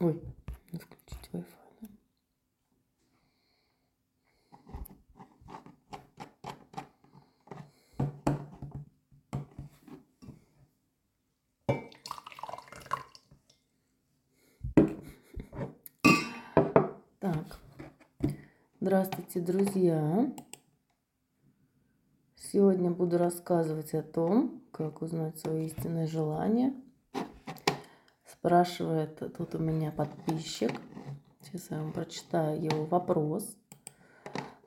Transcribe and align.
Ой, 0.00 0.22
надо 0.70 0.84
включить 0.84 1.28
Wi-Fi. 1.32 1.88
Так, 17.18 17.58
здравствуйте, 18.80 19.40
друзья. 19.40 20.32
Сегодня 22.36 22.92
буду 22.92 23.18
рассказывать 23.18 23.94
о 23.94 24.04
том, 24.04 24.62
как 24.70 25.02
узнать 25.02 25.40
свое 25.40 25.66
истинное 25.66 26.06
желание. 26.06 26.72
Спрашивает 28.48 29.22
тут 29.36 29.54
у 29.56 29.58
меня 29.58 29.90
подписчик. 29.90 30.70
Сейчас 31.42 31.70
я 31.70 31.82
вам 31.82 31.92
прочитаю 31.92 32.58
его 32.58 32.86
вопрос. 32.86 33.58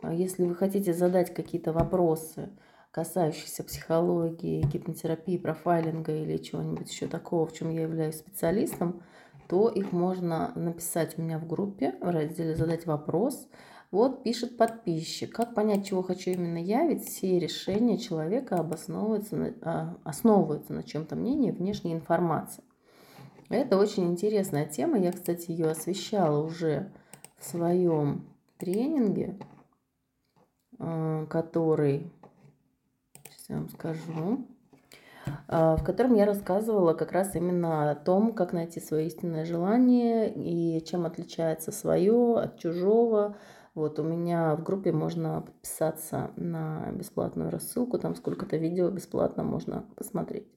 А 0.04 0.14
Если 0.14 0.44
вы 0.44 0.54
хотите 0.54 0.94
задать 0.94 1.34
какие-то 1.34 1.74
вопросы, 1.74 2.52
касающиеся 2.92 3.64
психологии, 3.64 4.62
гипнотерапии, 4.62 5.40
профайлинга 5.40 6.16
или 6.16 6.38
чего-нибудь 6.38 6.92
еще 6.92 7.08
такого, 7.08 7.48
в 7.48 7.54
чем 7.54 7.72
я 7.72 7.82
являюсь 7.82 8.20
специалистом, 8.20 9.02
то 9.50 9.68
их 9.68 9.92
можно 9.94 10.52
написать 10.54 11.18
у 11.18 11.24
меня 11.24 11.40
в 11.40 11.48
группе 11.48 11.96
в 12.02 12.08
разделе 12.08 12.56
«Задать 12.56 12.86
вопрос». 12.86 13.48
Вот 13.90 14.22
пишет 14.22 14.58
подписчик. 14.58 15.34
Как 15.34 15.56
понять, 15.56 15.88
чего 15.88 16.04
хочу 16.04 16.30
именно 16.30 16.60
я? 16.60 16.86
Ведь 16.86 17.04
все 17.04 17.40
решения 17.40 17.98
человека 17.98 18.58
обосновываются 18.58 19.36
на, 19.36 19.54
а, 19.64 19.98
основываются 20.04 20.72
на 20.72 20.84
чем-то 20.84 21.16
мнении 21.16 21.50
внешней 21.50 21.94
информации. 21.94 22.64
Это 23.52 23.78
очень 23.78 24.06
интересная 24.06 24.66
тема. 24.66 24.98
Я, 24.98 25.12
кстати, 25.12 25.52
ее 25.52 25.68
освещала 25.68 26.42
уже 26.42 26.90
в 27.38 27.44
своем 27.44 28.26
тренинге, 28.58 29.38
э, 30.80 31.26
который, 31.30 32.10
сейчас 33.26 33.50
я 33.50 33.56
вам 33.58 33.70
скажу, 33.70 34.46
а, 35.50 35.76
в 35.76 35.84
котором 35.84 36.16
я 36.16 36.26
рассказывала 36.26 36.94
как 36.94 37.12
раз 37.12 37.36
именно 37.36 37.92
о 37.92 37.96
том, 37.96 38.34
как 38.34 38.54
найти 38.54 38.80
свое 38.80 39.08
истинное 39.08 39.44
желание 39.44 40.34
и 40.34 40.84
чем 40.86 41.06
отличается 41.06 41.74
свое 41.74 42.40
от 42.40 42.58
чужого. 42.58 43.36
Вот 43.76 44.00
у 44.00 44.04
меня 44.04 44.56
в 44.56 44.64
группе 44.64 44.94
можно 44.94 45.42
подписаться 45.42 46.32
на 46.38 46.92
бесплатную 46.94 47.52
рассылку, 47.52 48.00
там 48.00 48.16
сколько-то 48.16 48.56
видео 48.56 48.90
бесплатно 48.90 49.44
можно 49.44 49.86
посмотреть. 49.96 50.48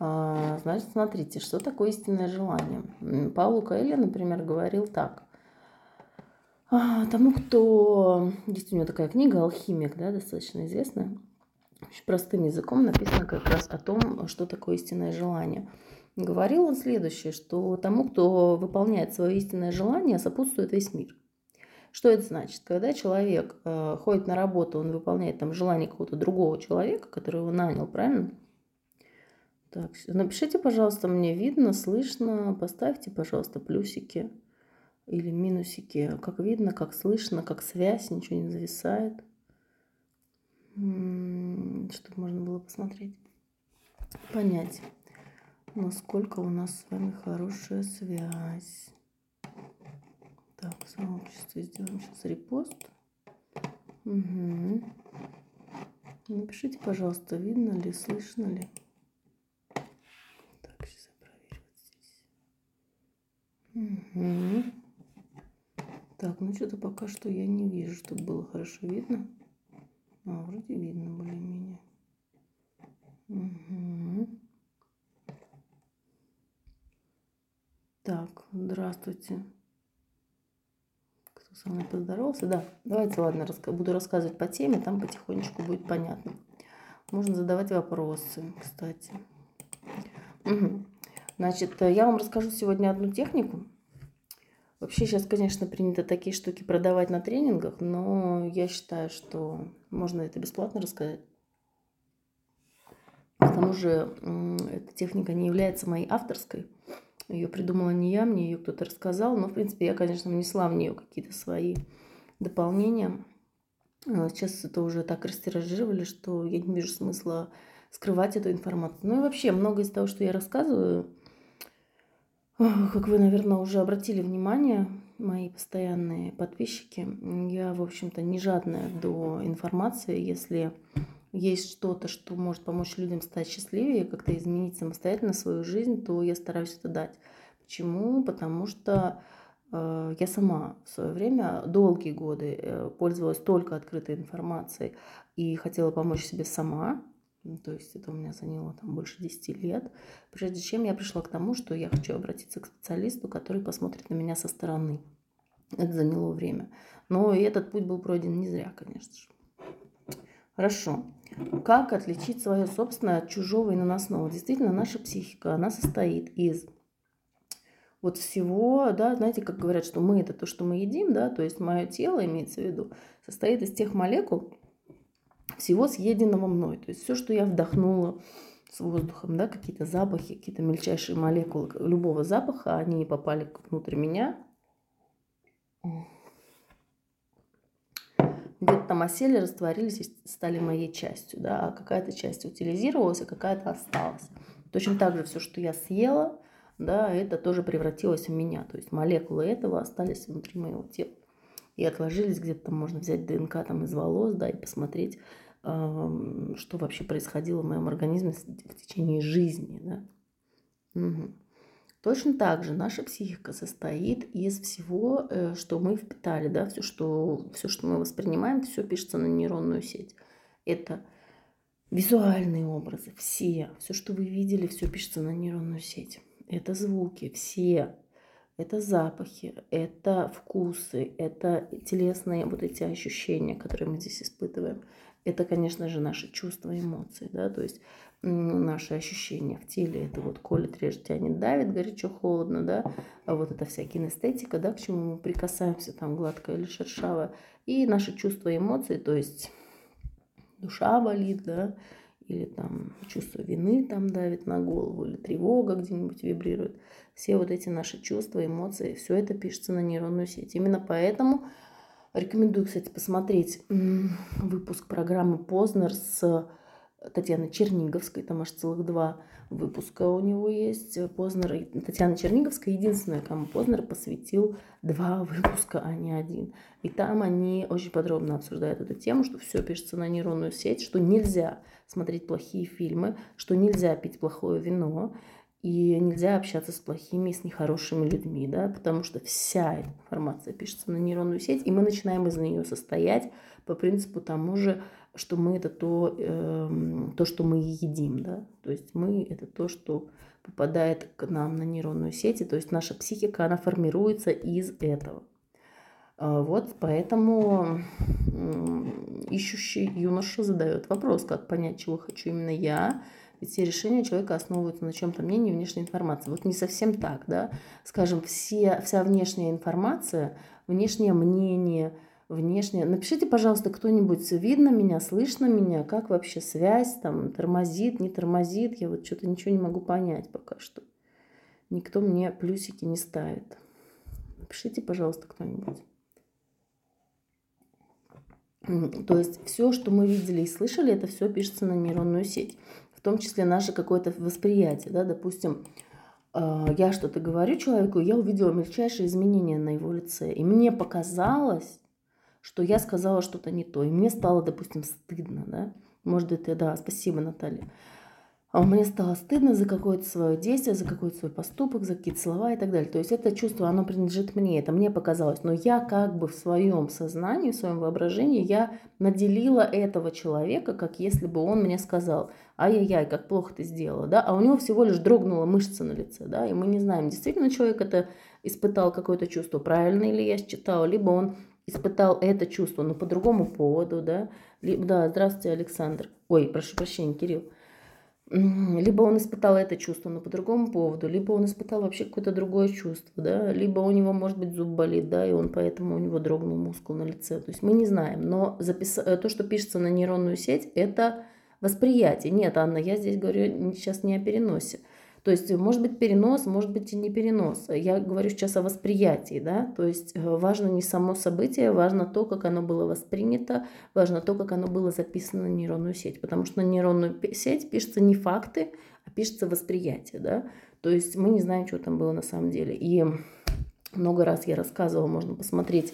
А, 0.00 0.58
Значит, 0.62 0.88
смотрите, 0.92 1.40
что 1.40 1.58
такое 1.58 1.90
истинное 1.90 2.26
желание. 2.26 2.82
М, 3.02 3.30
Пауло 3.32 3.60
Коэльо, 3.60 3.96
например, 3.96 4.42
говорил 4.42 4.86
так. 4.86 5.24
А, 6.70 7.04
Тому, 7.06 7.32
кто... 7.32 8.32
Есть 8.46 8.72
у 8.72 8.76
него 8.76 8.86
такая 8.86 9.08
книга 9.08 9.42
«Алхимик», 9.42 9.96
да, 9.96 10.10
достаточно 10.10 10.66
известная. 10.66 11.18
Очень 11.82 12.04
простым 12.06 12.44
языком 12.44 12.84
написано 12.84 13.26
как 13.26 13.46
раз 13.46 13.68
о 13.68 13.78
том, 13.78 14.26
что 14.26 14.46
такое 14.46 14.76
истинное 14.76 15.12
желание. 15.12 15.68
Говорил 16.16 16.64
он 16.64 16.76
следующее, 16.76 17.32
что 17.32 17.76
тому, 17.76 18.08
кто 18.08 18.56
выполняет 18.56 19.14
свое 19.14 19.36
истинное 19.36 19.72
желание, 19.72 20.18
сопутствует 20.18 20.72
весь 20.72 20.94
мир. 20.94 21.14
Что 21.92 22.08
это 22.08 22.22
значит? 22.22 22.62
Когда 22.64 22.92
человек 22.92 23.56
э, 23.64 23.96
ходит 24.00 24.26
на 24.26 24.34
работу, 24.34 24.78
он 24.78 24.92
выполняет 24.92 25.38
там 25.38 25.52
желание 25.52 25.88
какого-то 25.88 26.16
другого 26.16 26.58
человека, 26.58 27.08
который 27.08 27.40
его 27.40 27.50
нанял, 27.50 27.86
правильно? 27.86 28.30
Так, 29.70 29.92
напишите, 30.08 30.58
пожалуйста, 30.58 31.06
мне 31.06 31.34
видно, 31.34 31.72
слышно, 31.72 32.54
поставьте, 32.54 33.10
пожалуйста, 33.10 33.60
плюсики 33.60 34.30
или 35.06 35.30
минусики, 35.30 36.18
как 36.20 36.40
видно, 36.40 36.72
как 36.72 36.92
слышно, 36.92 37.42
как 37.42 37.62
связь, 37.62 38.10
ничего 38.10 38.40
не 38.40 38.48
зависает. 38.50 39.14
М, 40.76 41.88
Чтобы 41.92 42.20
можно 42.22 42.40
было 42.40 42.58
посмотреть, 42.58 43.14
понять, 44.32 44.80
насколько 45.74 46.40
у 46.40 46.48
нас 46.48 46.80
с 46.80 46.90
вами 46.90 47.12
хорошая 47.12 47.82
связь. 47.84 48.88
Так, 50.56 50.84
в 50.84 50.88
сообществе 50.88 51.62
сделаем 51.62 52.00
сейчас 52.00 52.24
репост. 52.24 52.76
Мгм. 54.04 54.84
Напишите, 56.28 56.78
пожалуйста, 56.78 57.36
видно 57.36 57.72
ли, 57.72 57.92
слышно 57.92 58.46
ли. 58.46 58.68
Так, 60.62 60.86
сейчас 60.86 61.08
я 61.08 61.26
проверю 61.26 61.64
Мгм. 63.74 64.72
Так, 66.16 66.40
ну 66.40 66.52
что-то 66.54 66.76
пока 66.76 67.06
что 67.08 67.28
я 67.28 67.46
не 67.46 67.68
вижу, 67.68 67.94
чтобы 67.94 68.24
было 68.24 68.44
хорошо 68.44 68.86
видно. 68.86 69.26
А, 70.26 70.42
вроде 70.42 70.74
видно 70.74 71.10
более-менее. 71.10 71.78
Мгм. 73.28 74.40
Так, 78.02 78.44
здравствуйте. 78.52 79.42
Кто 81.32 81.54
со 81.54 81.68
мной 81.68 81.84
поздоровался? 81.84 82.46
Да, 82.46 82.64
давайте, 82.84 83.20
ладно, 83.20 83.46
буду 83.66 83.92
рассказывать 83.92 84.36
по 84.36 84.46
теме, 84.46 84.80
там 84.80 85.00
потихонечку 85.00 85.62
будет 85.62 85.86
понятно. 85.86 86.32
Можно 87.12 87.34
задавать 87.34 87.70
вопросы, 87.70 88.52
кстати. 88.60 89.12
Мгм. 90.44 90.86
Значит, 91.40 91.80
э, 91.80 91.90
я 91.90 92.04
вам 92.04 92.18
расскажу 92.18 92.50
сегодня 92.50 92.90
одну 92.90 93.10
технику. 93.10 93.64
Вообще 94.78 95.06
сейчас, 95.06 95.24
конечно, 95.24 95.66
принято 95.66 96.04
такие 96.04 96.36
штуки 96.36 96.62
продавать 96.62 97.08
на 97.08 97.18
тренингах, 97.18 97.80
но 97.80 98.44
я 98.44 98.68
считаю, 98.68 99.08
что 99.08 99.66
можно 99.88 100.20
это 100.20 100.38
бесплатно 100.38 100.82
рассказать. 100.82 101.20
К 103.38 103.54
тому 103.54 103.72
же 103.72 104.12
эта 104.70 104.94
техника 104.94 105.32
не 105.32 105.46
является 105.46 105.88
моей 105.88 106.06
авторской. 106.10 106.66
Ее 107.26 107.48
придумала 107.48 107.88
не 107.88 108.12
я, 108.12 108.26
мне 108.26 108.50
ее 108.50 108.58
кто-то 108.58 108.84
рассказал. 108.84 109.34
Но, 109.34 109.48
в 109.48 109.54
принципе, 109.54 109.86
я, 109.86 109.94
конечно, 109.94 110.30
внесла 110.30 110.68
в 110.68 110.74
нее 110.74 110.92
какие-то 110.92 111.32
свои 111.32 111.74
дополнения. 112.38 113.24
А, 114.06 114.28
Сейчас 114.28 114.62
это 114.66 114.82
уже 114.82 115.04
так 115.04 115.24
растиражировали, 115.24 116.04
что 116.04 116.44
я 116.44 116.60
не 116.60 116.74
вижу 116.74 116.88
смысла 116.88 117.50
скрывать 117.90 118.36
эту 118.36 118.50
информацию. 118.50 119.00
Ну 119.04 119.16
и 119.16 119.22
вообще, 119.22 119.52
многое 119.52 119.86
из 119.86 119.90
того, 119.90 120.06
что 120.06 120.22
я 120.22 120.32
рассказываю, 120.32 121.08
как 122.92 123.08
вы, 123.08 123.18
наверное, 123.18 123.56
уже 123.56 123.80
обратили 123.80 124.20
внимание, 124.20 124.86
мои 125.16 125.48
постоянные 125.48 126.32
подписчики, 126.32 127.08
я, 127.50 127.72
в 127.72 127.80
общем-то, 127.80 128.20
не 128.20 128.38
жадная 128.38 128.90
до 129.00 129.40
информации. 129.42 130.20
Если 130.20 130.70
есть 131.32 131.70
что-то, 131.70 132.06
что 132.06 132.34
может 132.34 132.62
помочь 132.62 132.98
людям 132.98 133.22
стать 133.22 133.48
счастливее, 133.48 134.04
как-то 134.04 134.36
изменить 134.36 134.76
самостоятельно 134.76 135.32
свою 135.32 135.64
жизнь, 135.64 136.04
то 136.04 136.22
я 136.22 136.34
стараюсь 136.34 136.76
это 136.78 136.88
дать. 136.88 137.18
Почему? 137.62 138.22
Потому 138.24 138.66
что 138.66 139.22
э, 139.72 140.14
я 140.18 140.26
сама 140.26 140.76
в 140.84 140.90
свое 140.90 141.12
время 141.12 141.62
долгие 141.66 142.12
годы 142.12 142.58
э, 142.60 142.90
пользовалась 142.98 143.38
только 143.38 143.74
открытой 143.74 144.16
информацией 144.16 144.92
и 145.34 145.56
хотела 145.56 145.90
помочь 145.90 146.24
себе 146.24 146.44
сама. 146.44 147.00
Ну, 147.42 147.56
То 147.58 147.72
есть 147.72 147.96
это 147.96 148.10
у 148.10 148.14
меня 148.14 148.32
заняло 148.32 148.74
там 148.74 148.94
больше 148.94 149.22
10 149.22 149.48
лет. 149.56 149.90
Прежде 150.30 150.60
чем 150.60 150.84
я 150.84 150.94
пришла 150.94 151.22
к 151.22 151.28
тому, 151.28 151.54
что 151.54 151.74
я 151.74 151.88
хочу 151.88 152.14
обратиться 152.14 152.60
к 152.60 152.66
специалисту, 152.66 153.28
который 153.28 153.62
посмотрит 153.62 154.10
на 154.10 154.14
меня 154.14 154.36
со 154.36 154.48
стороны. 154.48 155.00
Это 155.72 155.92
заняло 155.92 156.32
время. 156.32 156.70
Но 157.08 157.32
и 157.32 157.42
этот 157.42 157.70
путь 157.70 157.84
был 157.84 157.98
пройден 157.98 158.38
не 158.38 158.48
зря, 158.48 158.72
конечно 158.76 159.14
же. 159.14 159.28
Хорошо. 160.54 161.04
Как 161.64 161.92
отличить 161.92 162.42
свое 162.42 162.66
собственное 162.66 163.18
от 163.18 163.28
чужого 163.28 163.70
и 163.70 163.76
наносного? 163.76 164.30
Действительно, 164.30 164.72
наша 164.72 164.98
психика, 164.98 165.54
она 165.54 165.70
состоит 165.70 166.28
из 166.36 166.66
вот 168.02 168.16
всего, 168.16 168.92
да, 168.92 169.14
знаете, 169.14 169.42
как 169.42 169.58
говорят, 169.58 169.84
что 169.84 170.00
мы 170.00 170.20
это 170.20 170.32
то, 170.32 170.46
что 170.46 170.64
мы 170.64 170.76
едим, 170.76 171.12
да, 171.12 171.28
то 171.28 171.42
есть 171.42 171.60
мое 171.60 171.86
тело, 171.86 172.24
имеется 172.24 172.60
в 172.60 172.64
виду, 172.64 172.90
состоит 173.24 173.62
из 173.62 173.72
тех 173.72 173.92
молекул, 173.92 174.54
всего 175.60 175.86
съеденного 175.86 176.46
мной. 176.46 176.78
То 176.78 176.86
есть 176.88 177.04
все, 177.04 177.14
что 177.14 177.32
я 177.32 177.44
вдохнула 177.44 178.20
с 178.72 178.80
воздухом, 178.80 179.36
да, 179.36 179.46
какие-то 179.46 179.84
запахи, 179.84 180.34
какие-то 180.34 180.62
мельчайшие 180.62 181.16
молекулы 181.16 181.70
любого 181.78 182.24
запаха, 182.24 182.76
они 182.76 183.04
попали 183.04 183.50
внутрь 183.68 183.96
меня, 183.96 184.38
где-то 188.60 188.84
там 188.88 189.02
осели, 189.02 189.38
растворились 189.38 190.00
и 190.00 190.28
стали 190.28 190.58
моей 190.58 190.92
частью, 190.92 191.40
да, 191.40 191.68
а 191.68 191.72
какая-то 191.72 192.12
часть 192.12 192.44
утилизировалась, 192.44 193.22
а 193.22 193.26
какая-то 193.26 193.70
осталась. 193.70 194.28
Точно 194.72 194.96
так 194.98 195.16
же 195.16 195.24
все, 195.24 195.40
что 195.40 195.60
я 195.60 195.72
съела, 195.72 196.38
да, 196.78 197.12
это 197.12 197.38
тоже 197.38 197.62
превратилось 197.62 198.28
в 198.28 198.32
меня, 198.32 198.64
то 198.64 198.76
есть 198.76 198.92
молекулы 198.92 199.46
этого 199.46 199.80
остались 199.80 200.28
внутри 200.28 200.60
моего 200.60 200.82
тела 200.84 201.10
и 201.80 201.84
отложились 201.86 202.38
где-то 202.38 202.66
там 202.66 202.74
можно 202.74 203.00
взять 203.00 203.24
ДНК 203.24 203.64
там 203.66 203.84
из 203.84 203.94
волос, 203.94 204.34
да, 204.34 204.50
и 204.50 204.56
посмотреть, 204.56 205.18
что 205.62 206.78
вообще 206.78 207.04
происходило 207.04 207.62
в 207.62 207.66
моем 207.66 207.86
организме 207.88 208.32
в 208.32 208.74
течение 208.74 209.20
жизни, 209.20 209.80
да. 209.82 210.04
Мгм. 210.94 211.36
Точно 212.02 212.32
так 212.32 212.64
же 212.64 212.72
наша 212.72 213.02
психика 213.02 213.52
состоит 213.52 214.24
из 214.34 214.58
всего, 214.60 215.26
э, 215.28 215.54
что 215.54 215.78
мы 215.78 215.96
впитали, 215.96 216.48
да, 216.48 216.66
все, 216.66 216.80
что, 216.80 217.50
все, 217.54 217.68
что 217.68 217.86
мы 217.86 217.98
воспринимаем, 217.98 218.62
все 218.62 218.82
пишется 218.82 219.18
на 219.18 219.26
нейронную 219.26 219.82
сеть. 219.82 220.14
Это 220.64 221.04
визуальные 221.90 222.66
образы, 222.66 223.12
все, 223.18 223.70
все, 223.78 223.92
что 223.92 224.14
вы 224.14 224.24
видели, 224.24 224.66
все 224.66 224.88
пишется 224.88 225.20
на 225.20 225.34
нейронную 225.34 225.80
сеть. 225.80 226.20
Это 226.48 226.72
звуки, 226.72 227.28
все, 227.28 227.94
это 228.56 228.80
запахи, 228.80 229.54
это 229.70 230.32
вкусы, 230.34 231.12
это 231.18 231.68
телесные 231.84 232.46
вот 232.46 232.62
эти 232.62 232.82
ощущения, 232.82 233.56
которые 233.56 233.90
мы 233.90 234.00
здесь 234.00 234.22
испытываем. 234.22 234.84
Это, 235.24 235.44
конечно 235.44 235.88
же, 235.88 236.00
наши 236.00 236.30
чувства, 236.32 236.78
эмоции, 236.78 237.28
да, 237.32 237.50
то 237.50 237.62
есть 237.62 237.80
наши 238.22 238.94
ощущения 238.94 239.56
в 239.56 239.66
теле. 239.66 240.06
Это 240.06 240.20
вот 240.20 240.38
колет, 240.38 240.80
режет, 240.82 241.04
тянет, 241.04 241.38
давит, 241.38 241.72
горячо, 241.72 242.08
холодно, 242.08 242.62
да. 242.62 242.84
А 243.26 243.34
вот 243.34 243.50
это 243.50 243.64
вся 243.64 243.84
кинестетика, 243.84 244.58
да, 244.58 244.72
к 244.72 244.80
чему 244.80 245.12
мы 245.12 245.18
прикасаемся, 245.18 245.92
там 245.92 246.16
гладкое 246.16 246.56
или 246.56 246.66
шершавое. 246.66 247.32
И 247.66 247.86
наши 247.86 248.14
чувства, 248.16 248.54
эмоции, 248.54 248.96
то 248.96 249.14
есть 249.14 249.52
душа 250.58 251.00
болит, 251.00 251.42
да, 251.44 251.74
или 252.28 252.44
там 252.44 252.92
чувство 253.08 253.42
вины 253.42 253.84
там 253.84 254.08
давит 254.08 254.46
на 254.46 254.60
голову, 254.60 255.04
или 255.04 255.16
тревога 255.16 255.74
где-нибудь 255.74 256.22
вибрирует. 256.22 256.76
Все 257.14 257.36
вот 257.36 257.50
эти 257.50 257.68
наши 257.68 258.00
чувства, 258.00 258.44
эмоции, 258.44 258.94
все 258.94 259.16
это 259.16 259.34
пишется 259.34 259.72
на 259.72 259.80
нейронную 259.80 260.26
сеть. 260.26 260.54
Именно 260.54 260.84
поэтому 260.86 261.44
рекомендую, 262.14 262.66
кстати, 262.66 262.88
посмотреть 262.88 263.62
выпуск 263.68 264.86
программы 264.86 265.38
Познер 265.38 265.92
с 265.92 266.48
Татьяны 267.14 267.48
Черниговской, 267.50 268.22
там 268.22 268.42
аж 268.42 268.50
целых 268.50 268.84
два 268.84 269.22
выпуска 269.48 270.08
у 270.08 270.20
него 270.20 270.48
есть. 270.48 270.98
Познер, 271.16 271.66
Татьяна 271.84 272.16
Черниговская 272.16 272.74
единственная, 272.74 273.20
кому 273.20 273.46
Познер 273.46 273.82
посвятил 273.82 274.56
два 274.82 275.24
выпуска, 275.24 275.80
а 275.80 275.94
не 275.94 276.12
один. 276.12 276.54
И 276.82 276.88
там 276.88 277.22
они 277.22 277.66
очень 277.68 277.90
подробно 277.90 278.36
обсуждают 278.36 278.80
эту 278.80 278.94
тему, 278.94 279.24
что 279.24 279.38
все 279.38 279.62
пишется 279.62 279.96
на 279.96 280.08
нейронную 280.08 280.52
сеть, 280.52 280.82
что 280.82 281.00
нельзя 281.00 281.58
смотреть 281.86 282.26
плохие 282.26 282.64
фильмы, 282.64 283.16
что 283.36 283.56
нельзя 283.56 283.96
пить 283.96 284.20
плохое 284.20 284.60
вино, 284.60 285.14
и 285.62 285.98
нельзя 286.00 286.36
общаться 286.36 286.72
с 286.72 286.78
плохими, 286.78 287.32
с 287.32 287.44
нехорошими 287.44 288.08
людьми, 288.08 288.46
да, 288.46 288.68
потому 288.68 289.02
что 289.02 289.20
вся 289.20 289.82
информация 289.82 290.54
пишется 290.54 290.90
на 290.90 290.96
нейронную 290.96 291.40
сеть, 291.40 291.66
и 291.66 291.70
мы 291.70 291.82
начинаем 291.82 292.26
из 292.26 292.36
нее 292.38 292.64
состоять 292.64 293.30
по 293.66 293.74
принципу 293.74 294.20
тому 294.20 294.56
же, 294.56 294.82
что 295.14 295.36
мы 295.36 295.56
это 295.56 295.68
то, 295.68 296.14
э, 296.18 297.10
то, 297.16 297.24
что 297.24 297.44
мы 297.44 297.58
едим, 297.58 298.20
да, 298.20 298.46
то 298.62 298.70
есть 298.70 298.94
мы 298.94 299.22
это 299.22 299.46
то, 299.46 299.68
что 299.68 300.08
попадает 300.42 301.08
к 301.16 301.28
нам 301.28 301.56
на 301.56 301.64
нейронную 301.64 302.12
сеть, 302.12 302.48
то 302.48 302.56
есть 302.56 302.72
наша 302.72 302.94
психика, 302.94 303.44
она 303.44 303.58
формируется 303.58 304.30
из 304.30 304.72
этого. 304.80 305.22
А 306.16 306.42
вот 306.42 306.76
поэтому 306.80 307.80
ищущий 309.30 309.90
юноша 309.94 310.42
задает 310.42 310.88
вопрос, 310.88 311.24
как 311.24 311.46
понять, 311.46 311.78
чего 311.78 311.98
хочу 311.98 312.30
именно 312.30 312.54
я, 312.54 313.02
ведь 313.40 313.50
все 313.50 313.64
решения 313.64 314.04
человека 314.04 314.34
основываются 314.34 314.84
на 314.84 314.92
чем-то 314.92 315.22
мнении 315.22 315.52
внешней 315.52 315.82
информации. 315.82 316.30
Вот 316.30 316.44
не 316.44 316.52
совсем 316.52 316.94
так, 316.94 317.24
да. 317.26 317.50
Скажем, 317.84 318.20
все, 318.20 318.80
вся 318.84 319.02
внешняя 319.02 319.50
информация, 319.50 320.36
внешнее 320.66 321.14
мнение, 321.14 321.94
внешнее. 322.28 322.84
Напишите, 322.84 323.26
пожалуйста, 323.26 323.70
кто-нибудь, 323.70 324.30
видно 324.32 324.68
меня, 324.68 325.00
слышно 325.00 325.46
меня, 325.46 325.84
как 325.84 326.10
вообще 326.10 326.40
связь, 326.40 326.94
там, 327.00 327.32
тормозит, 327.32 327.98
не 327.98 328.10
тормозит. 328.10 328.80
Я 328.80 328.90
вот 328.90 329.06
что-то 329.06 329.26
ничего 329.26 329.52
не 329.52 329.60
могу 329.60 329.80
понять 329.80 330.28
пока 330.28 330.58
что. 330.58 330.82
Никто 331.70 332.00
мне 332.00 332.30
плюсики 332.30 332.84
не 332.84 332.96
ставит. 332.96 333.56
Напишите, 334.38 334.82
пожалуйста, 334.82 335.26
кто-нибудь. 335.28 335.78
То 339.06 339.16
есть 339.16 339.44
все, 339.46 339.72
что 339.72 339.90
мы 339.90 340.06
видели 340.06 340.42
и 340.42 340.46
слышали, 340.46 340.92
это 340.92 341.06
все 341.06 341.28
пишется 341.28 341.64
на 341.64 341.72
нейронную 341.72 342.24
сеть 342.24 342.58
в 343.00 343.02
том 343.02 343.16
числе 343.16 343.46
наше 343.46 343.72
какое-то 343.72 344.12
восприятие, 344.18 344.92
да, 344.92 345.04
допустим, 345.04 345.64
а, 346.34 346.66
я 346.76 346.92
что-то 346.92 347.18
говорю 347.18 347.56
человеку, 347.56 347.98
я 347.98 348.14
увидела 348.14 348.52
мельчайшие 348.52 349.06
изменения 349.06 349.56
на 349.56 349.70
его 349.70 349.90
лице, 349.90 350.30
и 350.30 350.44
мне 350.44 350.70
показалось, 350.70 351.80
что 352.42 352.62
я 352.62 352.78
сказала 352.78 353.22
что-то 353.22 353.50
не 353.50 353.64
то, 353.64 353.84
и 353.84 353.88
мне 353.90 354.10
стало, 354.10 354.42
допустим, 354.42 354.84
стыдно, 354.84 355.44
да, 355.46 355.72
может 356.04 356.30
это, 356.30 356.54
да, 356.54 356.76
спасибо, 356.76 357.22
Наталья, 357.22 357.70
а 358.52 358.62
мне 358.62 358.84
стало 358.84 359.14
стыдно 359.14 359.54
за 359.54 359.64
какое-то 359.64 360.04
свое 360.04 360.36
действие, 360.36 360.74
за 360.74 360.84
какой-то 360.84 361.16
свой 361.16 361.30
поступок, 361.30 361.84
за 361.84 361.94
какие-то 361.94 362.20
слова 362.20 362.52
и 362.52 362.56
так 362.56 362.72
далее. 362.72 362.90
То 362.90 362.98
есть 362.98 363.12
это 363.12 363.30
чувство, 363.30 363.68
оно 363.68 363.84
принадлежит 363.84 364.34
мне, 364.34 364.58
это 364.58 364.72
мне 364.72 364.90
показалось. 364.90 365.44
Но 365.44 365.52
я 365.52 365.78
как 365.78 366.18
бы 366.18 366.26
в 366.26 366.34
своем 366.34 366.88
сознании, 366.88 367.52
в 367.52 367.56
своем 367.56 367.78
воображении, 367.78 368.44
я 368.44 368.72
наделила 368.98 369.60
этого 369.60 370.10
человека, 370.10 370.74
как 370.74 370.98
если 370.98 371.26
бы 371.26 371.40
он 371.40 371.62
мне 371.62 371.78
сказал, 371.78 372.30
ай-яй-яй, 372.58 373.06
как 373.06 373.28
плохо 373.28 373.54
ты 373.54 373.62
сделала, 373.62 374.08
да, 374.08 374.20
а 374.20 374.34
у 374.34 374.40
него 374.40 374.56
всего 374.56 374.82
лишь 374.82 374.98
дрогнула 374.98 375.46
мышца 375.46 375.84
на 375.84 375.92
лице, 375.92 376.26
да, 376.26 376.46
и 376.46 376.52
мы 376.52 376.66
не 376.66 376.80
знаем, 376.80 377.08
действительно 377.08 377.50
человек 377.50 377.80
это 377.80 378.08
испытал 378.42 378.92
какое-то 378.92 379.28
чувство, 379.28 379.60
правильно 379.60 380.02
ли 380.10 380.26
я 380.26 380.38
считала, 380.38 380.84
либо 380.84 381.10
он 381.10 381.36
испытал 381.66 382.18
это 382.20 382.46
чувство, 382.46 382.82
но 382.82 382.94
по 382.94 383.06
другому 383.06 383.46
поводу, 383.46 384.02
да, 384.02 384.28
либо, 384.60 384.84
да, 384.84 385.08
здравствуйте, 385.08 385.52
Александр, 385.52 386.08
ой, 386.28 386.48
прошу 386.48 386.76
прощения, 386.76 387.14
Кирилл, 387.14 387.44
либо 388.30 389.02
он 389.02 389.16
испытал 389.16 389.56
это 389.56 389.76
чувство, 389.76 390.08
но 390.08 390.20
по 390.20 390.30
другому 390.30 390.70
поводу, 390.70 391.08
либо 391.08 391.32
он 391.32 391.46
испытал 391.46 391.82
вообще 391.82 392.04
какое-то 392.04 392.30
другое 392.30 392.68
чувство, 392.68 393.10
да, 393.16 393.52
либо 393.52 393.80
у 393.80 393.90
него, 393.90 394.12
может 394.12 394.38
быть, 394.38 394.52
зуб 394.52 394.68
болит, 394.68 395.08
да, 395.08 395.26
и 395.26 395.32
он 395.32 395.48
поэтому 395.48 395.96
у 395.96 395.98
него 395.98 396.20
дрогнул 396.20 396.56
мускул 396.56 396.94
на 396.94 397.02
лице. 397.02 397.40
То 397.40 397.50
есть 397.50 397.62
мы 397.62 397.72
не 397.72 397.86
знаем, 397.86 398.28
но 398.28 398.56
запис... 398.60 398.98
Э, 398.98 399.16
то, 399.16 399.28
что 399.28 399.42
пишется 399.42 399.80
на 399.80 399.88
нейронную 399.88 400.36
сеть, 400.36 400.70
это 400.76 401.24
восприятие. 401.60 402.32
Нет, 402.32 402.56
Анна, 402.56 402.78
я 402.78 402.96
здесь 402.96 403.18
говорю 403.18 403.72
сейчас 403.72 404.04
не 404.04 404.14
о 404.14 404.20
переносе. 404.20 404.78
То 405.22 405.30
есть, 405.30 405.52
может 405.52 405.82
быть, 405.82 405.98
перенос, 405.98 406.46
может 406.46 406.70
быть, 406.70 406.92
и 406.92 406.96
не 406.96 407.10
перенос. 407.10 407.66
Я 407.68 408.00
говорю 408.00 408.30
сейчас 408.30 408.56
о 408.56 408.62
восприятии, 408.62 409.38
да, 409.38 409.72
то 409.76 409.86
есть 409.86 410.12
э, 410.14 410.20
важно 410.20 410.68
не 410.68 410.80
само 410.80 411.14
событие, 411.14 411.72
важно 411.72 412.06
то, 412.06 412.24
как 412.24 412.46
оно 412.46 412.62
было 412.62 412.86
воспринято, 412.86 413.66
важно 413.94 414.20
то, 414.20 414.34
как 414.34 414.52
оно 414.52 414.66
было 414.66 414.90
записано 414.90 415.42
на 415.42 415.48
нейронную 415.48 415.94
сеть, 415.94 416.20
потому 416.20 416.44
что 416.46 416.62
на 416.62 416.66
нейронную 416.66 417.18
сеть 417.34 417.70
пишутся 417.70 418.00
не 418.00 418.14
факты, 418.14 418.72
а 419.04 419.10
пишется 419.10 419.46
восприятие, 419.46 420.20
да, 420.20 420.44
то 420.80 420.88
есть 420.88 421.16
мы 421.16 421.28
не 421.30 421.40
знаем, 421.40 421.66
что 421.66 421.78
там 421.78 421.98
было 421.98 422.12
на 422.12 422.22
самом 422.22 422.50
деле. 422.50 422.74
И 422.74 423.04
много 423.94 424.24
раз 424.24 424.46
я 424.46 424.56
рассказывала, 424.56 425.06
можно 425.06 425.34
посмотреть 425.34 425.92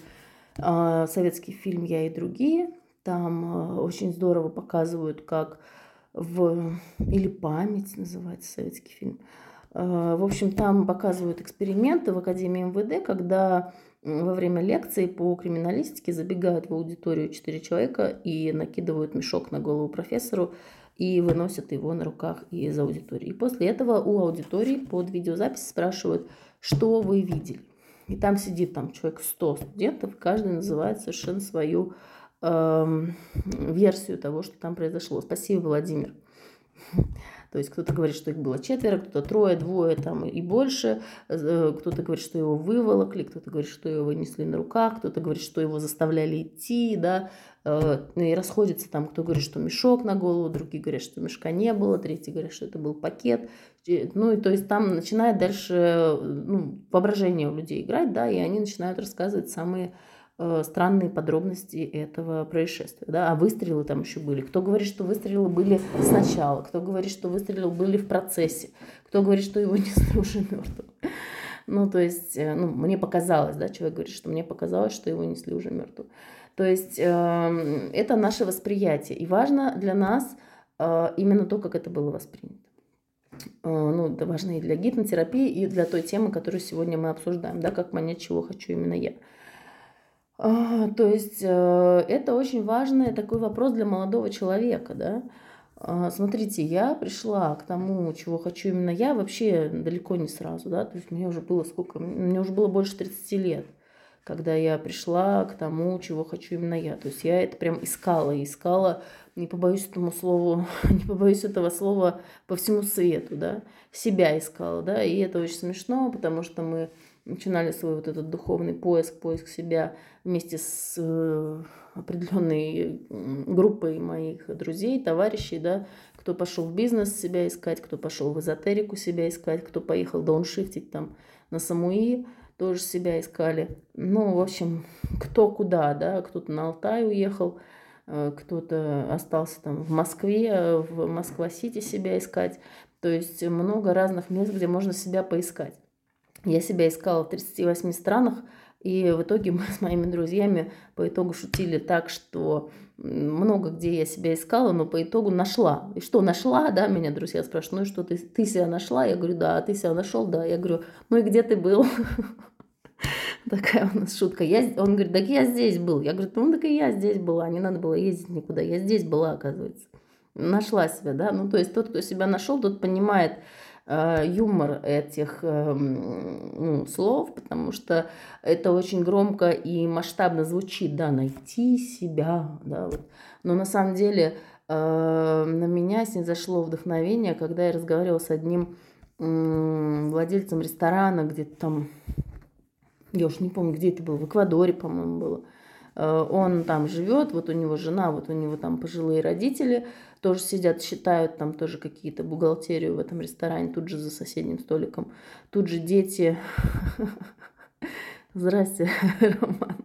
э, 0.58 1.06
советский 1.08 1.52
фильм 1.52 1.82
«Я 1.82 2.06
и 2.06 2.14
другие», 2.14 2.68
там 3.02 3.76
э, 3.76 3.80
очень 3.80 4.12
здорово 4.12 4.48
показывают, 4.48 5.22
как 5.22 5.58
в... 6.16 6.72
Или 6.98 7.28
«Память» 7.28 7.96
называется 7.96 8.50
советский 8.50 8.90
фильм. 8.90 9.20
Э, 9.74 10.16
в 10.18 10.24
общем, 10.24 10.50
там 10.50 10.86
показывают 10.86 11.40
эксперименты 11.40 12.12
в 12.12 12.18
Академии 12.18 12.64
МВД, 12.64 13.04
когда 13.04 13.74
во 14.02 14.34
время 14.34 14.62
лекции 14.62 15.06
по 15.06 15.34
криминалистике 15.34 16.12
забегают 16.12 16.70
в 16.70 16.74
аудиторию 16.74 17.28
четыре 17.28 17.60
человека 17.60 18.06
и 18.06 18.52
накидывают 18.52 19.14
мешок 19.14 19.50
на 19.50 19.60
голову 19.60 19.88
профессору 19.88 20.54
и 20.96 21.20
выносят 21.20 21.72
его 21.72 21.92
на 21.92 22.04
руках 22.04 22.44
из 22.50 22.78
аудитории. 22.78 23.28
И 23.28 23.32
после 23.32 23.66
этого 23.66 24.00
у 24.02 24.20
аудитории 24.20 24.76
под 24.76 25.10
видеозапись 25.10 25.68
спрашивают, 25.68 26.30
что 26.60 27.02
вы 27.02 27.20
видели. 27.20 27.60
И 28.06 28.16
там 28.16 28.36
сидит 28.36 28.72
там 28.72 28.92
человек 28.92 29.20
100 29.20 29.56
студентов, 29.56 30.16
каждый 30.16 30.52
называет 30.52 31.00
совершенно 31.00 31.40
свою 31.40 31.94
версию 32.42 34.18
того, 34.18 34.42
что 34.42 34.58
там 34.58 34.74
произошло. 34.74 35.20
Спасибо, 35.20 35.68
Владимир. 35.68 36.14
То 37.52 37.58
есть 37.58 37.70
кто-то 37.70 37.92
говорит, 37.94 38.16
что 38.16 38.30
их 38.30 38.38
было 38.38 38.58
четверо, 38.58 38.98
кто-то 38.98 39.26
трое, 39.26 39.56
двое 39.56 39.96
там 39.96 40.24
и 40.26 40.42
больше, 40.42 41.00
э, 41.28 41.72
кто-то 41.78 42.02
говорит, 42.02 42.22
что 42.22 42.36
его 42.36 42.56
выволокли, 42.56 43.22
кто-то 43.22 43.50
говорит, 43.50 43.70
что 43.70 43.88
его 43.88 44.04
вынесли 44.04 44.44
на 44.44 44.58
руках, 44.58 44.98
кто-то 44.98 45.20
говорит, 45.20 45.42
что 45.42 45.60
его 45.60 45.78
заставляли 45.78 46.42
идти, 46.42 46.96
да, 46.96 47.30
э, 47.64 48.06
и 48.16 48.34
расходится 48.34 48.90
там, 48.90 49.08
кто 49.08 49.22
говорит, 49.22 49.42
что 49.42 49.58
мешок 49.58 50.04
на 50.04 50.16
голову, 50.16 50.50
другие 50.50 50.82
говорят, 50.82 51.02
что 51.02 51.20
мешка 51.20 51.50
не 51.50 51.72
было, 51.72 51.98
третьи 51.98 52.30
говорят, 52.30 52.52
что 52.52 52.66
это 52.66 52.78
был 52.78 52.94
пакет, 52.94 53.48
ну 53.86 54.32
и 54.32 54.36
то 54.36 54.50
есть 54.50 54.68
там 54.68 54.94
начинает 54.94 55.38
дальше 55.38 56.18
ну, 56.20 56.80
воображение 56.90 57.48
у 57.48 57.54
людей 57.54 57.82
играть, 57.82 58.12
да, 58.12 58.28
и 58.28 58.36
они 58.36 58.60
начинают 58.60 58.98
рассказывать 58.98 59.48
самые 59.48 59.92
Э, 59.92 59.92
странные 60.38 61.08
подробности 61.08 61.78
этого 61.78 62.44
происшествия. 62.44 63.06
Да? 63.10 63.30
А 63.30 63.34
выстрелы 63.34 63.84
там 63.84 64.02
еще 64.02 64.20
были. 64.20 64.42
Кто 64.42 64.60
говорит, 64.60 64.86
что 64.86 65.02
выстрелы 65.04 65.48
были 65.48 65.80
сначала, 66.02 66.62
кто 66.62 66.80
говорит, 66.80 67.10
что 67.10 67.28
выстрелы 67.28 67.70
были 67.70 67.96
в 67.96 68.06
процессе, 68.06 68.70
кто 69.04 69.22
говорит, 69.22 69.44
что 69.44 69.60
его 69.60 69.76
несли 69.76 70.18
уже 70.18 70.40
мертвым. 70.40 70.86
Ну, 71.66 71.90
то 71.90 71.98
есть, 71.98 72.36
э, 72.36 72.54
ну, 72.54 72.68
мне 72.68 72.96
показалось, 72.96 73.56
да, 73.56 73.68
человек 73.68 73.96
говорит, 73.96 74.14
что 74.14 74.28
мне 74.28 74.44
показалось, 74.44 74.92
что 74.92 75.10
его 75.10 75.24
несли 75.24 75.52
уже 75.52 75.70
мертвым. 75.70 76.08
То 76.54 76.64
есть, 76.64 76.98
э, 76.98 77.90
это 77.92 78.16
наше 78.16 78.44
восприятие. 78.44 79.18
И 79.18 79.26
важно 79.26 79.74
для 79.76 79.94
нас 79.94 80.36
э, 80.78 81.08
именно 81.16 81.44
то, 81.44 81.58
как 81.58 81.74
это 81.74 81.90
было 81.90 82.10
воспринято. 82.10 82.68
ну, 83.64 84.14
это 84.14 84.26
важно 84.26 84.58
и 84.58 84.60
для 84.60 84.76
гипнотерапии, 84.76 85.48
и 85.48 85.66
для 85.66 85.84
той 85.86 86.02
темы, 86.02 86.30
которую 86.30 86.60
сегодня 86.60 86.96
мы 86.96 87.10
обсуждаем, 87.10 87.60
да, 87.60 87.70
как 87.72 87.90
понять, 87.90 88.20
чего 88.20 88.42
хочу 88.42 88.72
именно 88.72 88.94
я. 88.94 89.14
А, 90.38 90.88
то 90.90 91.06
есть 91.06 91.38
э, 91.42 92.04
это 92.08 92.34
очень 92.34 92.62
важный 92.62 93.14
такой 93.14 93.38
вопрос 93.38 93.72
для 93.72 93.86
молодого 93.86 94.28
человека, 94.28 94.94
да. 94.94 95.22
А, 95.76 96.10
смотрите, 96.10 96.62
я 96.62 96.94
пришла 96.94 97.54
к 97.54 97.62
тому, 97.62 98.12
чего 98.12 98.38
хочу 98.38 98.68
именно 98.68 98.90
я, 98.90 99.14
вообще 99.14 99.68
далеко 99.68 100.16
не 100.16 100.28
сразу, 100.28 100.68
да, 100.68 100.84
то 100.84 100.96
есть 100.96 101.10
мне 101.10 101.26
уже 101.26 101.40
было 101.40 101.64
сколько, 101.64 101.98
мне 101.98 102.40
уже 102.40 102.52
было 102.52 102.66
больше 102.66 102.96
30 102.96 103.32
лет, 103.32 103.66
когда 104.24 104.54
я 104.54 104.78
пришла 104.78 105.44
к 105.44 105.56
тому, 105.56 105.98
чего 106.00 106.24
хочу 106.24 106.56
именно 106.56 106.74
я. 106.74 106.96
То 106.96 107.08
есть 107.08 107.24
я 107.24 107.42
это 107.42 107.56
прям 107.56 107.82
искала, 107.82 108.42
искала, 108.42 109.02
не 109.36 109.46
побоюсь 109.46 109.86
этому 109.86 110.12
слову, 110.12 110.66
не 110.90 111.04
побоюсь 111.04 111.44
этого 111.44 111.70
слова 111.70 112.20
по 112.46 112.56
всему 112.56 112.82
свету, 112.82 113.36
да, 113.36 113.62
себя 113.92 114.38
искала, 114.38 114.82
да, 114.82 115.02
и 115.02 115.16
это 115.18 115.38
очень 115.38 115.56
смешно, 115.56 116.10
потому 116.10 116.42
что 116.42 116.62
мы 116.62 116.90
начинали 117.26 117.72
свой 117.72 117.96
вот 117.96 118.08
этот 118.08 118.30
духовный 118.30 118.72
поиск, 118.72 119.18
поиск 119.20 119.48
себя 119.48 119.96
вместе 120.24 120.58
с 120.58 120.94
э, 120.96 121.62
определенной 121.94 123.02
группой 123.10 123.98
моих 123.98 124.46
друзей, 124.56 125.02
товарищей, 125.02 125.58
да, 125.58 125.86
кто 126.16 126.34
пошел 126.34 126.64
в 126.64 126.74
бизнес 126.74 127.20
себя 127.20 127.46
искать, 127.46 127.80
кто 127.80 127.98
пошел 127.98 128.32
в 128.32 128.40
эзотерику 128.40 128.96
себя 128.96 129.28
искать, 129.28 129.64
кто 129.64 129.80
поехал 129.80 130.22
дауншифтить 130.22 130.90
там 130.90 131.16
на 131.50 131.58
Самуи, 131.58 132.26
тоже 132.56 132.80
себя 132.80 133.20
искали. 133.20 133.76
Ну, 133.94 134.34
в 134.34 134.40
общем, 134.40 134.86
кто 135.20 135.50
куда, 135.50 135.94
да, 135.94 136.22
кто-то 136.22 136.50
на 136.52 136.68
Алтай 136.68 137.04
уехал, 137.04 137.58
э, 138.06 138.32
кто-то 138.36 139.12
остался 139.12 139.60
там 139.62 139.82
в 139.82 139.90
Москве, 139.90 140.76
в 140.78 141.06
Москва-Сити 141.06 141.80
себя 141.80 142.18
искать. 142.18 142.60
То 143.00 143.08
есть 143.08 143.42
много 143.42 143.94
разных 143.94 144.30
мест, 144.30 144.52
где 144.52 144.68
можно 144.68 144.92
себя 144.92 145.22
поискать. 145.22 145.74
Я 146.46 146.60
себя 146.60 146.88
искала 146.88 147.24
в 147.24 147.28
38 147.28 147.92
странах, 147.92 148.34
и 148.80 149.10
в 149.10 149.22
итоге 149.22 149.50
мы 149.52 149.62
с 149.64 149.80
моими 149.80 150.06
друзьями 150.06 150.72
по 150.94 151.06
итогу 151.06 151.34
шутили 151.34 151.78
так, 151.78 152.08
что 152.08 152.70
много 152.96 153.70
где 153.70 153.98
я 153.98 154.06
себя 154.06 154.32
искала, 154.32 154.72
но 154.72 154.86
по 154.86 155.02
итогу 155.02 155.30
нашла. 155.30 155.90
И 155.94 156.00
что 156.00 156.22
нашла, 156.22 156.70
да, 156.70 156.86
меня 156.86 157.10
друзья 157.10 157.42
спрашивают, 157.42 157.80
ну 157.80 157.82
и 157.82 157.92
что, 157.92 158.04
ты, 158.04 158.16
ты 158.16 158.46
себя 158.46 158.66
нашла? 158.66 159.04
Я 159.04 159.16
говорю, 159.16 159.36
да, 159.36 159.58
а 159.58 159.62
ты 159.62 159.74
себя 159.74 159.92
нашел, 159.92 160.26
да. 160.26 160.44
Я 160.44 160.56
говорю, 160.56 160.82
ну 161.10 161.18
и 161.18 161.22
где 161.22 161.42
ты 161.42 161.56
был? 161.56 161.84
Такая 163.50 163.90
у 163.92 163.98
нас 163.98 164.16
шутка. 164.16 164.44
Я, 164.44 164.60
он 164.78 164.94
говорит, 164.94 165.12
так 165.12 165.24
я 165.24 165.44
здесь 165.44 165.78
был. 165.78 166.00
Я 166.00 166.14
говорю, 166.14 166.30
ну 166.36 166.52
так 166.52 166.64
и 166.64 166.76
я 166.76 166.92
здесь 166.92 167.18
была, 167.18 167.48
не 167.48 167.60
надо 167.60 167.78
было 167.78 167.94
ездить 167.94 168.30
никуда. 168.30 168.62
Я 168.62 168.78
здесь 168.78 169.04
была, 169.04 169.32
оказывается. 169.32 169.86
Нашла 170.34 170.88
себя, 170.88 171.12
да. 171.12 171.32
Ну 171.32 171.50
то 171.50 171.58
есть 171.58 171.74
тот, 171.74 171.88
кто 171.88 172.00
себя 172.00 172.26
нашел, 172.26 172.60
тот 172.60 172.80
понимает, 172.80 173.38
юмор 173.88 174.80
этих 174.82 175.40
эм, 175.42 176.50
ну, 176.56 176.86
слов, 176.86 177.34
потому 177.34 177.70
что 177.70 178.10
это 178.42 178.72
очень 178.72 179.04
громко 179.04 179.50
и 179.50 179.86
масштабно 179.86 180.44
звучит, 180.44 180.96
да, 180.96 181.12
найти 181.12 181.78
себя, 181.78 182.58
да, 182.64 182.86
вот. 182.86 183.02
но 183.44 183.54
на 183.54 183.64
самом 183.64 183.94
деле 183.94 184.38
э, 184.68 185.44
на 185.46 185.64
меня 185.66 186.04
снизошло 186.04 186.62
вдохновение, 186.62 187.34
когда 187.34 187.66
я 187.66 187.72
разговаривала 187.72 188.18
с 188.18 188.30
одним 188.30 188.76
владельцем 189.18 190.60
ресторана, 190.60 191.24
где-то 191.24 191.56
там, 191.56 191.88
я 193.12 193.26
уж 193.26 193.40
не 193.40 193.48
помню, 193.48 193.72
где 193.72 193.88
это 193.88 194.02
было, 194.02 194.16
в 194.16 194.26
Эквадоре, 194.26 194.74
по-моему, 194.74 195.18
было. 195.18 195.40
Э, 195.96 196.26
он 196.30 196.64
там 196.64 196.86
живет, 196.86 197.32
вот 197.32 197.48
у 197.48 197.52
него 197.52 197.76
жена, 197.76 198.10
вот 198.12 198.28
у 198.28 198.32
него 198.32 198.56
там 198.56 198.78
пожилые 198.78 199.22
родители, 199.22 199.86
тоже 200.20 200.40
сидят, 200.40 200.82
считают 200.82 201.38
там 201.38 201.54
тоже 201.54 201.78
какие-то 201.78 202.22
бухгалтерию 202.22 202.94
в 202.94 202.98
этом 202.98 203.20
ресторане, 203.20 203.72
тут 203.72 203.88
же 203.88 203.98
за 203.98 204.10
соседним 204.10 204.58
столиком. 204.58 205.10
Тут 205.50 205.68
же 205.68 205.78
дети... 205.78 206.36
Здрасте, 208.34 208.90
Роман. 209.20 209.76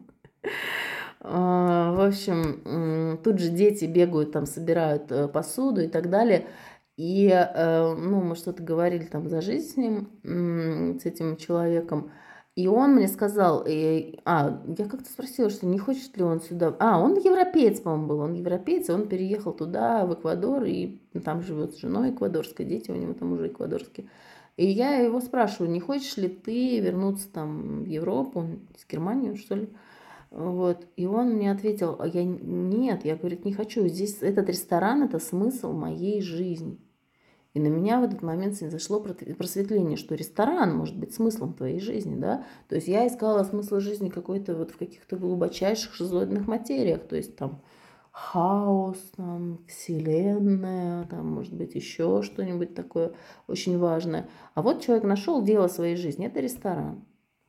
А, 1.21 1.93
в 1.93 2.01
общем, 2.07 3.17
тут 3.23 3.39
же 3.39 3.49
дети 3.49 3.85
бегают, 3.85 4.33
там 4.33 4.45
собирают 4.45 5.09
э, 5.11 5.29
посуду 5.29 5.81
и 5.81 5.87
так 5.87 6.09
далее. 6.09 6.47
И, 6.97 7.29
э, 7.29 7.95
ну, 7.95 8.21
мы 8.21 8.35
что-то 8.35 8.61
говорили 8.61 9.05
там 9.05 9.29
за 9.29 9.39
жизнь 9.39 9.69
с 9.69 9.77
ним, 9.77 10.99
с 10.99 11.05
этим 11.05 11.37
человеком. 11.37 12.11
И 12.55 12.67
он 12.67 12.95
мне 12.95 13.07
сказал, 13.07 13.63
и, 13.65 14.19
а, 14.25 14.61
я 14.77 14.85
как-то 14.85 15.09
спросила, 15.09 15.49
что 15.49 15.65
не 15.65 15.79
хочет 15.79 16.17
ли 16.17 16.23
он 16.23 16.41
сюда. 16.41 16.75
А, 16.79 16.99
он 16.99 17.15
европеец, 17.15 17.79
по-моему, 17.79 18.07
был. 18.07 18.19
Он 18.19 18.33
европеец, 18.33 18.89
и 18.89 18.91
он 18.91 19.07
переехал 19.07 19.53
туда, 19.53 20.05
в 20.05 20.13
Эквадор, 20.15 20.65
и 20.65 20.99
там 21.23 21.41
живет 21.41 21.73
с 21.73 21.79
женой 21.79 22.11
эквадорской, 22.11 22.65
дети 22.65 22.91
у 22.91 22.95
него 22.95 23.13
там 23.13 23.31
уже 23.31 23.47
эквадорские. 23.47 24.07
И 24.57 24.67
я 24.67 24.95
его 24.95 25.21
спрашиваю, 25.21 25.71
не 25.71 25.79
хочешь 25.79 26.17
ли 26.17 26.27
ты 26.27 26.79
вернуться 26.81 27.31
там 27.31 27.83
в 27.83 27.87
Европу, 27.87 28.39
он 28.39 28.59
из 28.75 28.85
Германии, 28.85 29.35
что 29.35 29.55
ли? 29.55 29.69
Вот. 30.29 30.85
И 30.97 31.05
он 31.05 31.31
мне 31.31 31.51
ответил, 31.51 31.95
а 31.99 32.07
я 32.07 32.23
нет, 32.23 33.05
я, 33.05 33.15
говорит, 33.15 33.45
не 33.45 33.53
хочу. 33.53 33.87
Здесь 33.87 34.21
этот 34.21 34.49
ресторан– 34.49 35.03
это 35.05 35.19
смысл 35.19 35.71
моей 35.71 36.21
жизни. 36.21 36.77
И 37.53 37.59
на 37.59 37.67
меня 37.67 37.99
в 37.99 38.03
этот 38.03 38.21
момент 38.21 38.55
зашло 38.55 39.01
просветление, 39.01 39.97
что 39.97 40.15
ресторан 40.15 40.75
может 40.75 40.97
быть 40.97 41.13
смыслом 41.13 41.53
твоей 41.53 41.81
жизни, 41.81 42.15
да. 42.15 42.45
То 42.69 42.75
есть 42.75 42.87
я 42.87 43.05
искала 43.05 43.43
смысл 43.43 43.79
жизни 43.79 44.09
какой-то 44.09 44.55
вот 44.55 44.71
в 44.71 44.77
каких-то 44.77 45.17
глубочайших 45.17 45.93
шизоидных 45.93 46.47
материях, 46.47 47.05
то 47.07 47.17
есть 47.17 47.35
там 47.35 47.61
хаос, 48.11 48.97
там, 49.15 49.59
вселенная, 49.67 51.05
там, 51.05 51.27
может 51.27 51.53
быть, 51.53 51.75
еще 51.75 52.21
что-нибудь 52.21 52.73
такое 52.73 53.13
очень 53.47 53.77
важное. 53.77 54.29
А 54.53 54.61
вот 54.61 54.81
человек 54.81 55.03
нашел 55.03 55.41
дело 55.41 55.67
своей 55.67 55.95
жизни, 55.95 56.27
это 56.27 56.39
ресторан. 56.39 57.03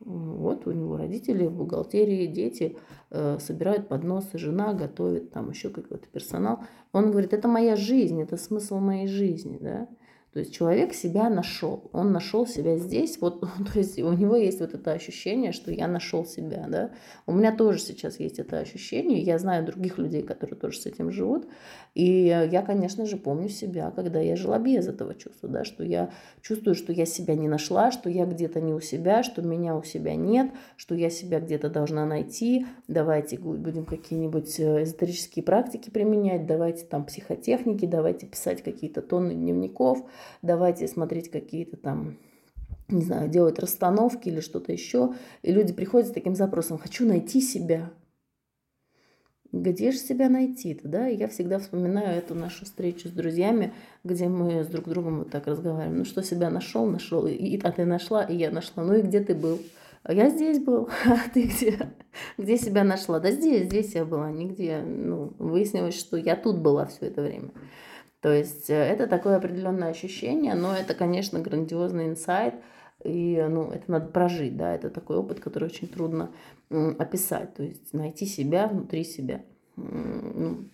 Вот 0.05 0.67
у 0.67 0.73
него 0.73 0.97
родители 0.97 1.47
в 1.47 1.53
бухгалтерии, 1.53 2.27
дети 2.27 2.77
э, 3.11 3.39
собирают 3.41 3.89
подносы, 3.89 4.37
жена 4.37 4.73
готовит, 4.75 5.31
там 5.31 5.51
еще 5.51 5.71
какой-то 5.71 6.09
персонал. 6.09 6.61
Он 6.93 7.11
говорит, 7.11 7.33
это 7.33 7.49
моя 7.49 7.77
жизнь, 7.77 8.21
это 8.21 8.37
смысл 8.37 8.79
моей 8.79 9.07
жизни, 9.07 9.59
да. 9.61 9.89
То 10.33 10.39
есть 10.39 10.55
человек 10.55 10.95
себя 10.95 11.29
нашел, 11.29 11.91
он 11.93 12.11
нашел 12.11 12.47
себя 12.47 12.79
здесь, 12.79 13.19
вот, 13.21 13.41
то 13.73 13.79
есть 13.79 13.99
у 13.99 14.12
него 14.15 14.35
есть 14.37 14.61
вот 14.61 14.73
это 14.73 14.93
ощущение, 14.93 15.53
что 15.53 15.71
я 15.71 15.87
нашел 15.87 16.25
себя, 16.25 16.65
да. 16.69 16.91
У 17.27 17.33
меня 17.33 17.55
тоже 17.55 17.81
сейчас 17.81 18.19
есть 18.19 18.39
это 18.39 18.59
ощущение, 18.59 19.21
я 19.21 19.39
знаю 19.39 19.67
других 19.67 19.99
людей, 19.99 20.23
которые 20.23 20.59
тоже 20.59 20.81
с 20.81 20.87
этим 20.87 21.11
живут, 21.11 21.47
и 21.95 22.07
я, 22.07 22.62
конечно 22.62 23.05
же, 23.05 23.19
помню 23.19 23.51
себя, 23.51 23.91
когда 23.91 24.21
я 24.21 24.37
жила 24.37 24.59
без 24.59 24.89
этого 24.89 25.15
чувства, 25.15 25.51
да, 25.51 25.65
что 25.65 25.85
я 25.85 26.11
чувствую, 26.41 26.75
что 26.75 26.93
я 26.95 27.05
себя 27.05 27.35
не 27.35 27.49
нашла, 27.49 27.93
что 27.93 28.09
я 28.09 28.25
где-то 28.25 28.62
не 28.62 28.73
у 28.73 28.81
себя, 28.81 29.23
что 29.23 29.43
меня 29.43 29.77
у 29.77 29.83
себя 29.83 30.15
нет, 30.15 30.51
что 30.77 30.95
я 30.95 31.11
себя 31.11 31.41
где-то 31.41 31.69
должна 31.69 32.07
найти, 32.07 32.67
давайте 32.89 33.39
будем 33.39 33.85
какие-нибудь 33.85 34.59
э, 34.61 34.85
эзотерические 34.85 35.43
практики 35.43 35.91
применять, 35.91 36.47
давайте 36.47 36.87
там 36.87 37.05
психотехники, 37.05 37.85
давайте 37.85 38.27
писать 38.27 38.62
какие-то 38.62 39.03
тонны 39.03 39.35
дневников, 39.35 40.03
давайте 40.43 40.88
смотреть 40.88 41.31
какие-то 41.31 41.76
там 41.76 42.19
не 42.88 43.02
знаю, 43.02 43.29
делать 43.29 43.59
расстановки 43.59 44.29
или 44.29 44.41
что-то 44.41 44.73
еще. 44.73 45.14
И 45.43 45.52
люди 45.52 45.73
приходят 45.73 46.09
с 46.09 46.12
таким 46.12 46.35
запросом 46.35 46.79
«хочу 46.79 47.07
найти 47.07 47.41
себя». 47.41 47.91
Где 49.50 49.93
же 49.93 49.99
себя 49.99 50.31
найти-то, 50.31 50.88
да? 50.88 51.09
И 51.09 51.17
я 51.17 51.29
всегда 51.29 51.59
вспоминаю 51.59 52.17
эту 52.17 52.35
нашу 52.35 52.64
встречу 52.64 53.09
с 53.09 53.12
друзьями, 53.12 53.75
где 54.02 54.26
мы 54.26 54.64
с 54.64 54.67
друг 54.67 54.88
другом 54.88 55.19
вот 55.19 55.31
так 55.31 55.47
разговариваем. 55.47 55.99
Ну 55.99 56.05
что, 56.07 56.23
себя 56.23 56.49
нашел, 56.49 56.87
нашел, 56.87 57.26
и, 57.26 57.61
а 57.62 57.71
ты 57.71 57.85
нашла, 57.85 58.23
и 58.23 58.35
я 58.35 58.50
нашла. 58.50 58.83
Ну 58.83 58.95
и 58.95 59.02
где 59.02 59.21
ты 59.21 59.35
был? 59.35 59.61
А 60.05 60.14
я 60.14 60.31
здесь 60.31 60.59
был, 60.59 60.88
а 61.05 61.19
ты 61.33 61.43
где? 61.43 61.79
Где 62.38 62.57
себя 62.57 62.83
нашла? 62.83 63.21
Да 63.21 63.31
здесь, 63.31 63.67
здесь 63.67 63.95
я 63.95 64.07
была, 64.07 64.31
нигде. 64.31 64.81
Ну, 64.81 65.35
выяснилось, 65.38 65.99
что 65.99 66.17
я 66.17 66.35
тут 66.35 66.59
была 66.59 66.87
все 66.87 67.07
это 67.07 67.21
время. 67.21 67.50
То 68.23 68.33
есть 68.33 68.71
э, 68.71 68.75
это 68.75 69.07
такое 69.07 69.37
определенное 69.37 69.91
ощущение, 69.91 70.55
но 70.55 70.75
это, 70.75 70.95
конечно, 70.95 71.41
грандиозный 71.41 72.07
инсайт, 72.07 72.55
и 73.05 73.45
ну, 73.50 73.71
это 73.71 73.91
надо 73.91 74.07
прожить, 74.07 74.57
да, 74.57 74.75
это 74.75 74.88
такой 74.88 75.17
опыт, 75.17 75.41
который 75.41 75.64
очень 75.64 75.88
трудно 75.88 76.31
описать, 76.71 77.52
то 77.55 77.64
есть 77.64 77.93
найти 77.93 78.25
себя 78.26 78.69
внутри 78.69 79.02
себя. 79.02 79.43
Ну, 79.76 80.69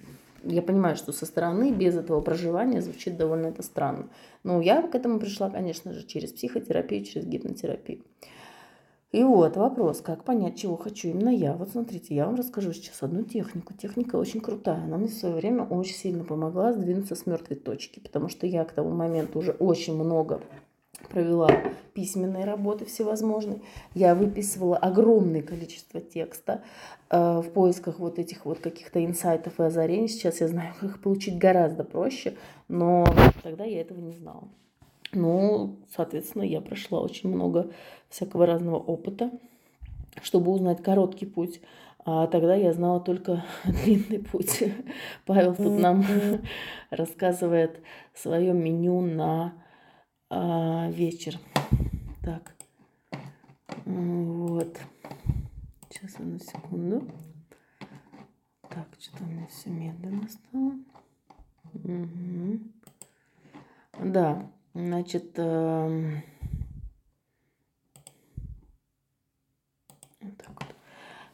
я 0.44 0.62
понимаю, 0.62 0.96
что 0.96 1.12
со 1.12 1.24
стороны 1.26 1.72
без 1.72 1.96
этого 1.96 2.20
проживания 2.20 2.82
звучит 2.82 3.16
довольно 3.16 3.46
это 3.46 3.62
странно. 3.62 4.08
Но 4.44 4.60
я 4.60 4.82
к 4.82 4.94
этому 4.94 5.18
пришла, 5.18 5.50
конечно 5.50 5.92
же, 5.92 6.06
через 6.06 6.32
психотерапию, 6.32 7.04
через 7.04 7.26
гипнотерапию. 7.26 8.04
И 9.10 9.22
вот 9.22 9.56
вопрос, 9.56 10.02
как 10.02 10.24
понять, 10.24 10.58
чего 10.58 10.76
хочу 10.76 11.08
именно 11.08 11.30
я. 11.30 11.54
Вот 11.54 11.70
смотрите, 11.70 12.14
я 12.14 12.26
вам 12.26 12.34
расскажу 12.34 12.74
сейчас 12.74 13.02
одну 13.02 13.22
технику. 13.22 13.72
Техника 13.72 14.16
очень 14.16 14.40
крутая. 14.40 14.84
Она 14.84 14.98
мне 14.98 15.08
в 15.08 15.14
свое 15.14 15.34
время 15.34 15.64
очень 15.64 15.94
сильно 15.94 16.24
помогла 16.24 16.74
сдвинуться 16.74 17.14
с 17.14 17.24
мертвой 17.24 17.56
точки, 17.56 18.00
потому 18.00 18.28
что 18.28 18.46
я 18.46 18.66
к 18.66 18.72
тому 18.72 18.90
моменту 18.90 19.38
уже 19.38 19.52
очень 19.52 19.94
много 19.94 20.42
провела 21.08 21.48
письменной 21.94 22.44
работы 22.44 22.84
всевозможной. 22.84 23.62
Я 23.94 24.14
выписывала 24.14 24.76
огромное 24.76 25.40
количество 25.40 26.02
текста 26.02 26.62
э, 27.08 27.40
в 27.40 27.50
поисках 27.54 27.98
вот 28.00 28.18
этих 28.18 28.44
вот 28.44 28.58
каких-то 28.58 29.02
инсайтов 29.02 29.58
и 29.58 29.62
озарений. 29.62 30.08
Сейчас 30.08 30.42
я 30.42 30.48
знаю, 30.48 30.74
как 30.78 30.90
их 30.90 31.02
получить 31.02 31.38
гораздо 31.38 31.82
проще, 31.82 32.36
но 32.68 33.06
тогда 33.42 33.64
я 33.64 33.80
этого 33.80 34.00
не 34.00 34.12
знала. 34.12 34.48
Ну, 35.12 35.78
соответственно, 35.94 36.42
я 36.42 36.60
прошла 36.60 37.00
очень 37.00 37.30
много 37.30 37.70
всякого 38.08 38.46
разного 38.46 38.76
опыта, 38.76 39.30
чтобы 40.22 40.52
узнать 40.52 40.82
короткий 40.82 41.26
путь. 41.26 41.60
А 42.04 42.26
тогда 42.26 42.54
я 42.54 42.72
знала 42.72 43.00
только 43.00 43.44
длинный 43.64 44.18
путь. 44.18 44.62
Павел 45.26 45.54
тут 45.54 45.78
нам 45.78 46.04
рассказывает 46.90 47.82
свое 48.14 48.52
меню 48.52 49.00
на 49.00 49.54
а, 50.30 50.88
вечер. 50.90 51.38
Так. 52.22 52.54
Вот. 53.84 54.78
Сейчас, 55.90 56.14
одну 56.16 56.38
секунду. 56.38 57.08
Так, 58.68 58.86
что-то 58.98 59.24
у 59.24 59.26
меня 59.26 59.46
все 59.46 59.70
медленно 59.70 60.28
стало. 60.28 60.74
Угу. 61.74 62.58
Да, 64.04 64.50
значит, 64.78 65.32
э, 65.36 66.20
вот 70.20 70.36
так 70.38 70.48
вот. 70.48 70.74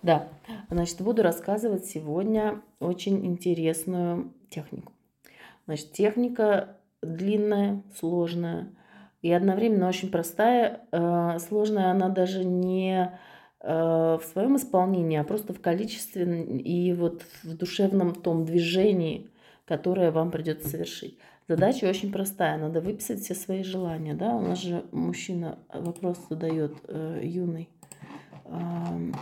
Да, 0.02 0.28
значит, 0.70 1.00
буду 1.00 1.22
рассказывать 1.22 1.86
сегодня 1.86 2.62
очень 2.80 3.24
интересную 3.24 4.32
технику. 4.50 4.92
Значит, 5.66 5.92
техника 5.92 6.76
длинная, 7.02 7.82
сложная 7.98 8.68
и 9.22 9.32
одновременно 9.32 9.88
очень 9.88 10.10
простая. 10.10 10.86
Э, 10.92 11.38
сложная 11.38 11.90
она 11.90 12.08
даже 12.08 12.44
не 12.44 13.18
Э, 13.66 14.18
в 14.20 14.24
своем 14.26 14.56
исполнении, 14.56 15.16
а 15.16 15.24
просто 15.24 15.54
в 15.54 15.60
количестве 15.60 16.42
и 16.42 16.92
вот 16.92 17.22
в 17.42 17.56
душевном 17.56 18.14
том 18.14 18.44
движении, 18.44 19.30
которое 19.64 20.10
вам 20.10 20.30
придется 20.30 20.68
совершить. 20.68 21.18
Задача 21.48 21.86
очень 21.86 22.12
простая. 22.12 22.58
Надо 22.58 22.80
выписать 22.80 23.20
все 23.20 23.34
свои 23.34 23.62
желания. 23.62 24.14
Да? 24.14 24.34
У 24.34 24.40
нас 24.40 24.60
же 24.60 24.84
мужчина 24.92 25.58
вопрос 25.72 26.18
задает 26.28 26.74
э, 26.88 27.20
юный. 27.22 27.68
Э, 28.46 29.12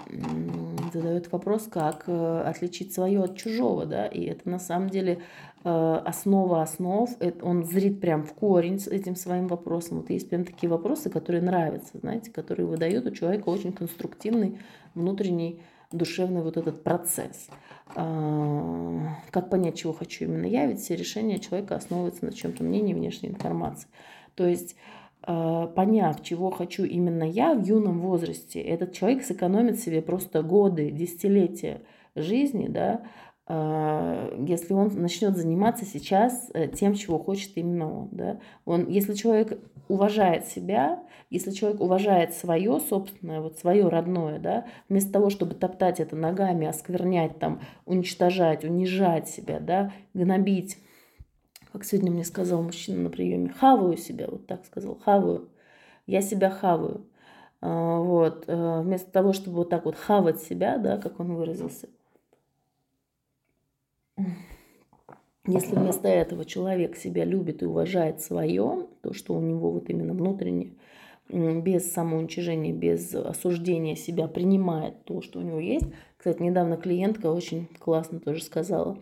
задает 0.93 1.33
вопрос, 1.33 1.69
как 1.71 2.05
э, 2.07 2.43
отличить 2.47 2.93
свое 2.93 3.25
от 3.25 3.37
чужого. 3.37 3.87
Да? 3.87 4.07
И 4.07 4.25
это 4.25 4.49
на 4.49 4.59
самом 4.59 4.88
деле 4.88 5.23
Э, 5.64 6.00
основа 6.05 6.62
основ, 6.62 7.09
он 7.41 7.64
зрит 7.64 8.00
прям 8.00 8.25
в 8.25 8.35
корень 8.35 8.81
с 8.81 8.88
этим 8.88 9.14
своим 9.14 9.47
вопросом. 9.47 9.99
Вот 9.99 10.11
есть 10.11 10.29
прям 10.29 10.45
такие 10.45 10.69
вопросы, 10.69 11.09
которые 11.09 11.41
нравятся, 11.41 11.99
знаете, 11.99 12.33
которые 12.33 12.67
выдают 12.67 13.07
у 13.07 13.12
человека 13.12 13.49
очень 13.49 13.73
конструктивный 13.73 14.59
внутренний 14.95 15.62
душевный 15.93 16.43
вот 16.43 16.57
этот 16.57 16.83
процесс. 16.83 17.49
А, 17.94 19.16
как 19.30 19.50
понять, 19.50 19.78
чего 19.78 19.92
хочу 19.92 20.25
именно 20.25 20.46
я, 20.46 20.66
ведь 20.66 20.80
все 20.80 20.96
решения 20.96 21.38
человека 21.38 21.76
основываются 21.76 22.25
на 22.25 22.32
чем-то 22.32 22.64
мнении, 22.64 22.94
внешней 22.94 23.30
информации. 23.30 23.88
То 24.34 24.46
есть 24.46 24.76
а, 25.22 25.66
поняв, 25.68 26.22
чего 26.22 26.50
хочу 26.50 26.84
именно 26.84 27.25
я 27.25 27.54
в 27.54 27.64
юном 27.64 28.00
возрасте, 28.00 28.61
этот 28.61 28.92
человек 28.92 29.25
сэкономит 29.25 29.78
себе 29.78 30.02
просто 30.02 30.42
годы, 30.42 30.90
десятилетия 30.90 31.82
жизни, 32.14 32.66
да, 32.68 33.02
если 33.49 34.72
он 34.72 34.92
начнет 34.94 35.37
заниматься 35.37 35.84
сейчас 35.84 36.49
э, 36.54 36.68
тем, 36.68 36.94
чего 36.94 37.18
хочет 37.18 37.50
именно 37.56 38.02
он. 38.02 38.08
Да? 38.12 38.40
он 38.64 38.88
если 38.88 39.14
человек 39.14 39.58
уважает 39.88 40.46
себя, 40.46 41.02
если 41.28 41.50
человек 41.50 41.80
уважает 41.80 42.34
свое 42.34 42.78
собственное, 42.78 43.40
вот 43.40 43.58
свое 43.58 43.88
родное, 43.88 44.38
да, 44.38 44.66
вместо 44.88 45.12
того, 45.12 45.28
чтобы 45.28 45.54
топтать 45.54 45.99
это 45.99 46.14
ногами, 46.14 46.66
осквернять, 46.66 47.38
там, 47.40 47.61
уничтожать, 47.84 48.64
унижать 48.64 49.28
себя, 49.28 49.58
да, 49.58 49.92
гнобить, 50.14 50.78
как 51.72 51.84
сегодня 51.84 52.12
мне 52.12 52.25
сказал 52.25 52.62
мужчина 52.62 53.02
на 53.02 53.11
приеме, 53.11 53.49
хаваю 53.49 53.96
себя, 53.96 54.28
вот 54.30 54.46
так 54.46 54.64
сказал, 54.66 54.99
хаваю, 55.04 55.49
я 56.06 56.22
себя 56.22 56.49
хаваю. 56.49 57.06
А, 57.61 57.99
вот, 57.99 58.44
э, 58.46 58.80
вместо 58.82 59.11
того, 59.11 59.32
чтобы 59.32 59.58
вот 59.58 59.70
так 59.70 59.84
вот 59.84 59.96
хавать 59.96 60.40
себя, 60.40 60.78
да, 60.78 60.96
как 60.96 61.18
он 61.18 61.34
выразился– 61.34 61.88
если 65.46 65.75
вместо 65.75 66.08
этого 66.08 66.44
человек 66.44 66.96
себя 66.96 67.25
любит 67.25 67.62
и 67.62 67.66
уважает 67.66 68.20
свое, 68.20 68.86
то, 69.02 69.12
что 69.12 69.34
у 69.34 69.40
него 69.40 69.72
вот 69.72 69.90
именно 69.90 70.12
внутренне, 70.12 70.75
без 71.28 71.90
самоуничижения, 71.92 72.72
без 72.72 73.14
осуждения 73.14 73.96
себя 73.96 74.28
принимает 74.28 75.04
то, 75.04 75.22
что 75.22 75.40
у 75.40 75.42
него 75.42 75.58
есть. 75.58 75.86
Кстати, 76.16 76.42
недавно 76.42 76.76
клиентка 76.76 77.32
очень 77.32 77.68
классно 77.78 78.20
тоже 78.20 78.42
сказала, 78.42 78.98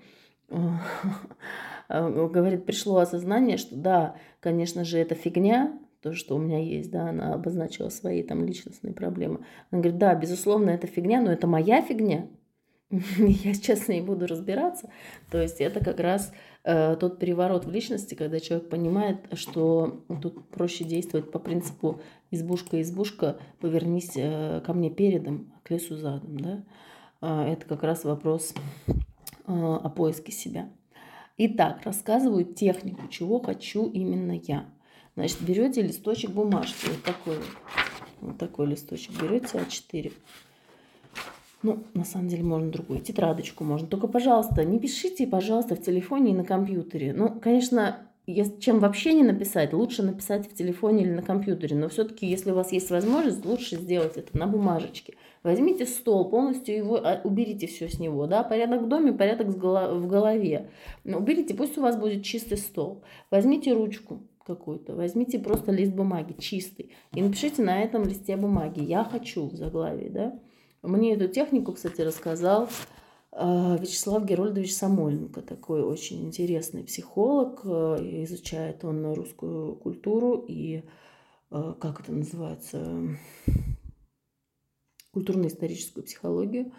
говорит, 1.89 2.65
пришло 2.65 2.99
осознание, 2.99 3.57
что 3.57 3.77
да, 3.77 4.17
конечно 4.41 4.85
же, 4.85 4.99
это 4.99 5.15
фигня, 5.15 5.79
то, 6.03 6.15
что 6.15 6.37
у 6.37 6.39
меня 6.39 6.59
есть, 6.59 6.91
да, 6.91 7.11
она 7.11 7.35
обозначила 7.35 7.91
свои 7.91 8.23
там 8.23 8.45
личностные 8.45 8.95
проблемы. 8.95 9.41
Она 9.71 9.83
говорит, 9.83 9.99
да, 9.99 10.15
безусловно, 10.15 10.71
это 10.71 10.87
фигня, 10.87 11.21
но 11.21 11.31
это 11.31 11.47
моя 11.47 11.83
фигня, 11.83 12.27
я 13.19 13.55
сейчас 13.55 13.85
с 13.85 13.89
ней 13.89 14.01
буду 14.01 14.27
разбираться. 14.27 14.91
То 15.31 15.41
есть 15.41 15.61
это 15.61 15.83
как 15.83 16.01
раз 16.01 16.33
э, 16.65 16.97
тот 16.97 17.19
переворот 17.19 17.65
в 17.65 17.71
личности, 17.71 18.15
когда 18.15 18.41
человек 18.41 18.69
понимает, 18.69 19.19
что 19.35 20.05
тут 20.21 20.49
проще 20.49 20.85
действовать 20.85 21.31
по 21.31 21.39
принципу 21.39 22.01
избушка-избушка, 22.31 23.39
повернись 23.61 24.13
э, 24.17 24.61
ко 24.65 24.73
мне 24.73 24.91
передом, 24.91 25.53
к 25.63 25.71
лесу 25.71 25.97
задом. 25.97 26.39
Да? 26.41 26.65
Э, 27.21 27.53
это 27.53 27.67
как 27.67 27.85
раз 27.85 28.05
вопрос 28.05 28.55
э, 28.87 28.95
о 29.47 29.89
поиске 29.89 30.33
себя. 30.33 30.69
Итак, 31.39 31.83
рассказываю 31.85 32.45
технику, 32.45 33.07
чего 33.09 33.41
хочу 33.41 33.89
именно 33.89 34.33
я. 34.33 34.69
Значит, 35.15 35.41
берете 35.43 35.83
листочек 35.83 36.31
бумажки, 36.31 36.87
вот 36.89 37.03
такой 37.03 37.37
вот 38.21 38.37
такой 38.37 38.67
листочек 38.67 39.21
берете 39.21 39.59
А4, 39.59 40.13
ну, 41.63 41.85
на 41.95 42.05
самом 42.05 42.29
деле 42.29 42.43
можно 42.43 42.71
другую 42.71 43.01
тетрадочку 43.01 43.65
можно. 43.65 43.87
Только, 43.87 44.07
пожалуйста, 44.09 44.65
не 44.65 44.79
пишите, 44.79 45.27
пожалуйста, 45.27 45.77
в 45.77 45.83
телефоне 45.83 46.33
и 46.33 46.37
на 46.37 46.45
компьютере. 46.45 47.13
Ну, 47.13 47.39
конечно, 47.41 47.99
чем 48.61 48.79
вообще 48.79 49.13
не 49.13 49.23
написать, 49.23 49.73
лучше 49.73 50.03
написать 50.03 50.51
в 50.51 50.55
телефоне 50.55 51.05
или 51.05 51.13
на 51.13 51.23
компьютере. 51.23 51.77
Но 51.77 51.89
все-таки, 51.89 52.27
если 52.27 52.51
у 52.51 52.55
вас 52.55 52.73
есть 52.73 52.91
возможность, 52.91 53.45
лучше 53.45 53.77
сделать 53.77 54.17
это 54.17 54.37
на 54.37 54.47
бумажечке. 54.47 55.15
Возьмите 55.43 55.87
стол, 55.87 56.29
полностью 56.31 56.77
его, 56.77 56.97
а, 56.97 57.21
уберите 57.25 57.67
все 57.67 57.89
с 57.89 57.99
него, 57.99 58.27
да, 58.27 58.43
порядок 58.43 58.83
в 58.83 58.89
доме, 58.89 59.13
порядок 59.13 59.49
в 59.49 60.07
голове. 60.07 60.71
Уберите, 61.05 61.55
пусть 61.55 61.79
у 61.79 61.83
вас 61.83 61.97
будет 61.97 62.25
чистый 62.25 62.59
стол. 62.59 63.03
Возьмите 63.31 63.73
ручку 63.73 64.23
какую-то, 64.47 64.95
возьмите 64.95 65.39
просто 65.39 65.73
лист 65.73 65.93
бумаги, 65.93 66.35
чистый, 66.39 66.91
и 67.15 67.23
напишите 67.23 67.63
на 67.63 67.83
этом 67.83 68.05
листе 68.05 68.37
бумаги 68.37 68.83
«Я 68.83 69.05
хочу» 69.05 69.49
в 69.49 69.55
заглавии, 69.55 70.09
да, 70.09 70.39
мне 70.83 71.15
эту 71.15 71.29
технику, 71.29 71.73
кстати, 71.73 72.01
рассказал 72.01 72.69
а, 73.33 73.77
Вячеслав 73.77 74.25
Герольдович 74.25 74.75
Самойленко, 74.75 75.43
такой 75.43 75.83
очень 75.83 76.27
интересный 76.27 76.85
психолог. 76.85 77.61
Э, 77.65 77.97
изучает 78.25 78.85
он 78.85 79.15
русскую 79.15 79.77
культуру 79.77 80.45
и, 80.49 80.83
э, 81.51 81.75
как 81.81 82.01
это 82.01 82.13
называется, 82.13 83.17
культурно-историческую 85.13 86.05
психологию. 86.05 86.73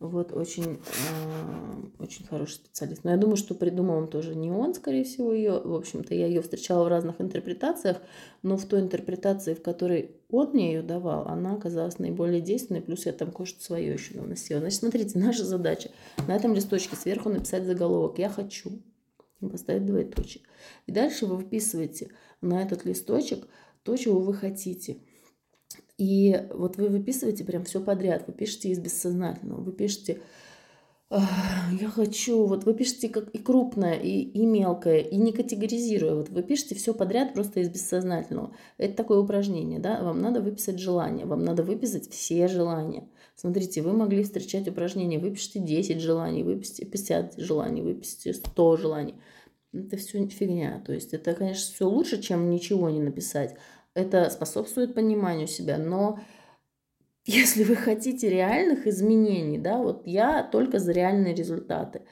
Вот, 0.00 0.32
очень, 0.32 0.78
э, 0.78 2.02
очень 2.02 2.24
хороший 2.24 2.52
специалист. 2.52 3.02
Но 3.02 3.10
я 3.10 3.16
думаю, 3.16 3.36
что 3.36 3.56
придумал 3.56 3.96
он 3.96 4.08
тоже 4.08 4.36
не 4.36 4.48
он, 4.48 4.72
скорее 4.72 5.02
всего, 5.02 5.32
ее. 5.32 5.60
В 5.60 5.74
общем-то, 5.74 6.14
я 6.14 6.26
ее 6.26 6.40
встречала 6.40 6.84
в 6.84 6.88
разных 6.88 7.20
интерпретациях, 7.20 7.96
но 8.44 8.56
в 8.56 8.64
той 8.66 8.80
интерпретации, 8.80 9.54
в 9.54 9.62
которой 9.62 10.12
он 10.30 10.52
мне 10.52 10.72
ее 10.72 10.82
давал, 10.82 11.26
она 11.26 11.54
оказалась 11.54 11.98
наиболее 11.98 12.40
действенной, 12.40 12.80
плюс 12.80 13.06
я 13.06 13.12
там 13.12 13.32
кое-что 13.32 13.60
свое 13.60 13.92
еще 13.92 14.14
наносила. 14.14 14.60
Значит, 14.60 14.78
смотрите, 14.78 15.18
наша 15.18 15.44
задача 15.44 15.90
на 16.28 16.36
этом 16.36 16.54
листочке 16.54 16.94
сверху 16.94 17.28
написать 17.28 17.64
заголовок 17.64 18.20
«Я 18.20 18.28
хочу» 18.28 18.80
и 19.40 19.46
поставить 19.46 19.84
двоеточие. 19.84 20.44
И 20.86 20.92
дальше 20.92 21.26
вы 21.26 21.36
выписываете 21.36 22.10
на 22.40 22.62
этот 22.62 22.84
листочек 22.84 23.48
то, 23.82 23.96
чего 23.96 24.20
вы 24.20 24.32
хотите– 24.32 24.98
и 25.98 26.46
вот 26.54 26.76
вы 26.76 26.88
выписываете 26.88 27.44
прям 27.44 27.64
все 27.64 27.80
подряд. 27.80 28.24
Вы 28.26 28.32
пишете 28.32 28.70
из 28.70 28.78
бессознательного, 28.78 29.60
вы 29.60 29.72
пишете 29.72 30.20
я 31.10 31.88
хочу, 31.88 32.44
вот 32.44 32.64
вы 32.64 32.74
пишете 32.74 33.08
как 33.08 33.30
и 33.30 33.38
крупное, 33.38 33.94
и, 33.94 34.20
и 34.20 34.44
мелкое, 34.44 34.98
и 34.98 35.16
не 35.16 35.32
категоризируя, 35.32 36.16
вот 36.16 36.28
вы 36.28 36.42
пишете 36.42 36.74
все 36.74 36.92
подряд 36.92 37.32
просто 37.32 37.60
из 37.60 37.70
бессознательного. 37.70 38.54
Это 38.76 38.94
такое 38.94 39.18
упражнение, 39.18 39.78
да, 39.78 40.02
вам 40.02 40.20
надо 40.20 40.42
выписать 40.42 40.78
желания, 40.78 41.24
вам 41.24 41.44
надо 41.44 41.62
выписать 41.62 42.10
все 42.10 42.46
желания. 42.46 43.08
Смотрите, 43.36 43.80
вы 43.80 43.94
могли 43.94 44.22
встречать 44.22 44.68
упражнения, 44.68 45.18
выпишите 45.18 45.60
10 45.60 45.98
желаний, 45.98 46.42
выпишите 46.42 46.84
50 46.84 47.38
желаний, 47.38 47.80
выпишите 47.80 48.34
100 48.34 48.76
желаний. 48.76 49.14
Это 49.72 49.96
все 49.96 50.26
фигня, 50.26 50.82
то 50.84 50.92
есть 50.92 51.14
это, 51.14 51.32
конечно, 51.32 51.72
все 51.74 51.88
лучше, 51.88 52.20
чем 52.20 52.50
ничего 52.50 52.90
не 52.90 53.00
написать, 53.00 53.54
это 53.98 54.30
способствует 54.30 54.94
пониманию 54.94 55.48
себя, 55.48 55.78
но 55.78 56.20
если 57.26 57.64
вы 57.64 57.76
хотите 57.76 58.28
реальных 58.28 58.86
изменений, 58.86 59.58
да, 59.58 59.78
вот 59.78 60.06
я 60.06 60.42
только 60.42 60.78
за 60.78 60.92
реальные 60.92 61.34
результаты. 61.34 62.02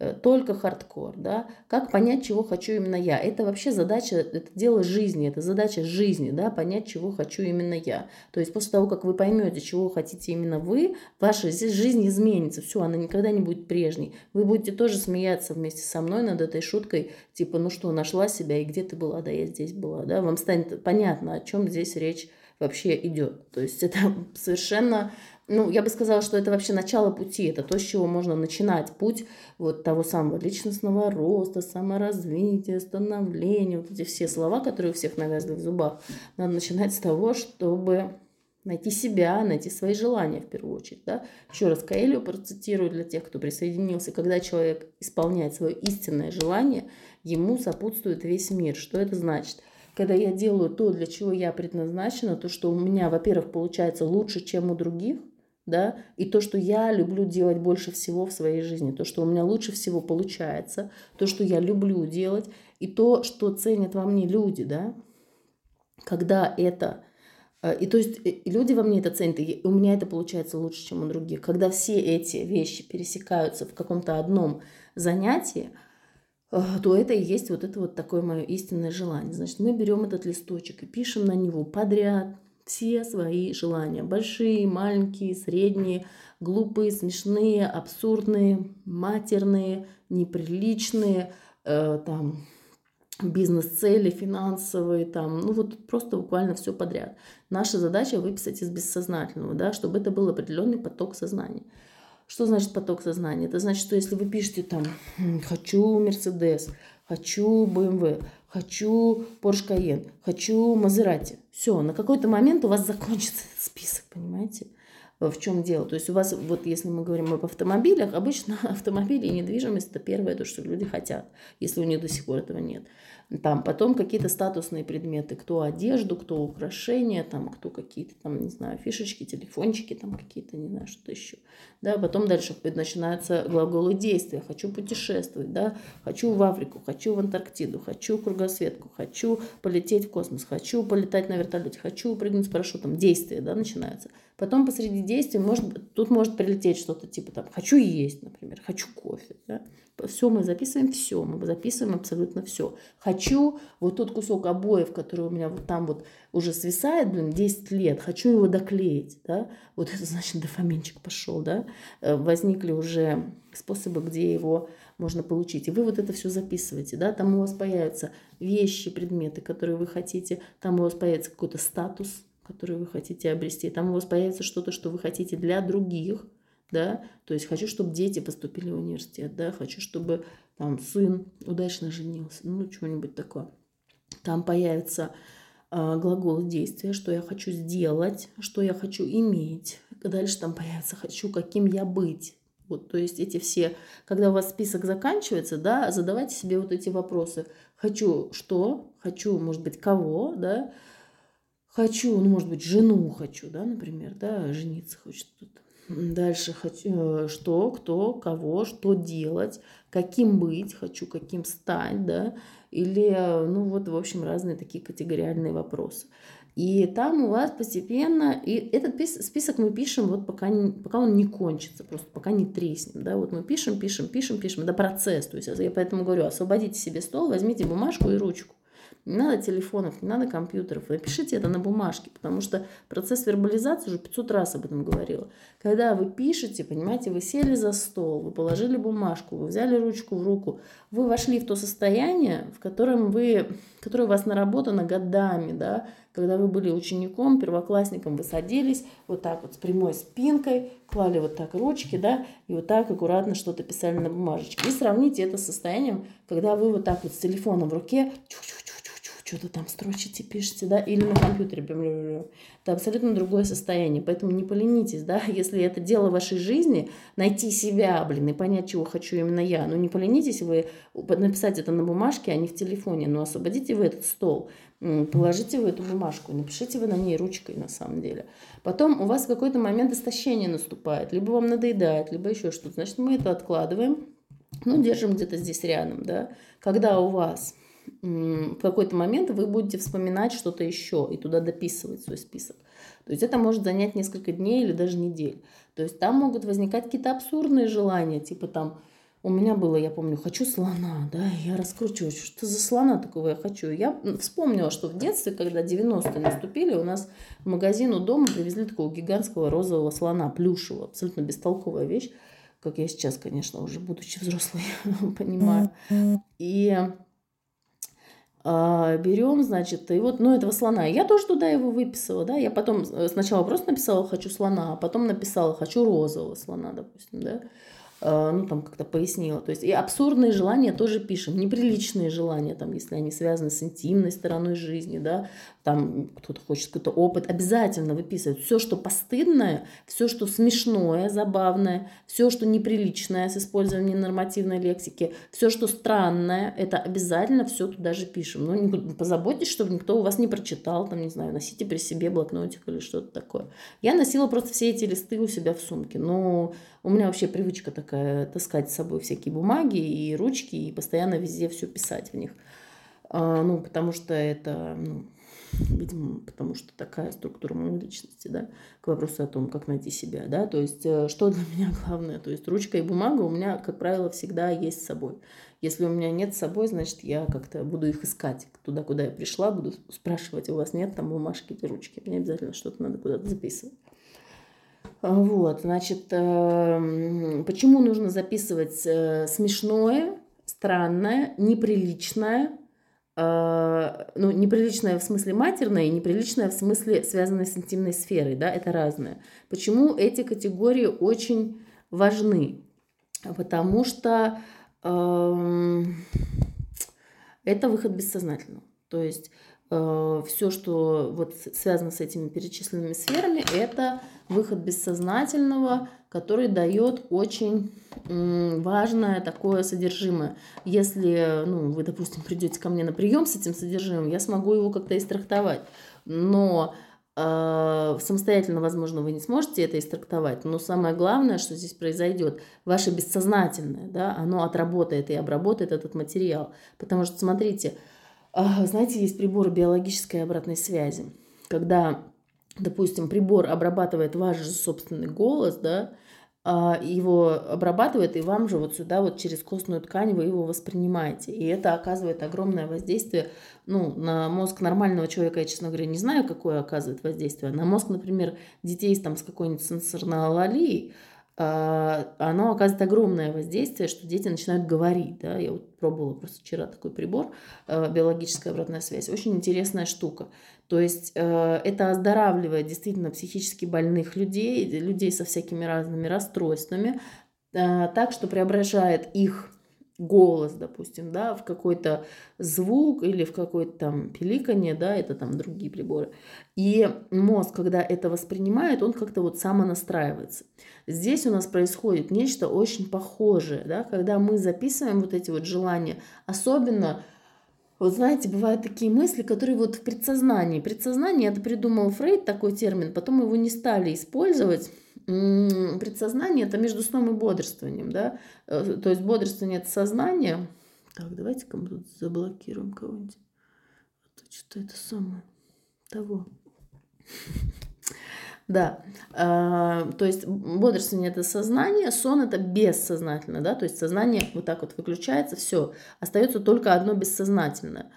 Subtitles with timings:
[0.00, 3.16] Э, только хардкор, да, как понять, чего хочу именно я.
[3.16, 8.08] Это вообще задача, это дело жизни, это задача жизни, да, понять, чего хочу именно я.
[8.32, 12.82] То есть после того, как вы поймете, чего хотите именно вы, ваша жизнь изменится, все,
[12.82, 14.16] она никогда не будет прежней.
[14.32, 18.58] Вы будете тоже смеяться вместе со мной над этой шуткой, типа, ну что, нашла себя,
[18.58, 21.94] и где ты была, да, я здесь была, да, вам станет понятно, о чем здесь
[21.94, 22.28] речь
[22.58, 23.48] вообще идет.
[23.50, 23.98] То есть это
[24.34, 25.12] совершенно
[25.46, 28.92] ну, я бы сказала, что это вообще начало пути, это то, с чего можно начинать
[28.92, 29.26] путь
[29.58, 35.56] вот того самого личностного роста, саморазвития, становления, вот эти все слова, которые у всех навязаны
[35.56, 36.02] в зубах.
[36.38, 38.14] Надо начинать с того, чтобы
[38.64, 41.02] найти себя, найти свои желания в первую очередь.
[41.04, 41.26] Да?
[41.52, 44.12] Еще раз Каэлью процитирую для тех, кто присоединился.
[44.12, 46.88] Когда человек исполняет свое истинное желание,
[47.22, 48.74] ему сопутствует весь мир.
[48.76, 49.58] Что это значит?
[49.94, 54.40] Когда я делаю то, для чего я предназначена, то, что у меня, во-первых, получается лучше,
[54.40, 55.18] чем у других–
[55.66, 59.24] да, и то, что я люблю делать больше всего в своей жизни, то, что у
[59.24, 62.48] меня лучше всего получается, то, что я люблю делать,
[62.80, 64.94] и то, что ценят во мне люди, да,
[66.04, 67.04] когда это,
[67.62, 70.58] э, и то есть э, люди во мне это ценят, и у меня это получается
[70.58, 71.40] лучше, чем у других.
[71.40, 74.60] Когда все эти вещи пересекаются в каком-то одном
[74.94, 75.70] занятии,
[76.52, 79.32] э, то это и есть вот это вот такое мое истинное желание.
[79.32, 84.02] Значит, мы берем этот листочек и пишем на него подряд все свои желания.
[84.02, 86.06] Большие, маленькие, средние,
[86.40, 91.32] глупые, смешные, абсурдные, матерные, неприличные,
[91.64, 92.46] э, там,
[93.22, 97.16] бизнес-цели, финансовые, там, ну вот просто буквально все подряд.
[97.50, 101.62] Наша задача выписать из бессознательного, да, чтобы это был определенный поток сознания.
[102.26, 103.46] Что значит поток сознания?
[103.46, 104.82] Это значит, что если вы пишете там
[105.46, 106.70] «хочу Мерседес»,
[107.06, 108.22] «хочу BMW»,
[108.54, 111.38] хочу Porsche Cayenne, хочу Мазерати.
[111.50, 114.66] Все, на какой-то момент у вас закончится этот список, понимаете?
[115.20, 115.86] В чем дело?
[115.86, 120.00] То есть у вас, вот если мы говорим об автомобилях, обычно автомобили и недвижимость– это
[120.00, 121.26] первое, то, что люди хотят,
[121.60, 122.84] если у них до сих пор этого нет.
[123.42, 128.78] Там потом какие-то статусные предметы, кто одежду, кто украшения, там, кто какие-то там, не знаю,
[128.78, 131.38] фишечки, телефончики, там какие-то, не знаю, что-то еще.
[131.80, 134.42] Да, потом дальше начинаются глаголы действия.
[134.46, 140.44] Хочу путешествовать, да, хочу в Африку, хочу в Антарктиду, хочу кругосветку, хочу полететь в космос,
[140.44, 142.96] хочу полетать на вертолете, хочу прыгнуть с парашютом.
[142.96, 144.10] Действия, да, начинаются.
[144.36, 149.36] Потом посреди действия может, тут может прилететь что-то типа там «хочу есть», например, «хочу кофе».
[149.46, 149.62] Да?
[150.08, 152.76] Все мы записываем, все, мы записываем абсолютно все.
[152.98, 157.70] Хочу вот тот кусок обоев, который у меня вот там вот уже свисает, блин, 10
[157.70, 161.64] лет, хочу его доклеить, да, вот это значит дофаминчик пошел, да,
[162.00, 164.68] э, возникли уже способы, где его
[164.98, 165.68] можно получить.
[165.68, 169.86] И вы вот это все записываете, да, там у вас появятся вещи, предметы, которые вы
[169.86, 174.42] хотите, там у вас появится какой-то статус, который вы хотите обрести, там у вас появится
[174.42, 176.26] что-то, что вы хотите для других,
[176.70, 180.24] да, то есть хочу, чтобы дети поступили в университет, да, хочу, чтобы
[180.56, 183.50] там сын удачно женился, ну, чего-нибудь такое.
[184.22, 185.12] Там появятся
[185.70, 189.80] э, глаголы действия, что я хочу сделать, что я хочу иметь.
[190.02, 192.36] Дальше там появится хочу, каким я быть.
[192.68, 193.76] Вот, то есть эти все,
[194.06, 197.46] когда у вас список заканчивается, да, задавайте себе вот эти вопросы.
[197.76, 200.72] Хочу что, хочу, может быть, кого, да,
[201.74, 205.60] хочу, ну, может быть, жену хочу, да, например, да, жениться хочет кто-то.
[205.88, 209.60] Дальше хочу, э, что, кто, кого, что делать,
[209.90, 212.34] каким быть, хочу каким стать, да,
[212.70, 213.10] или,
[213.46, 216.06] ну вот, в общем, разные такие категориальные вопросы.
[216.54, 221.16] И там у вас постепенно, и этот список мы пишем вот пока, не, пока он
[221.16, 225.26] не кончится, просто пока не треснем, да, вот мы пишем, пишем, пишем, пишем, это процесс,
[225.26, 228.54] то есть я поэтому говорю, освободите себе стол, возьмите бумажку и ручку,
[229.04, 230.88] не надо телефонов, не надо компьютеров.
[230.88, 235.28] Напишите это на бумажке, потому что процесс вербализации уже 500 раз об этом говорила.
[235.62, 240.22] Когда вы пишете, понимаете, вы сели за стол, вы положили бумажку, вы взяли ручку в
[240.22, 240.60] руку,
[240.94, 243.48] вы вошли в то состояние, в котором вы,
[243.80, 249.42] которое у вас наработано годами, да, когда вы были учеником, первоклассником, вы садились вот так
[249.42, 253.98] вот с прямой спинкой, клали вот так ручки, да, и вот так аккуратно что-то писали
[253.98, 254.68] на бумажечке.
[254.68, 258.64] И сравните это с состоянием, когда вы вот так вот с телефоном в руке чух-чух,
[259.24, 261.62] что-то там строчите, пишете, да, или на компьютере.
[262.62, 268.04] Это абсолютно другое состояние, поэтому не поленитесь, да, если это дело вашей жизни, найти себя,
[268.04, 269.66] блин, и понять, чего хочу именно я.
[269.66, 273.86] Ну, не поленитесь вы написать это на бумажке, а не в телефоне, но освободите вы
[273.86, 278.26] этот стол, положите вы эту бумажку, напишите вы на ней ручкой на самом деле.
[278.62, 282.74] Потом у вас в какой-то момент истощение наступает, либо вам надоедает, либо еще что-то.
[282.74, 284.06] Значит, мы это откладываем,
[284.66, 286.30] ну, держим где-то здесь рядом, да.
[286.60, 287.54] Когда у вас
[288.02, 292.56] в какой-то момент вы будете вспоминать что-то еще и туда дописывать свой список.
[293.04, 295.42] То есть это может занять несколько дней или даже недель.
[295.74, 298.78] То есть там могут возникать какие-то абсурдные желания, типа там
[299.24, 303.34] у меня было, я помню, хочу слона, да, я раскручиваю, что за слона такого я
[303.34, 303.70] хочу.
[303.70, 308.66] Я вспомнила, что в детстве, когда 90-е наступили, у нас в магазин у дома привезли
[308.66, 312.10] такого гигантского розового слона, плюшевого, абсолютно бестолковая вещь,
[312.60, 314.62] как я сейчас, конечно, уже будучи взрослой,
[315.18, 315.70] понимаю.
[316.38, 316.76] И
[318.44, 320.84] берем, значит, и вот, ну, этого слона.
[320.84, 324.76] Я тоже туда его выписала, да, я потом э, сначала просто написала «хочу слона», а
[324.76, 327.40] потом написала «хочу розового слона», допустим, да.
[328.04, 329.40] Э, ну, там как-то пояснила.
[329.40, 334.12] То есть и абсурдные желания тоже пишем, неприличные желания, там, если они связаны с интимной
[334.12, 335.30] стороной жизни, да,
[335.62, 342.28] там кто-то хочет какой-то опыт, обязательно выписывать все, что постыдное, все, что смешное, забавное, все,
[342.28, 348.44] что неприличное с использованием нормативной лексики, все, что странное, это обязательно все туда же пишем.
[348.44, 352.60] Ну, позаботьтесь, чтобы никто у вас не прочитал, там, не знаю, носите при себе блокнотик
[352.66, 353.46] или что-то такое.
[353.80, 357.70] Я носила просто все эти листы у себя в сумке, но у меня вообще привычка
[357.70, 357.93] такая
[358.32, 362.32] таскать с собой всякие бумаги и ручки и постоянно везде все писать в них.
[363.10, 365.04] А, ну, потому что это, ну,
[365.52, 368.48] видимо, потому что такая структура моей личности, да,
[368.80, 372.18] к вопросу о том, как найти себя, да, то есть э, что для меня главное,
[372.18, 375.18] то есть ручка и бумага у меня, как правило, всегда есть с собой.
[375.60, 378.46] Если у меня нет с собой, значит, я как-то буду их искать.
[378.64, 382.02] Туда, куда я пришла, буду спрашивать, у вас нет там бумажки или ручки.
[382.04, 383.72] Мне обязательно что-то надо куда-то записывать.
[385.06, 392.52] Вот, значит, эм, почему нужно записывать э, смешное, странное, неприличное,
[393.14, 398.50] э, ну, неприличное в смысле матерное и неприличное в смысле связанное с интимной сферой, да,
[398.50, 399.18] это разное.
[399.50, 402.64] Почему эти категории очень важны?
[403.36, 404.38] Потому что
[404.82, 405.82] э,
[407.44, 408.64] это выход бессознательного.
[408.88, 409.30] То есть
[409.68, 417.72] все, что вот связано с этими перечисленными сферами, это выход бессознательного, который дает очень
[418.06, 420.36] важное такое содержимое.
[420.64, 424.70] Если ну, вы, допустим, придете ко мне на прием с этим содержимым, я смогу его
[424.70, 425.62] как-то истрактовать.
[426.04, 426.74] Но
[427.16, 432.90] э, самостоятельно, возможно, вы не сможете это истрактовать, но самое главное, что здесь произойдет, ваше
[432.90, 436.52] бессознательное, да, оно отработает и обработает этот материал.
[436.78, 437.93] Потому что, смотрите, э,
[438.34, 441.06] знаете, есть приборы биологической обратной связи.
[441.48, 442.04] Когда
[442.58, 445.92] допустим, прибор обрабатывает ваш же собственный голос, да,
[446.46, 451.32] а, его обрабатывает, и вам же вот сюда вот через костную ткань вы его воспринимаете.
[451.32, 453.30] И это оказывает огромное воздействие
[453.64, 455.40] ну, на мозг нормального человека.
[455.40, 457.50] Я, честно говоря, не знаю, какое оказывает воздействие.
[457.50, 464.06] На мозг, например, детей там, с какой-нибудь сенсорной алалией, а, оно оказывает огромное воздействие, что
[464.06, 465.18] дети начинают говорить.
[465.18, 465.36] Да?
[465.36, 467.32] Я вот пробовала просто вчера такой прибор,
[467.66, 469.08] а, биологическая обратная связь.
[469.08, 470.28] Очень интересная штука.
[470.68, 477.00] То есть э, это оздоравливает действительно психически больных людей, людей со всякими разными расстройствами,
[477.52, 479.53] так что преображает их
[479.98, 482.04] голос, допустим, да, в какой-то
[482.38, 486.10] звук или в какое-то там пиликанье, да, это там другие приборы.
[486.56, 490.44] И мозг, когда это воспринимает, он как-то вот самонастраивается.
[490.86, 496.02] Здесь у нас происходит нечто очень похожее, да, когда мы записываем вот эти вот желания,
[496.26, 497.04] особенно
[497.78, 500.60] вот знаете, бывают такие мысли, которые вот в предсознании.
[500.60, 504.70] Предсознание это придумал Фрейд, такой термин, потом его не стали использовать.
[505.06, 508.18] Предсознание это между сном и бодрствованием, да.
[508.46, 510.48] Э, то есть бодрствование это сознание.
[510.94, 513.18] Так, давайте-ка мы тут заблокируем кого-нибудь.
[514.04, 515.22] А то что-то это самое
[515.90, 516.26] того.
[518.46, 524.44] Да, а, то есть бодрствование это сознание, сон это бессознательно, да, то есть сознание вот
[524.44, 527.90] так вот выключается, все, остается только одно бессознательное.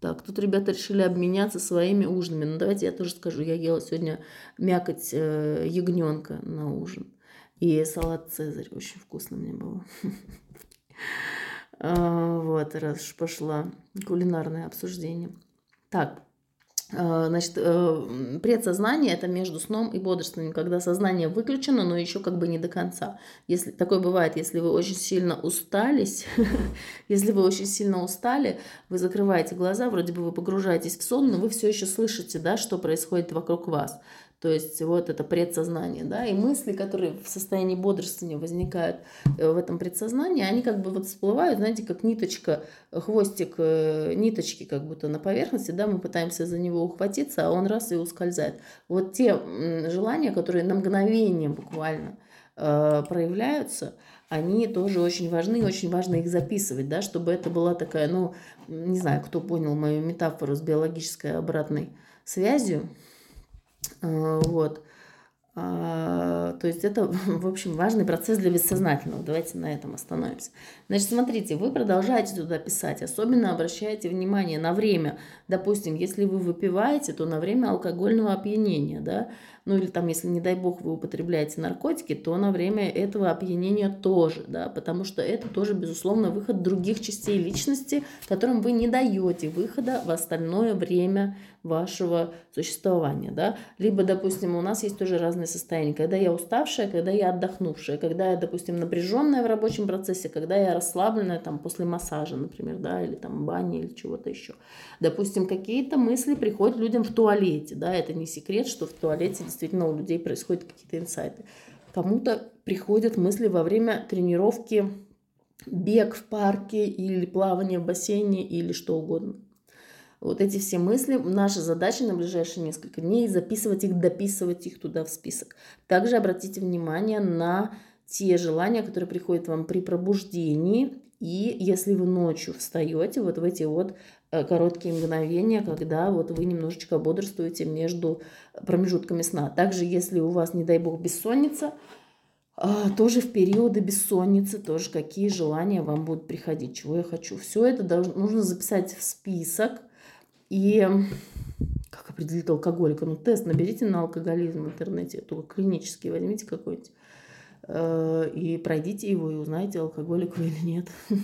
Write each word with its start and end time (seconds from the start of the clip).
Так, 0.00 0.22
тут 0.22 0.38
ребята 0.38 0.72
решили 0.72 1.02
обменяться 1.02 1.58
своими 1.58 2.06
ужинами. 2.06 2.46
Ну, 2.46 2.58
давайте 2.58 2.86
я 2.86 2.92
тоже 2.92 3.10
скажу, 3.10 3.42
я 3.42 3.54
ела 3.54 3.80
сегодня 3.80 4.24
мякоть 4.56 5.10
э, 5.12 5.66
ягненка 5.66 6.40
на 6.42 6.72
ужин. 6.74 7.12
И 7.58 7.84
салат 7.84 8.32
Цезарь, 8.32 8.68
очень 8.70 8.98
вкусно 8.98 9.36
мне 9.36 9.52
было. 9.52 9.84
А, 11.82 12.38
вот, 12.40 12.74
раз 12.74 13.00
уж 13.00 13.16
пошла 13.16 13.72
кулинарное 14.06 14.66
обсуждение. 14.66 15.30
Так, 15.88 16.22
значит, 16.92 17.52
э, 17.56 18.38
предсознание 18.42 19.14
это 19.14 19.28
между 19.28 19.60
сном 19.60 19.90
и 19.90 19.98
бодрствованием, 19.98 20.52
когда 20.52 20.80
сознание 20.80 21.28
выключено, 21.28 21.84
но 21.84 21.96
еще 21.96 22.20
как 22.20 22.38
бы 22.38 22.48
не 22.48 22.58
до 22.58 22.68
конца. 22.68 23.18
Если 23.46 23.70
такое 23.70 24.00
бывает, 24.00 24.36
если 24.36 24.60
вы 24.60 24.70
очень 24.70 24.96
сильно 24.96 25.38
устались, 25.40 26.26
если 27.08 27.32
вы 27.32 27.42
очень 27.42 27.66
сильно 27.66 28.02
устали, 28.02 28.58
вы 28.88 28.98
закрываете 28.98 29.54
глаза, 29.54 29.88
вроде 29.88 30.12
бы 30.12 30.22
вы 30.22 30.32
погружаетесь 30.32 30.96
в 30.96 31.02
сон, 31.02 31.30
но 31.30 31.38
вы 31.38 31.48
все 31.48 31.68
еще 31.68 31.86
слышите, 31.86 32.38
да, 32.38 32.56
что 32.56 32.78
происходит 32.78 33.32
вокруг 33.32 33.68
вас. 33.68 34.00
То 34.40 34.48
есть 34.48 34.80
вот 34.80 35.10
это 35.10 35.22
предсознание, 35.22 36.02
да, 36.02 36.24
и 36.24 36.32
мысли, 36.32 36.72
которые 36.72 37.12
в 37.12 37.28
состоянии 37.28 37.74
бодрствования 37.74 38.38
возникают 38.38 38.96
э, 39.36 39.50
в 39.50 39.58
этом 39.58 39.78
предсознании, 39.78 40.42
они 40.42 40.62
как 40.62 40.80
бы 40.80 40.90
вот 40.90 41.06
всплывают, 41.06 41.58
знаете, 41.58 41.82
как 41.82 42.02
ниточка, 42.02 42.64
хвостик 42.90 43.56
э, 43.58 44.14
ниточки 44.14 44.64
как 44.64 44.86
будто 44.86 45.08
на 45.08 45.18
поверхности, 45.18 45.72
да, 45.72 45.86
мы 45.86 45.98
пытаемся 45.98 46.46
за 46.46 46.58
него 46.58 46.82
ухватиться, 46.82 47.46
а 47.46 47.50
он 47.50 47.66
раз 47.66 47.92
и 47.92 47.96
ускользает. 47.96 48.54
Вот 48.88 49.12
те 49.12 49.38
желания, 49.90 50.32
которые 50.32 50.64
на 50.64 50.74
мгновение 50.74 51.50
буквально 51.50 52.16
э, 52.56 53.02
проявляются, 53.06 53.94
они 54.30 54.66
тоже 54.68 55.02
очень 55.02 55.28
важны, 55.28 55.62
очень 55.62 55.90
важно 55.90 56.14
их 56.14 56.28
записывать, 56.28 56.88
да, 56.88 57.02
чтобы 57.02 57.32
это 57.32 57.50
была 57.50 57.74
такая, 57.74 58.08
ну, 58.08 58.32
не 58.68 58.98
знаю, 58.98 59.22
кто 59.22 59.38
понял 59.38 59.74
мою 59.74 60.00
метафору 60.00 60.54
с 60.54 60.62
биологической 60.62 61.36
обратной 61.36 61.90
связью, 62.24 62.88
вот. 64.02 64.82
А, 65.56 66.52
то 66.60 66.66
есть 66.68 66.84
это, 66.84 67.04
в 67.26 67.46
общем, 67.46 67.74
важный 67.74 68.04
процесс 68.04 68.38
для 68.38 68.50
бессознательного. 68.50 69.22
Давайте 69.22 69.58
на 69.58 69.72
этом 69.72 69.94
остановимся. 69.94 70.50
Значит, 70.88 71.08
смотрите, 71.08 71.56
вы 71.56 71.72
продолжаете 71.72 72.36
туда 72.36 72.58
писать, 72.58 73.02
особенно 73.02 73.52
обращайте 73.52 74.08
внимание 74.08 74.58
на 74.58 74.72
время. 74.72 75.18
Допустим, 75.48 75.94
если 75.96 76.24
вы 76.24 76.38
выпиваете, 76.38 77.12
то 77.12 77.26
на 77.26 77.40
время 77.40 77.70
алкогольного 77.70 78.32
опьянения, 78.32 79.00
да, 79.00 79.28
ну 79.70 79.76
или 79.76 79.86
там, 79.86 80.08
если, 80.08 80.26
не 80.26 80.40
дай 80.40 80.56
бог, 80.56 80.80
вы 80.80 80.94
употребляете 80.94 81.60
наркотики, 81.60 82.16
то 82.16 82.36
на 82.36 82.50
время 82.50 82.90
этого 82.90 83.30
опьянения 83.30 83.88
тоже, 83.88 84.42
да, 84.48 84.68
потому 84.68 85.04
что 85.04 85.22
это 85.22 85.48
тоже, 85.48 85.74
безусловно, 85.74 86.30
выход 86.30 86.60
других 86.60 87.00
частей 87.00 87.38
личности, 87.38 88.02
которым 88.26 88.62
вы 88.62 88.72
не 88.72 88.88
даете 88.88 89.48
выхода 89.48 90.02
в 90.04 90.10
остальное 90.10 90.74
время 90.74 91.36
вашего 91.62 92.32
существования, 92.52 93.30
да, 93.30 93.58
либо, 93.78 94.02
допустим, 94.02 94.56
у 94.56 94.62
нас 94.62 94.82
есть 94.82 94.98
тоже 94.98 95.18
разные 95.18 95.46
состояния, 95.46 95.94
когда 95.94 96.16
я 96.16 96.32
уставшая, 96.32 96.88
когда 96.90 97.12
я 97.12 97.30
отдохнувшая, 97.30 97.98
когда 97.98 98.32
я, 98.32 98.36
допустим, 98.36 98.80
напряженная 98.80 99.42
в 99.42 99.46
рабочем 99.46 99.86
процессе, 99.86 100.28
когда 100.28 100.56
я 100.56 100.74
расслабленная, 100.74 101.38
там, 101.38 101.58
после 101.58 101.84
массажа, 101.84 102.36
например, 102.36 102.78
да, 102.78 103.02
или 103.02 103.14
там 103.14 103.44
бани, 103.44 103.80
или 103.80 103.94
чего-то 103.94 104.30
еще. 104.30 104.54
Допустим, 105.00 105.46
какие-то 105.46 105.96
мысли 105.96 106.34
приходят 106.34 106.76
людям 106.76 107.04
в 107.04 107.12
туалете, 107.12 107.76
да, 107.76 107.94
это 107.94 108.14
не 108.14 108.26
секрет, 108.26 108.66
что 108.66 108.86
в 108.86 108.92
туалете 108.92 109.44
действительно 109.44 109.59
у 109.62 109.96
людей 109.96 110.18
происходят 110.18 110.64
какие-то 110.64 110.98
инсайты. 110.98 111.44
Кому-то 111.92 112.50
приходят 112.64 113.16
мысли 113.16 113.48
во 113.48 113.62
время 113.62 114.06
тренировки 114.08 114.86
бег 115.66 116.14
в 116.14 116.24
парке 116.24 116.86
или 116.86 117.26
плавание 117.26 117.78
в 117.78 117.84
бассейне 117.84 118.46
или 118.46 118.72
что 118.72 118.98
угодно. 118.98 119.34
Вот 120.20 120.42
эти 120.42 120.58
все 120.58 120.78
мысли, 120.78 121.16
наша 121.16 121.60
задача 121.60 122.04
на 122.04 122.14
ближайшие 122.14 122.64
несколько 122.64 123.00
дней 123.00 123.26
записывать 123.26 123.84
их, 123.84 123.98
дописывать 123.98 124.66
их 124.66 124.78
туда 124.78 125.04
в 125.04 125.08
список. 125.08 125.56
Также 125.86 126.16
обратите 126.16 126.60
внимание 126.60 127.20
на 127.20 127.74
те 128.06 128.36
желания, 128.36 128.82
которые 128.82 129.08
приходят 129.08 129.48
вам 129.48 129.64
при 129.64 129.80
пробуждении. 129.80 130.94
И 131.20 131.56
если 131.58 131.94
вы 131.94 132.06
ночью 132.06 132.54
встаете, 132.54 133.22
вот 133.22 133.38
в 133.38 133.44
эти 133.44 133.62
вот 133.62 133.96
короткие 134.30 134.94
мгновения, 134.94 135.62
когда 135.62 136.10
вот 136.10 136.30
вы 136.30 136.44
немножечко 136.44 136.98
бодрствуете 136.98 137.64
между 137.64 138.22
промежутками 138.64 139.22
сна. 139.22 139.50
Также, 139.50 139.84
если 139.84 140.20
у 140.20 140.30
вас, 140.30 140.54
не 140.54 140.64
дай 140.64 140.78
бог, 140.78 141.00
бессонница, 141.00 141.72
а, 142.56 142.90
тоже 142.90 143.20
в 143.22 143.32
периоды 143.32 143.80
бессонницы, 143.80 144.58
тоже 144.58 144.90
какие 144.90 145.28
желания 145.28 145.82
вам 145.82 146.04
будут 146.04 146.26
приходить, 146.26 146.76
чего 146.76 146.98
я 146.98 147.02
хочу. 147.02 147.38
Все 147.38 147.64
это 147.64 147.82
должно, 147.82 148.12
нужно 148.14 148.42
записать 148.42 148.94
в 148.94 149.02
список, 149.02 149.80
и 150.50 150.86
как 151.90 152.10
определить 152.10 152.50
алкоголика? 152.50 153.06
Ну, 153.06 153.16
тест 153.16 153.46
наберите 153.46 153.86
на 153.86 154.02
алкоголизм 154.02 154.64
в 154.64 154.66
интернете, 154.66 155.22
только 155.22 155.54
клинический 155.54 156.10
возьмите 156.10 156.44
какой-нибудь 156.44 156.88
э, 156.88 156.99
и 157.72 158.60
пройдите 158.62 159.10
его 159.10 159.30
и 159.30 159.36
узнаете, 159.36 159.80
алкоголик 159.80 160.36
вы 160.36 160.46
или 160.46 160.64
нет. 160.64 160.88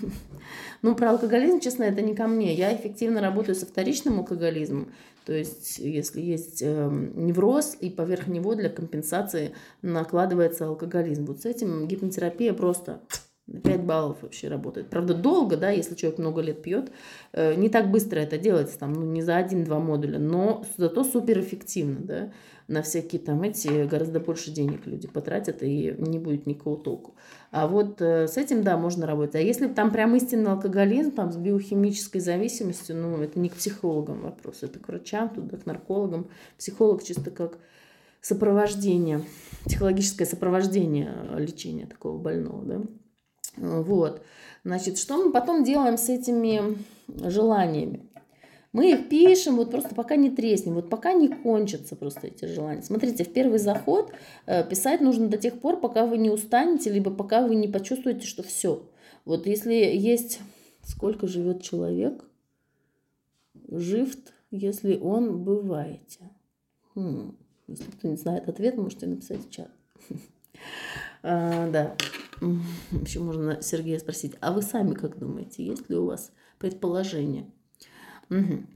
Ну, 0.83 0.95
про 0.95 1.11
алкоголизм, 1.11 1.59
честно, 1.59 1.85
это 1.85 2.03
не 2.03 2.15
ко 2.15 2.29
мне. 2.29 2.55
Я 2.55 2.75
эффективно 2.77 3.21
работаю 3.21 3.57
со 3.57 3.67
вторичным 3.67 4.21
алкоголизмом. 4.21 4.93
То 5.25 5.33
есть, 5.33 5.79
если 5.79 6.21
есть 6.21 6.63
э, 6.63 6.89
невроз, 7.15 7.77
и 7.81 7.91
поверх 7.91 8.29
него 8.29 8.55
для 8.55 8.69
компенсации 8.69 9.53
накладывается 9.83 10.69
алкоголизм. 10.69 11.25
Вот 11.27 11.41
с 11.41 11.47
этим 11.47 11.89
гипнотерапия 11.89 12.53
просто 12.53 13.01
5 13.47 13.81
баллов 13.83 14.19
вообще 14.23 14.49
работает. 14.49 14.89
Правда, 14.89 15.15
долго, 15.15 15.57
да, 15.57 15.71
если 15.71 15.97
человек 15.97 16.19
много 16.21 16.43
лет 16.43 16.63
пьет, 16.63 16.93
э, 17.33 17.55
не 17.55 17.69
так 17.69 17.91
быстро 17.91 18.21
это 18.21 18.39
делается, 18.39 18.79
там, 18.79 18.93
ну, 18.93 19.03
не 19.03 19.23
за 19.23 19.37
один-два 19.37 19.81
модуля, 19.81 20.21
но 20.21 20.65
зато 20.77 21.03
суперэффективно, 21.03 22.01
да, 22.01 22.33
на 22.69 22.83
всякие 22.83 23.21
там 23.21 23.43
эти 23.43 23.87
гораздо 23.87 24.19
больше 24.19 24.51
денег 24.51 24.87
люди 24.87 25.07
потратят, 25.07 25.63
и 25.63 25.95
не 25.99 26.19
будет 26.19 26.47
никакого 26.47 26.77
толку. 26.77 27.15
А 27.53 27.69
вот 27.69 28.01
э, 28.03 28.27
с 28.27 28.37
этим, 28.37 28.63
да, 28.65 28.77
можно 28.77 29.07
работать. 29.07 29.37
А 29.37 29.41
если 29.41 29.69
там 29.69 29.93
прям 29.93 30.17
истинный 30.17 30.51
алкоголизм, 30.51 31.13
там, 31.13 31.33
с 31.33 31.37
биохимической 31.37 32.21
зависимостью, 32.21 32.97
ну, 32.97 33.23
это 33.23 33.39
не 33.39 33.49
к 33.49 33.55
психологам 33.55 34.23
вопрос, 34.23 34.63
это 34.63 34.81
к 34.81 34.89
врачам, 34.89 35.29
туда, 35.29 35.57
к 35.57 35.67
наркологам. 35.67 36.29
Психолог 36.59 37.05
чисто 37.05 37.31
как 37.31 37.59
сопровождение, 38.21 39.23
психологическое 39.65 40.27
сопровождение 40.27 41.15
лечения 41.39 41.87
такого 41.87 42.19
больного, 42.19 42.65
да. 42.65 42.83
Вот. 43.57 44.23
Значит, 44.65 44.99
что 44.99 45.17
мы 45.17 45.31
потом 45.31 45.63
делаем 45.63 45.97
с 45.97 46.09
этими 46.09 46.79
желаниями? 47.09 48.06
Мы 48.77 48.93
их 48.93 49.09
пишем, 49.09 49.57
вот 49.57 49.71
просто 49.71 49.95
пока 49.95 50.17
не 50.17 50.29
треснем, 50.29 50.75
вот 50.75 50.91
пока 50.91 51.15
не 51.15 51.29
кончатся 51.29 51.97
просто 51.97 52.27
эти 52.27 52.45
желания. 52.45 52.83
Смотрите, 52.83 53.25
в 53.25 53.33
первый 53.33 53.59
заход 53.59 54.13
э, 54.45 54.69
писать 54.69 55.01
нужно 55.01 55.29
до 55.29 55.39
тех 55.39 55.59
пор, 55.61 55.81
пока 55.81 56.05
вы 56.05 56.19
не 56.19 56.29
устанете, 56.29 56.91
либо 56.91 57.11
пока 57.11 57.47
вы 57.47 57.55
не 57.55 57.69
почувствуете, 57.69 58.27
что 58.27 58.43
все. 58.43 58.87
Вот 59.25 59.47
если 59.47 59.73
есть, 59.73 60.41
сколько 60.83 61.27
живет 61.27 61.63
человек, 61.63 62.23
жив, 63.71 64.15
если 64.51 64.99
он 64.99 65.43
бываете. 65.43 66.31
Хм. 66.95 67.35
Если 67.69 67.91
кто 67.91 68.09
не 68.09 68.17
знает 68.17 68.47
ответ, 68.47 68.77
можете 68.77 69.07
написать 69.07 69.41
в 69.41 69.51
чат. 69.51 69.71
А, 71.23 71.71
да. 71.71 71.97
Еще 73.01 73.21
можно 73.21 73.63
Сергея 73.63 73.99
спросить, 73.99 74.35
а 74.41 74.53
вы 74.53 74.61
сами 74.61 74.93
как 74.93 75.19
думаете, 75.19 75.65
есть 75.65 75.89
ли 75.89 75.97
у 75.97 76.05
вас 76.05 76.31
предположение? 76.59 77.51
Угу. 78.31 78.67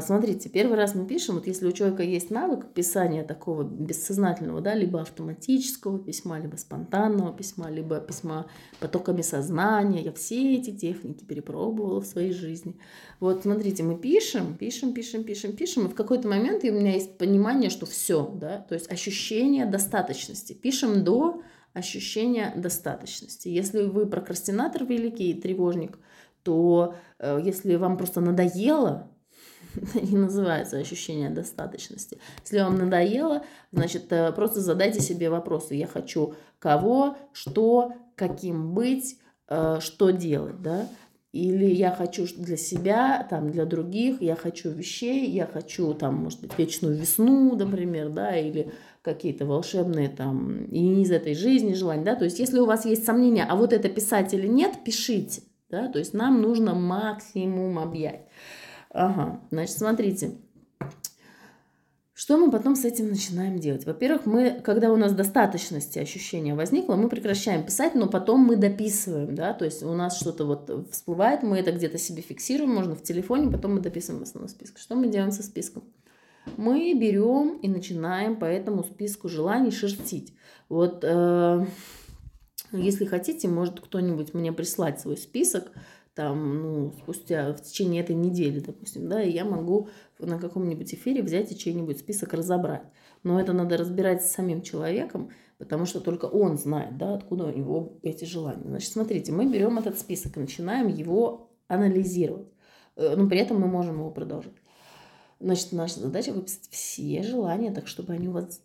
Смотрите, 0.00 0.48
первый 0.48 0.76
раз 0.76 0.96
мы 0.96 1.06
пишем, 1.06 1.36
вот 1.36 1.46
если 1.46 1.68
у 1.68 1.70
человека 1.70 2.02
есть 2.02 2.30
навык 2.30 2.72
писания 2.74 3.22
такого 3.22 3.62
бессознательного, 3.62 4.60
да, 4.60 4.74
либо 4.74 5.00
автоматического 5.00 6.00
письма, 6.00 6.40
либо 6.40 6.56
спонтанного 6.56 7.32
письма, 7.32 7.70
либо 7.70 8.00
письма 8.00 8.46
потоками 8.80 9.22
сознания, 9.22 10.02
я 10.02 10.12
все 10.12 10.56
эти 10.56 10.72
техники 10.72 11.22
перепробовала 11.22 12.00
в 12.00 12.06
своей 12.06 12.32
жизни. 12.32 12.80
Вот 13.20 13.42
смотрите, 13.42 13.84
мы 13.84 13.96
пишем, 13.96 14.56
пишем, 14.56 14.92
пишем, 14.92 15.22
пишем, 15.22 15.52
пишем, 15.52 15.86
и 15.86 15.88
в 15.88 15.94
какой-то 15.94 16.26
момент 16.26 16.64
у 16.64 16.72
меня 16.72 16.94
есть 16.94 17.16
понимание, 17.16 17.70
что 17.70 17.86
все, 17.86 18.28
да, 18.34 18.58
то 18.68 18.74
есть 18.74 18.90
ощущение 18.90 19.66
достаточности. 19.66 20.52
Пишем 20.52 21.04
до 21.04 21.42
ощущения 21.74 22.52
достаточности. 22.56 23.46
Если 23.46 23.84
вы 23.84 24.06
прокрастинатор 24.06 24.84
великий, 24.84 25.32
тревожник, 25.34 26.00
то 26.42 26.96
если 27.22 27.76
вам 27.76 27.96
просто 27.96 28.20
надоело, 28.20 29.10
не 29.94 30.16
называется 30.16 30.78
ощущение 30.78 31.30
достаточности. 31.30 32.18
Если 32.44 32.60
вам 32.60 32.78
надоело, 32.78 33.44
значит, 33.72 34.12
э, 34.12 34.32
просто 34.32 34.60
задайте 34.60 35.00
себе 35.00 35.30
вопросы. 35.30 35.74
Я 35.74 35.86
хочу 35.86 36.34
кого, 36.58 37.16
что, 37.32 37.92
каким 38.16 38.74
быть, 38.74 39.18
э, 39.48 39.78
что 39.80 40.10
делать, 40.10 40.60
да? 40.62 40.86
Или 41.32 41.66
я 41.66 41.92
хочу 41.92 42.26
для 42.36 42.56
себя, 42.56 43.24
там, 43.30 43.52
для 43.52 43.64
других, 43.64 44.20
я 44.20 44.34
хочу 44.34 44.70
вещей, 44.70 45.30
я 45.30 45.46
хочу, 45.46 45.94
там, 45.94 46.16
может 46.16 46.40
быть, 46.40 46.58
вечную 46.58 46.96
весну, 46.96 47.54
например, 47.54 48.08
да, 48.08 48.36
или 48.36 48.72
какие-то 49.02 49.46
волшебные 49.46 50.08
там 50.08 50.64
и 50.64 51.02
из 51.02 51.12
этой 51.12 51.34
жизни 51.34 51.72
желания, 51.74 52.04
да, 52.04 52.16
то 52.16 52.24
есть 52.24 52.38
если 52.38 52.58
у 52.58 52.66
вас 52.66 52.84
есть 52.84 53.06
сомнения, 53.06 53.46
а 53.48 53.54
вот 53.54 53.72
это 53.72 53.88
писать 53.88 54.34
или 54.34 54.46
нет, 54.46 54.84
пишите, 54.84 55.42
да, 55.70 55.88
то 55.88 55.98
есть 55.98 56.14
нам 56.14 56.40
нужно 56.40 56.74
максимум 56.74 57.78
объять. 57.78 58.26
Ага, 58.90 59.40
значит, 59.50 59.76
смотрите, 59.76 60.32
что 62.12 62.36
мы 62.36 62.50
потом 62.50 62.76
с 62.76 62.84
этим 62.84 63.08
начинаем 63.08 63.58
делать? 63.58 63.86
Во-первых, 63.86 64.26
мы, 64.26 64.60
когда 64.62 64.92
у 64.92 64.96
нас 64.96 65.12
достаточности 65.12 65.98
ощущения 65.98 66.54
возникло, 66.54 66.96
мы 66.96 67.08
прекращаем 67.08 67.64
писать, 67.64 67.94
но 67.94 68.08
потом 68.08 68.40
мы 68.40 68.56
дописываем, 68.56 69.34
да, 69.34 69.54
то 69.54 69.64
есть 69.64 69.82
у 69.82 69.94
нас 69.94 70.18
что-то 70.18 70.44
вот 70.44 70.88
всплывает, 70.90 71.42
мы 71.42 71.58
это 71.58 71.72
где-то 71.72 71.98
себе 71.98 72.20
фиксируем, 72.20 72.74
можно 72.74 72.94
в 72.94 73.02
телефоне, 73.02 73.50
потом 73.50 73.74
мы 73.74 73.80
дописываем 73.80 74.22
основной 74.22 74.48
список. 74.48 74.78
Что 74.78 74.96
мы 74.96 75.08
делаем 75.08 75.32
со 75.32 75.42
списком? 75.42 75.84
мы 76.56 76.94
берем 76.94 77.58
и 77.58 77.68
начинаем 77.68 78.36
по 78.36 78.44
этому 78.44 78.84
списку 78.84 79.28
желаний 79.28 79.70
шерстить. 79.70 80.34
Вот 80.68 81.00
э, 81.02 81.66
если 82.72 83.04
хотите, 83.04 83.48
может 83.48 83.80
кто-нибудь 83.80 84.34
мне 84.34 84.52
прислать 84.52 85.00
свой 85.00 85.16
список, 85.16 85.72
там, 86.14 86.62
ну, 86.62 86.92
спустя, 87.02 87.52
в 87.52 87.62
течение 87.62 88.02
этой 88.02 88.14
недели, 88.14 88.60
допустим, 88.60 89.08
да, 89.08 89.22
и 89.22 89.30
я 89.30 89.44
могу 89.44 89.88
на 90.18 90.38
каком-нибудь 90.38 90.92
эфире 90.94 91.22
взять 91.22 91.52
и 91.52 91.58
чей-нибудь 91.58 91.98
список 91.98 92.34
разобрать. 92.34 92.82
Но 93.22 93.40
это 93.40 93.52
надо 93.52 93.76
разбирать 93.76 94.24
с 94.24 94.32
самим 94.32 94.62
человеком, 94.62 95.30
потому 95.58 95.86
что 95.86 96.00
только 96.00 96.26
он 96.26 96.58
знает, 96.58 96.98
да, 96.98 97.14
откуда 97.14 97.44
у 97.44 97.56
него 97.56 97.98
эти 98.02 98.24
желания. 98.24 98.64
Значит, 98.64 98.92
смотрите, 98.92 99.32
мы 99.32 99.46
берем 99.46 99.78
этот 99.78 99.98
список 99.98 100.36
и 100.36 100.40
начинаем 100.40 100.88
его 100.88 101.50
анализировать. 101.68 102.48
Э, 102.96 103.14
но 103.16 103.28
при 103.28 103.38
этом 103.38 103.60
мы 103.60 103.68
можем 103.68 103.96
его 103.96 104.10
продолжить. 104.10 104.54
Значит, 105.38 105.72
наша 105.72 106.00
задача 106.00 106.32
выписать 106.32 106.68
все 106.70 107.22
желания, 107.22 107.72
так 107.72 107.86
чтобы 107.86 108.12
они 108.12 108.28
у 108.28 108.32
вас 108.32 108.60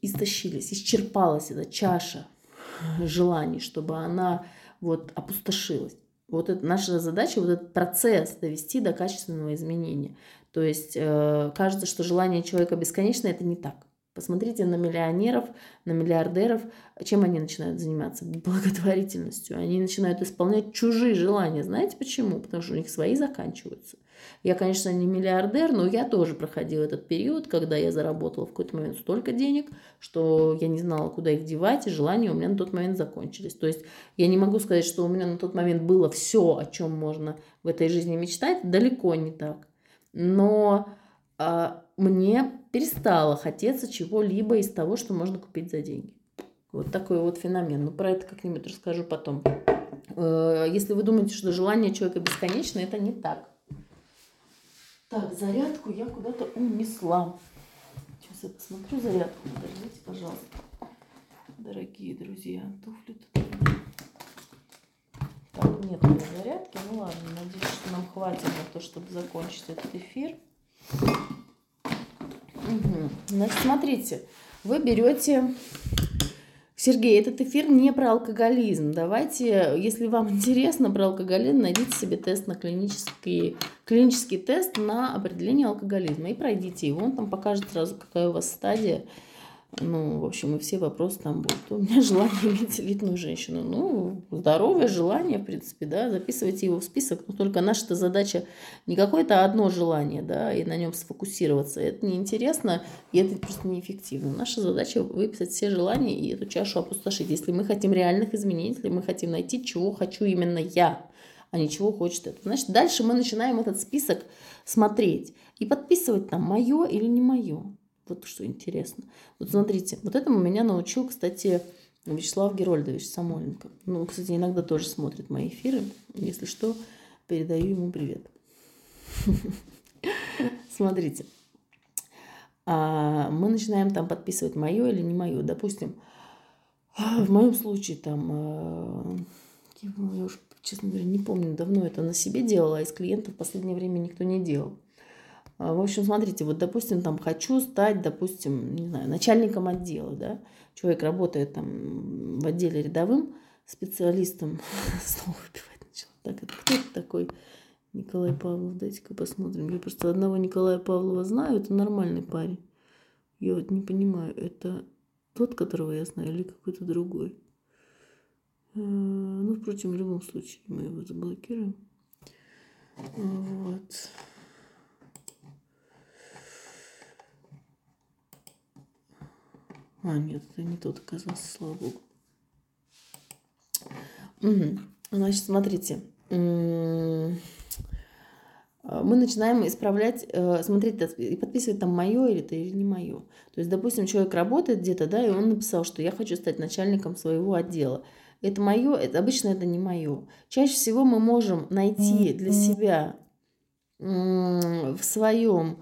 истощились, 0.00 0.72
исчерпалась 0.72 1.50
эта 1.50 1.64
чаша 1.64 2.26
желаний, 3.00 3.60
чтобы 3.60 3.96
она 3.96 4.46
вот 4.80 5.12
опустошилась. 5.14 5.96
Вот 6.28 6.48
это 6.50 6.64
наша 6.66 6.98
задача, 6.98 7.40
вот 7.40 7.50
этот 7.50 7.72
процесс 7.72 8.36
довести 8.36 8.80
до 8.80 8.92
качественного 8.92 9.54
изменения. 9.54 10.16
То 10.52 10.62
есть 10.62 10.92
э, 10.96 11.52
кажется, 11.54 11.86
что 11.86 12.02
желание 12.02 12.42
человека 12.42 12.76
бесконечное, 12.76 13.30
это 13.32 13.44
не 13.44 13.56
так. 13.56 13.76
Посмотрите 14.16 14.64
на 14.64 14.76
миллионеров, 14.76 15.44
на 15.84 15.92
миллиардеров, 15.92 16.62
чем 17.04 17.22
они 17.22 17.38
начинают 17.38 17.78
заниматься? 17.78 18.24
Благотворительностью. 18.24 19.58
Они 19.58 19.78
начинают 19.78 20.22
исполнять 20.22 20.72
чужие 20.72 21.14
желания. 21.14 21.62
Знаете 21.62 21.98
почему? 21.98 22.40
Потому 22.40 22.62
что 22.62 22.72
у 22.72 22.76
них 22.76 22.88
свои 22.88 23.14
заканчиваются. 23.14 23.98
Я, 24.42 24.54
конечно, 24.54 24.90
не 24.92 25.06
миллиардер, 25.06 25.72
но 25.72 25.86
я 25.86 26.08
тоже 26.08 26.34
проходила 26.34 26.84
этот 26.84 27.08
период, 27.08 27.48
когда 27.48 27.76
я 27.76 27.92
заработала 27.92 28.46
в 28.46 28.50
какой-то 28.50 28.76
момент 28.76 28.98
столько 28.98 29.32
денег, 29.32 29.70
что 29.98 30.56
я 30.60 30.68
не 30.68 30.78
знала, 30.78 31.08
куда 31.08 31.30
их 31.30 31.44
девать, 31.44 31.86
и 31.86 31.90
желания 31.90 32.30
у 32.30 32.34
меня 32.34 32.48
на 32.48 32.56
тот 32.56 32.72
момент 32.72 32.96
закончились. 32.96 33.54
То 33.54 33.66
есть 33.66 33.84
я 34.16 34.26
не 34.28 34.36
могу 34.36 34.58
сказать, 34.58 34.84
что 34.84 35.04
у 35.04 35.08
меня 35.08 35.26
на 35.26 35.38
тот 35.38 35.54
момент 35.54 35.82
было 35.82 36.10
все, 36.10 36.56
о 36.56 36.64
чем 36.64 36.92
можно 36.92 37.36
в 37.62 37.68
этой 37.68 37.88
жизни 37.88 38.16
мечтать, 38.16 38.70
далеко 38.70 39.14
не 39.14 39.30
так. 39.30 39.66
Но 40.12 40.88
а, 41.38 41.84
мне 41.96 42.52
перестало 42.72 43.36
хотеться 43.36 43.90
чего-либо 43.90 44.56
из 44.56 44.70
того, 44.70 44.96
что 44.96 45.14
можно 45.14 45.38
купить 45.38 45.70
за 45.70 45.82
деньги. 45.82 46.12
Вот 46.72 46.92
такой 46.92 47.20
вот 47.20 47.38
феномен. 47.38 47.84
Но 47.84 47.90
ну, 47.90 47.96
про 47.96 48.10
это 48.10 48.26
как-нибудь 48.26 48.66
расскажу 48.66 49.04
потом. 49.04 49.42
Э, 50.14 50.66
если 50.70 50.92
вы 50.92 51.02
думаете, 51.02 51.34
что 51.34 51.52
желание 51.52 51.94
человека 51.94 52.20
бесконечно, 52.20 52.78
это 52.80 52.98
не 52.98 53.12
так. 53.12 53.48
Так, 55.08 55.38
зарядку 55.38 55.92
я 55.92 56.04
куда-то 56.04 56.46
унесла. 56.56 57.38
Сейчас 58.20 58.42
я 58.42 58.48
посмотрю 58.48 59.00
зарядку. 59.00 59.48
Подождите, 59.54 60.00
пожалуйста. 60.04 60.58
Дорогие 61.58 62.16
друзья, 62.16 62.62
туфли 62.84 63.12
тут. 63.12 63.44
Так, 65.52 65.84
нет 65.84 66.00
зарядки. 66.02 66.78
Ну 66.90 66.98
ладно, 66.98 67.30
надеюсь, 67.36 67.72
что 67.72 67.92
нам 67.92 68.04
хватит 68.08 68.42
на 68.42 68.72
то, 68.72 68.80
чтобы 68.80 69.08
закончить 69.12 69.68
этот 69.68 69.94
эфир. 69.94 70.34
Угу. 72.54 73.08
Значит, 73.28 73.58
смотрите, 73.62 74.26
вы 74.64 74.80
берете... 74.80 75.54
Сергей, 76.86 77.18
этот 77.18 77.40
эфир 77.40 77.68
не 77.68 77.92
про 77.92 78.12
алкоголизм. 78.12 78.92
Давайте, 78.92 79.74
если 79.76 80.06
вам 80.06 80.30
интересно 80.30 80.88
про 80.88 81.06
алкоголизм, 81.06 81.58
найдите 81.58 81.90
себе 81.90 82.16
тест 82.16 82.46
на 82.46 82.54
клинический, 82.54 83.56
клинический 83.84 84.38
тест 84.38 84.76
на 84.76 85.12
определение 85.12 85.66
алкоголизма 85.66 86.30
и 86.30 86.34
пройдите 86.34 86.86
его. 86.86 87.04
Он 87.06 87.16
там 87.16 87.28
покажет 87.28 87.68
сразу, 87.72 87.96
какая 87.96 88.28
у 88.28 88.32
вас 88.32 88.48
стадия 88.48 89.02
ну, 89.80 90.20
в 90.20 90.24
общем, 90.24 90.56
и 90.56 90.58
все 90.58 90.78
вопросы 90.78 91.18
там 91.18 91.42
будут. 91.42 91.58
У 91.68 91.78
меня 91.78 92.00
желание 92.02 92.52
иметь 92.52 92.80
элитную 92.80 93.16
женщину. 93.16 93.62
Ну, 93.62 94.22
здоровое 94.30 94.88
желание, 94.88 95.38
в 95.38 95.44
принципе, 95.44 95.84
да, 95.84 96.10
записывайте 96.10 96.66
его 96.66 96.80
в 96.80 96.84
список. 96.84 97.20
Но 97.26 97.34
только 97.34 97.60
наша 97.60 97.94
задача 97.94 98.44
не 98.86 98.96
какое-то 98.96 99.44
одно 99.44 99.68
желание, 99.68 100.22
да, 100.22 100.52
и 100.52 100.64
на 100.64 100.76
нем 100.76 100.94
сфокусироваться. 100.94 101.80
Это 101.80 102.06
неинтересно, 102.06 102.82
и 103.12 103.18
это 103.18 103.36
просто 103.36 103.68
неэффективно. 103.68 104.32
Наша 104.32 104.62
задача 104.62 105.02
выписать 105.02 105.50
все 105.50 105.68
желания 105.68 106.18
и 106.18 106.32
эту 106.32 106.46
чашу 106.46 106.78
опустошить. 106.78 107.28
Если 107.28 107.52
мы 107.52 107.64
хотим 107.64 107.92
реальных 107.92 108.32
изменений, 108.32 108.70
если 108.70 108.88
мы 108.88 109.02
хотим 109.02 109.32
найти, 109.32 109.62
чего 109.62 109.92
хочу 109.92 110.24
именно 110.24 110.58
я, 110.58 111.06
а 111.50 111.58
не 111.58 111.68
чего 111.68 111.92
хочет 111.92 112.26
это. 112.26 112.38
Значит, 112.42 112.70
дальше 112.70 113.02
мы 113.02 113.12
начинаем 113.12 113.60
этот 113.60 113.78
список 113.78 114.24
смотреть 114.64 115.34
и 115.58 115.66
подписывать 115.66 116.30
там 116.30 116.42
мое 116.42 116.86
или 116.86 117.06
не 117.06 117.20
мое. 117.20 117.62
Вот 118.08 118.24
что 118.24 118.44
интересно. 118.44 119.04
Вот 119.38 119.50
смотрите, 119.50 119.98
вот 120.02 120.14
этому 120.14 120.38
меня 120.38 120.62
научил, 120.62 121.08
кстати, 121.08 121.62
Вячеслав 122.04 122.54
Герольдович 122.54 123.06
Самойленко. 123.06 123.68
Ну, 123.84 124.06
кстати, 124.06 124.32
иногда 124.32 124.62
тоже 124.62 124.88
смотрит 124.88 125.28
мои 125.28 125.48
эфиры. 125.48 125.82
Если 126.14 126.46
что, 126.46 126.76
передаю 127.26 127.66
ему 127.66 127.90
привет. 127.90 128.30
Смотрите. 130.70 131.26
А, 132.64 133.30
мы 133.30 133.48
начинаем 133.48 133.90
там 133.90 134.06
подписывать 134.06 134.54
мое 134.54 134.88
или 134.88 135.02
не 135.02 135.14
мое. 135.14 135.42
Допустим, 135.42 135.96
в 136.96 137.30
моем 137.30 137.54
случае 137.54 137.96
там, 137.96 138.28
а, 138.30 139.16
я 139.82 139.90
уже, 140.24 140.38
честно 140.62 140.88
говоря, 140.88 141.04
не 141.04 141.18
помню, 141.18 141.54
давно 141.54 141.86
это 141.86 142.02
на 142.02 142.14
себе 142.14 142.42
делала, 142.42 142.78
а 142.78 142.82
из 142.82 142.92
клиентов 142.92 143.34
в 143.34 143.36
последнее 143.36 143.74
время 143.74 143.98
никто 143.98 144.24
не 144.24 144.42
делал. 144.42 144.76
А, 145.58 145.72
в 145.72 145.80
общем, 145.80 146.04
смотрите, 146.04 146.44
вот, 146.44 146.58
допустим, 146.58 147.00
там 147.00 147.18
хочу 147.18 147.60
стать, 147.60 148.02
допустим, 148.02 148.74
не 148.74 148.86
знаю, 148.86 149.08
начальником 149.08 149.68
отдела, 149.68 150.12
да, 150.12 150.40
человек 150.74 151.02
работает 151.02 151.54
там 151.54 152.38
в 152.38 152.46
отделе 152.46 152.82
рядовым 152.82 153.34
специалистом, 153.64 154.60
снова 155.04 155.36
выпивать 155.46 155.86
начала. 155.86 156.12
Так, 156.22 156.42
это 156.42 156.52
кто 156.52 156.74
это 156.74 156.94
такой? 156.94 157.28
Николай 157.94 158.34
Павлов, 158.34 158.76
дайте-ка 158.76 159.14
посмотрим. 159.14 159.70
Я 159.70 159.78
просто 159.78 160.10
одного 160.10 160.36
Николая 160.36 160.78
Павлова 160.78 161.24
знаю, 161.24 161.60
это 161.60 161.72
нормальный 161.72 162.22
парень. 162.22 162.58
Я 163.40 163.54
вот 163.54 163.70
не 163.70 163.80
понимаю, 163.80 164.36
это 164.36 164.84
тот, 165.32 165.54
которого 165.54 165.92
я 165.92 166.04
знаю, 166.04 166.30
или 166.30 166.42
какой-то 166.42 166.84
другой. 166.84 167.34
А, 168.74 168.78
ну, 168.78 169.54
впрочем, 169.54 169.92
в 169.92 169.94
любом 169.94 170.20
случае 170.20 170.60
мы 170.66 170.82
его 170.82 171.02
заблокируем. 171.02 171.74
Вот. 173.16 174.10
А, 180.08 180.18
нет, 180.18 180.40
это 180.52 180.62
не 180.62 180.76
тот 180.76 181.00
оказался, 181.00 181.48
слава 181.48 181.74
богу. 181.74 182.00
Угу. 184.40 184.78
Значит, 185.10 185.42
смотрите. 185.42 186.00
Мы 186.30 187.36
начинаем 188.84 189.66
исправлять, 189.66 190.24
э, 190.32 190.62
смотреть 190.62 191.02
и 191.18 191.34
подписывать 191.34 191.80
там 191.80 191.90
мое 191.90 192.28
или 192.28 192.38
это 192.38 192.54
или 192.54 192.70
не 192.70 192.84
мое. 192.84 193.18
То 193.52 193.58
есть, 193.58 193.68
допустим, 193.68 194.06
человек 194.06 194.32
работает 194.32 194.78
где-то, 194.78 195.08
да, 195.08 195.26
и 195.26 195.30
он 195.30 195.48
написал, 195.48 195.82
что 195.82 196.02
я 196.02 196.12
хочу 196.12 196.36
стать 196.36 196.60
начальником 196.60 197.16
своего 197.16 197.54
отдела. 197.54 198.04
Это 198.42 198.60
мое, 198.60 198.94
это 198.94 199.18
обычно 199.18 199.48
это 199.48 199.66
не 199.66 199.80
мое. 199.80 200.28
Чаще 200.48 200.74
всего 200.74 201.04
мы 201.04 201.18
можем 201.18 201.66
найти 201.70 202.32
для 202.32 202.52
себя 202.52 203.16
в 203.98 204.98
своем 205.00 205.78